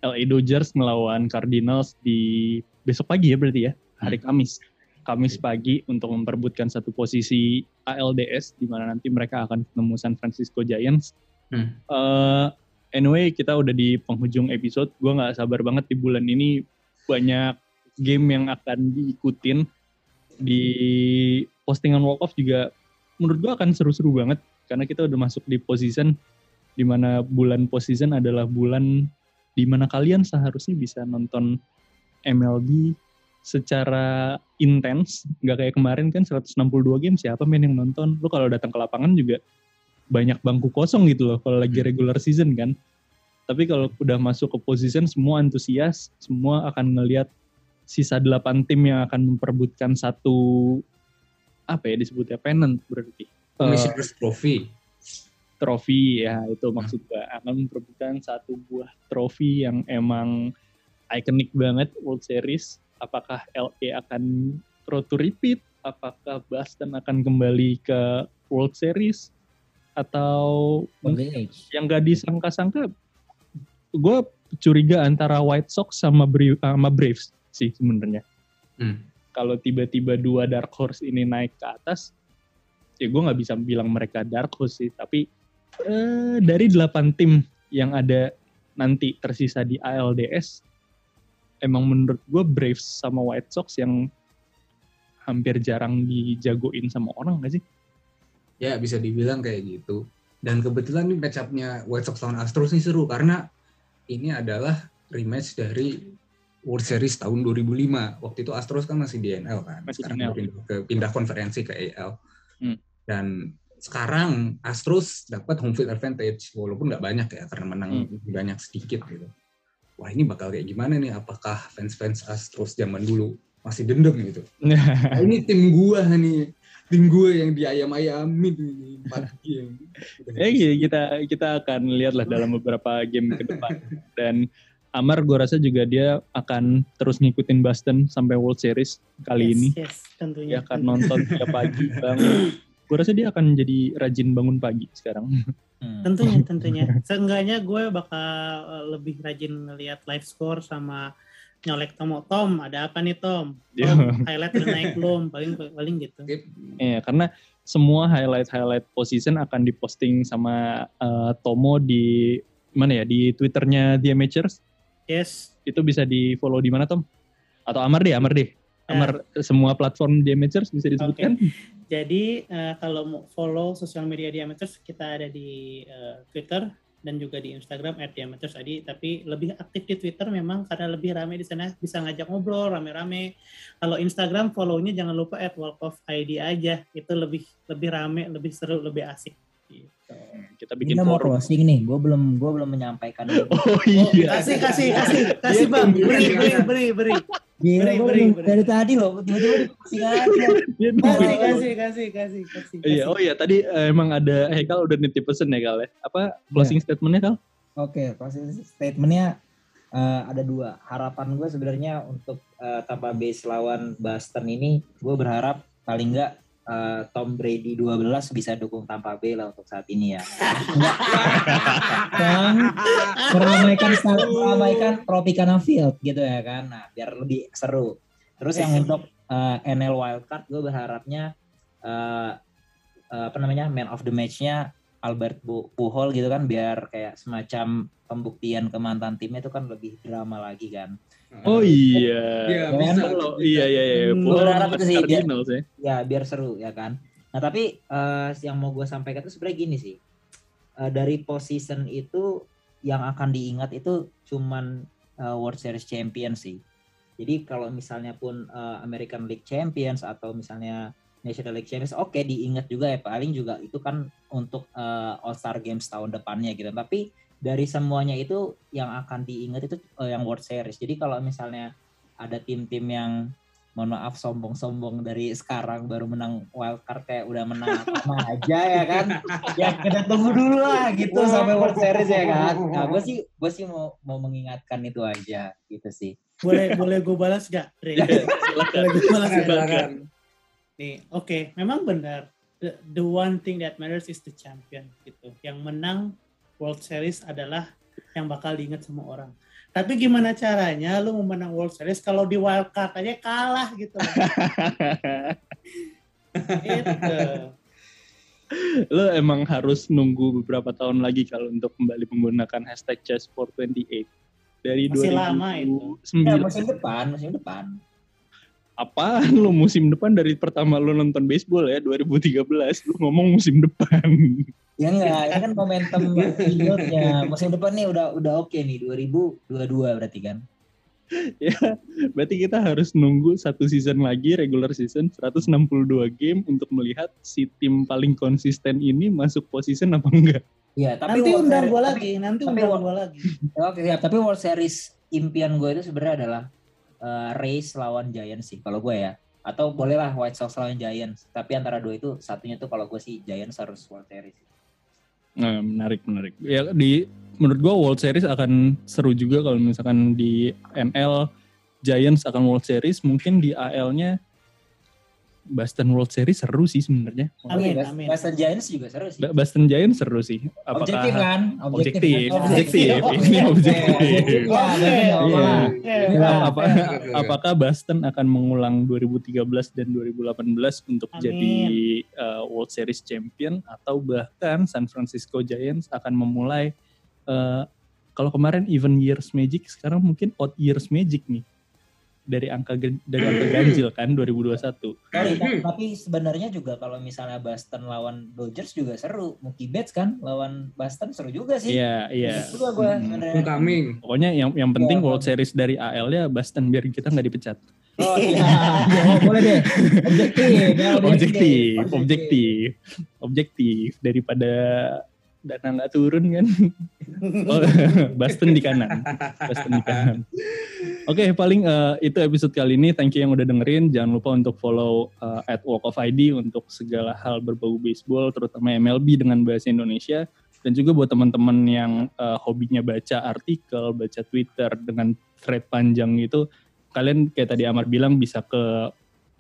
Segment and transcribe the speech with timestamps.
[0.05, 4.61] LA Dodgers melawan Cardinals di besok pagi ya berarti ya, hari Kamis.
[5.05, 10.65] Kamis pagi untuk memperebutkan satu posisi ALDS di mana nanti mereka akan ketemu San Francisco
[10.65, 11.13] Giants.
[11.53, 11.77] Hmm.
[11.93, 12.49] Uh,
[12.97, 14.89] anyway, kita udah di penghujung episode.
[15.01, 16.65] Gue nggak sabar banget di bulan ini
[17.05, 17.57] banyak
[18.01, 19.69] game yang akan diikutin
[20.41, 20.63] di
[21.69, 22.73] postingan Walk Off juga
[23.23, 26.19] menurut gue akan seru-seru banget karena kita udah masuk di position
[26.75, 29.07] di mana bulan position adalah bulan
[29.55, 31.59] di mana kalian seharusnya bisa nonton
[32.27, 32.95] MLB
[33.45, 36.57] secara intens, nggak kayak kemarin kan 162
[37.05, 38.17] game siapa main yang nonton.
[38.19, 39.39] Lu kalau datang ke lapangan juga
[40.09, 41.87] banyak bangku kosong gitu loh kalau lagi hmm.
[41.87, 42.73] regular season kan.
[43.45, 47.29] Tapi kalau udah masuk ke position semua antusias, semua akan ngelihat
[47.85, 50.81] sisa 8 tim yang akan memperebutkan satu
[51.69, 53.29] apa ya disebutnya pennant berarti.
[53.61, 54.73] Commissioner's uh, Trophy.
[55.57, 60.51] Trofi ya itu maksud gue akan memperebutkan satu buah trofi yang emang
[61.15, 62.83] ikonik banget World Series.
[62.99, 64.55] Apakah LA akan
[64.91, 69.31] road to repeat, apakah Boston akan kembali ke World Series?
[69.95, 70.85] Atau
[71.71, 72.91] yang gak disangka-sangka
[73.95, 74.19] gue
[74.59, 78.23] curiga antara White Sox sama, Bra sama Braves sih sebenarnya.
[78.79, 79.07] Hmm.
[79.35, 82.15] Kalau tiba-tiba dua dark horse ini naik ke atas,
[82.99, 85.27] ya gue nggak bisa bilang mereka dark horse sih, tapi
[85.83, 87.43] eh, dari delapan tim
[87.75, 88.31] yang ada
[88.79, 90.63] nanti tersisa di ALDS,
[91.63, 94.11] emang menurut gue Braves sama White Sox yang
[95.25, 97.63] hampir jarang dijagoin sama orang gak sih?
[98.61, 100.05] Ya bisa dibilang kayak gitu.
[100.45, 103.49] Dan kebetulan nih matchupnya White Sox lawan Astros ini seru karena
[104.13, 104.77] ini adalah
[105.09, 106.05] rematch dari
[106.65, 108.21] World Series tahun 2005.
[108.21, 109.81] Waktu itu Astros kan masih di NL kan.
[109.89, 110.33] Masih sekarang NL.
[110.37, 112.21] Pindah, ke, pindah konferensi ke AL.
[112.61, 112.77] Hmm.
[113.09, 113.53] Dan
[113.85, 118.33] sekarang Astros dapat home field advantage walaupun nggak banyak ya karena menang hmm.
[118.33, 119.29] banyak sedikit gitu
[120.01, 125.21] wah ini bakal kayak gimana nih apakah fans-fans Astros zaman dulu masih dendam gitu nah,
[125.25, 126.57] ini tim gua nih
[126.89, 128.57] tim gua yang diayam-ayamin
[129.05, 129.77] empat game
[130.33, 130.49] ya
[130.81, 133.85] kita kita akan lihat lah dalam beberapa game ke depan
[134.17, 134.49] dan
[134.95, 139.69] Amar gue rasa juga dia akan terus ngikutin Boston sampai World Series kali yes, ini.
[139.75, 140.51] Yes, tentunya.
[140.55, 142.19] Dia akan nonton tiap pagi bang.
[142.85, 145.31] gue rasa dia akan jadi rajin bangun pagi sekarang.
[145.81, 146.03] Hmm.
[146.05, 146.85] Tentunya, tentunya.
[147.05, 148.29] Seenggaknya gue bakal
[148.69, 151.13] eh, lebih rajin ngeliat live score sama
[151.65, 152.13] nyolek Tom.
[152.29, 153.57] Tom, ada apa nih Tom?
[153.73, 155.23] Tom, highlight udah naik belum?
[155.35, 156.21] Paling paling gitu.
[156.77, 157.33] Iya, karena
[157.65, 162.37] semua highlight-highlight position akan diposting sama uh, Tomo di
[162.77, 163.05] mana ya?
[163.09, 164.61] Di Twitternya The Amateurs.
[165.09, 165.57] Yes.
[165.65, 167.01] Itu bisa di follow di mana Tom?
[167.65, 168.53] Atau Amar deh, Amar deh.
[168.89, 171.41] Amar uh, semua platform The Amateurs bisa disebutkan.
[171.41, 171.51] Okay.
[171.89, 176.69] Jadi uh, kalau mau follow sosial media Diameters kita ada di uh, Twitter
[177.05, 181.37] dan juga di Instagram @diameters tadi tapi lebih aktif di Twitter memang karena lebih rame
[181.37, 183.37] di sana bisa ngajak ngobrol rame-rame.
[183.77, 186.81] Kalau Instagram follow-nya jangan lupa @walkofid aja.
[186.97, 189.37] Itu lebih lebih rame, lebih seru, lebih asik.
[189.83, 190.15] Gitu.
[190.55, 193.27] Kita bikin Ini mau closing nih, gue belum gue belum menyampaikan.
[193.51, 194.05] Oh iya.
[194.05, 197.17] Oh, kasih kasih kasih kasih bang, beri beri beri beri.
[197.55, 198.47] Gila, beri, beri, beri.
[198.47, 199.57] dari tadi loh, tiba-tiba
[199.89, 202.79] dikasih kasih, kasih, kasih, kasih, kasih.
[202.83, 205.89] Iya, oh iya, tadi uh, emang ada Hekal udah nitip pesen ya Kal ya?
[206.03, 206.85] Apa closing yeah.
[206.85, 207.35] statementnya Kal?
[207.79, 209.39] Oke, okay, closing statementnya
[209.95, 210.83] uh, ada dua.
[210.85, 217.07] Harapan gue sebenarnya untuk uh, Tampa Bay lawan Boston ini, gue berharap paling enggak uh,
[217.13, 220.23] Tom Brady 12 bisa dukung Tampa Bay lah untuk saat ini ya.
[222.21, 222.75] Dan
[223.37, 223.93] meramaikan
[224.29, 226.69] meramaikan Tropicana Field gitu ya kan.
[226.69, 228.01] Nah, biar lebih seru.
[228.41, 231.39] Terus yang untuk uh, NL Wildcard gue berharapnya
[231.85, 232.37] uh,
[233.13, 235.45] uh, apa namanya man of the match-nya Albert
[235.77, 240.73] Puhol gitu kan biar kayak semacam pembuktian ke mantan timnya itu kan lebih drama lagi
[240.73, 240.97] kan.
[241.43, 242.25] Oh iya.
[242.47, 243.03] Iya, bisa.
[243.11, 243.97] Oh, iya iya iya.
[244.15, 245.23] Hmm, gue berharap itu sih biar,
[245.83, 247.03] ya biar seru ya kan.
[247.35, 249.97] Nah tapi uh, yang mau gue sampaikan itu sebenarnya gini sih.
[250.79, 252.47] Uh, dari position itu
[252.85, 254.87] yang akan diingat itu cuman
[255.19, 256.63] uh, World Series Champion sih.
[257.15, 262.23] Jadi kalau misalnya pun uh, American League Champions atau misalnya National League Champions oke okay,
[262.29, 266.69] diingat juga ya paling juga itu kan untuk uh, All Star Games tahun depannya gitu
[266.69, 271.75] tapi dari semuanya itu yang akan diingat itu uh, yang World Series jadi kalau misalnya
[272.15, 273.13] ada tim-tim yang
[273.75, 278.83] mohon maaf sombong-sombong dari sekarang baru menang wild card kayak udah menang apa aja ya
[278.87, 279.07] kan
[279.59, 283.51] ya kita tunggu dulu lah gitu sampai World Series ya kan nah gue sih gue
[283.51, 287.71] sih mau mau mengingatkan itu aja gitu sih boleh boleh gue balas gak?
[287.79, 289.91] boleh gue balas gak?
[290.75, 292.35] Nih, oke, okay, memang benar.
[292.59, 295.31] The, the one thing that matters is the champion gitu.
[295.47, 295.99] Yang menang
[296.59, 297.75] World Series adalah
[298.15, 299.31] yang bakal diingat semua orang.
[299.75, 303.99] Tapi gimana caranya lu menang World Series kalau di wild card aja kalah gitu.
[306.63, 307.07] itu.
[308.87, 314.07] lo emang harus nunggu beberapa tahun lagi kalau untuk kembali menggunakan hashtag chess428
[314.63, 315.99] dari Masih lama itu.
[316.07, 317.65] 2009 Ya, musim depan, musim depan.
[318.75, 322.43] apaan lo musim depan dari pertama lo nonton baseball ya 2013
[322.91, 324.03] lo ngomong musim depan
[324.75, 326.03] Ya enggak, ini kan momentum
[326.35, 327.23] videonya.
[327.31, 329.47] Musim depan nih udah udah oke nih 2022
[329.99, 330.39] berarti kan.
[331.37, 331.53] ya
[332.17, 335.53] berarti kita harus nunggu satu season lagi regular season 162
[336.17, 340.43] game untuk melihat si tim paling konsisten ini masuk position apa enggak
[340.75, 343.19] Iya, tapi nanti undang gue lagi, nanti tapi undang gue lagi.
[343.55, 344.01] Oke, siap.
[344.03, 346.43] Tapi World Series impian gue itu sebenarnya adalah
[346.99, 349.15] eh, Rays lawan Giants sih kalau gue ya.
[349.47, 351.31] Atau bolehlah White Sox lawan Giants.
[351.31, 354.35] Tapi antara dua itu satunya tuh kalau gue sih Giants harus World Series.
[355.35, 356.35] Nah, menarik menarik.
[356.39, 361.27] Ya di menurut gua World Series akan seru juga kalau misalkan di NL
[361.85, 364.23] Giants akan World Series, mungkin di AL-nya
[365.45, 367.29] Boston World Series seru sih sebenarnya.
[367.47, 368.09] Amin, amin.
[368.09, 369.21] Boston Giants juga seru sih.
[369.21, 370.41] Boston Giants seru sih.
[370.65, 371.41] objektif kan?
[371.61, 372.41] Objektif, kan?
[372.49, 372.89] objektif.
[373.05, 373.29] Objektif.
[373.29, 374.43] Ini objektif.
[375.25, 375.55] Iya.
[375.85, 376.29] Iya.
[376.49, 376.61] Apa,
[377.13, 379.45] apakah Boston akan mengulang 2013
[379.77, 381.23] dan 2018 untuk Amin.
[381.23, 381.55] jadi
[382.17, 386.73] uh, World Series champion atau bahkan San Francisco Giants akan memulai
[387.29, 387.69] uh,
[388.15, 391.43] kalau kemarin even years magic sekarang mungkin odd years magic nih
[392.25, 394.97] dari angka dari angka ganjil kan 2021.
[395.13, 395.61] Sorry, Hmm.
[395.61, 399.37] tapi sebenarnya juga kalau misalnya Boston lawan Dodgers juga seru.
[399.39, 401.77] Mookie Betts kan lawan Boston seru juga sih.
[401.77, 402.49] Iya, iya.
[402.49, 403.21] Itu gue Hmm.
[403.21, 404.01] Homecoming.
[404.01, 405.29] Pokoknya yang yang penting Iya, World Bang.
[405.29, 407.59] Series dari AL ya Boston biar kita nggak dipecat.
[407.95, 408.43] Oh iya,
[409.07, 409.61] oh, boleh deh.
[410.03, 412.67] Objektif, ya, objektif, objektif,
[413.23, 414.53] objektif daripada
[415.45, 416.47] dana nggak turun kan.
[417.47, 417.63] Oh,
[418.19, 419.05] Boston di kanan,
[419.39, 420.17] Boston di kanan.
[421.05, 422.97] Oke, paling eh, itu episode kali ini.
[422.97, 423.93] Thank you yang udah dengerin.
[423.93, 428.73] Jangan lupa untuk follow eh, at Walk of ID untuk segala hal berbau baseball, terutama
[428.73, 430.25] MLB dengan bahasa Indonesia.
[430.65, 435.13] Dan juga buat teman-teman yang eh, hobinya baca artikel, baca Twitter dengan
[435.45, 436.49] thread panjang itu,
[436.97, 438.89] kalian kayak tadi Amar bilang bisa ke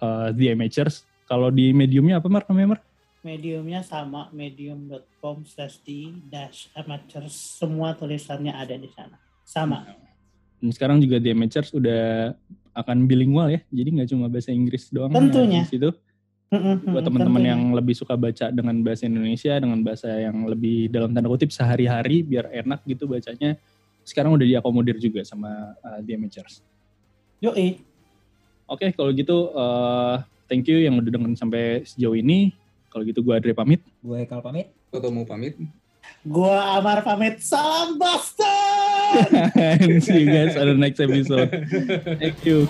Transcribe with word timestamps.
eh, 0.04 0.28
The 0.36 0.52
Amateurs. 0.52 1.08
Kalau 1.24 1.48
di 1.48 1.72
mediumnya 1.72 2.20
apa 2.20 2.28
Mar? 2.28 2.44
Namanya 2.44 2.76
Mar? 2.76 2.80
Mediumnya 3.24 3.80
sama, 3.80 4.28
medium.com 4.36 5.48
slash 5.48 5.80
di 5.80 6.12
dash 6.28 6.68
amateurs. 6.76 7.32
Semua 7.32 7.96
tulisannya 7.96 8.52
ada 8.52 8.76
di 8.76 8.92
sana. 8.92 9.16
Sama. 9.48 10.03
Dan 10.64 10.72
sekarang 10.72 10.96
juga 11.04 11.20
The 11.20 11.36
Amateurs 11.36 11.76
udah 11.76 12.32
akan 12.72 13.04
bilingual 13.04 13.52
ya. 13.52 13.60
Jadi 13.68 14.00
nggak 14.00 14.08
cuma 14.16 14.32
bahasa 14.32 14.48
Inggris 14.48 14.88
doang. 14.88 15.12
yang 15.12 15.28
Tentunya. 15.28 15.62
Di 15.68 15.76
situ. 15.76 15.92
buat 16.86 17.02
teman-teman 17.02 17.42
yang 17.42 17.62
lebih 17.74 17.98
suka 17.98 18.14
baca 18.14 18.46
dengan 18.54 18.78
bahasa 18.78 19.10
Indonesia 19.10 19.58
dengan 19.58 19.82
bahasa 19.82 20.06
yang 20.06 20.46
lebih 20.46 20.86
dalam 20.86 21.10
tanda 21.10 21.26
kutip 21.26 21.50
sehari-hari 21.50 22.22
biar 22.22 22.46
enak 22.46 22.78
gitu 22.86 23.10
bacanya 23.10 23.58
sekarang 24.06 24.38
udah 24.38 24.46
diakomodir 24.46 24.94
juga 25.02 25.26
sama 25.26 25.74
uh, 25.82 25.98
The 25.98 26.14
Amateurs. 26.14 26.62
Yoi. 27.42 27.82
Oke 28.70 28.94
kalau 28.94 29.10
gitu 29.10 29.50
uh, 29.50 30.22
thank 30.46 30.70
you 30.70 30.78
yang 30.78 30.94
udah 30.94 31.10
dengerin 31.10 31.34
sampai 31.34 31.82
sejauh 31.82 32.14
ini. 32.14 32.54
Kalau 32.86 33.02
gitu 33.02 33.20
gue 33.26 33.34
Adri 33.34 33.50
pamit. 33.50 33.82
Gue 33.98 34.22
Kal 34.22 34.38
pamit. 34.38 34.70
Toto 34.94 35.10
mau 35.10 35.26
pamit. 35.26 35.58
Gua 36.24 36.80
Amar 36.80 37.04
pamit. 37.04 37.40
Salam 37.44 38.00
Boston! 38.00 38.63
And 39.54 40.02
see 40.02 40.20
you 40.20 40.26
guys 40.26 40.56
on 40.56 40.66
the 40.66 40.74
next 40.74 41.00
episode. 41.00 41.50
Thank 42.18 42.44
you. 42.44 42.68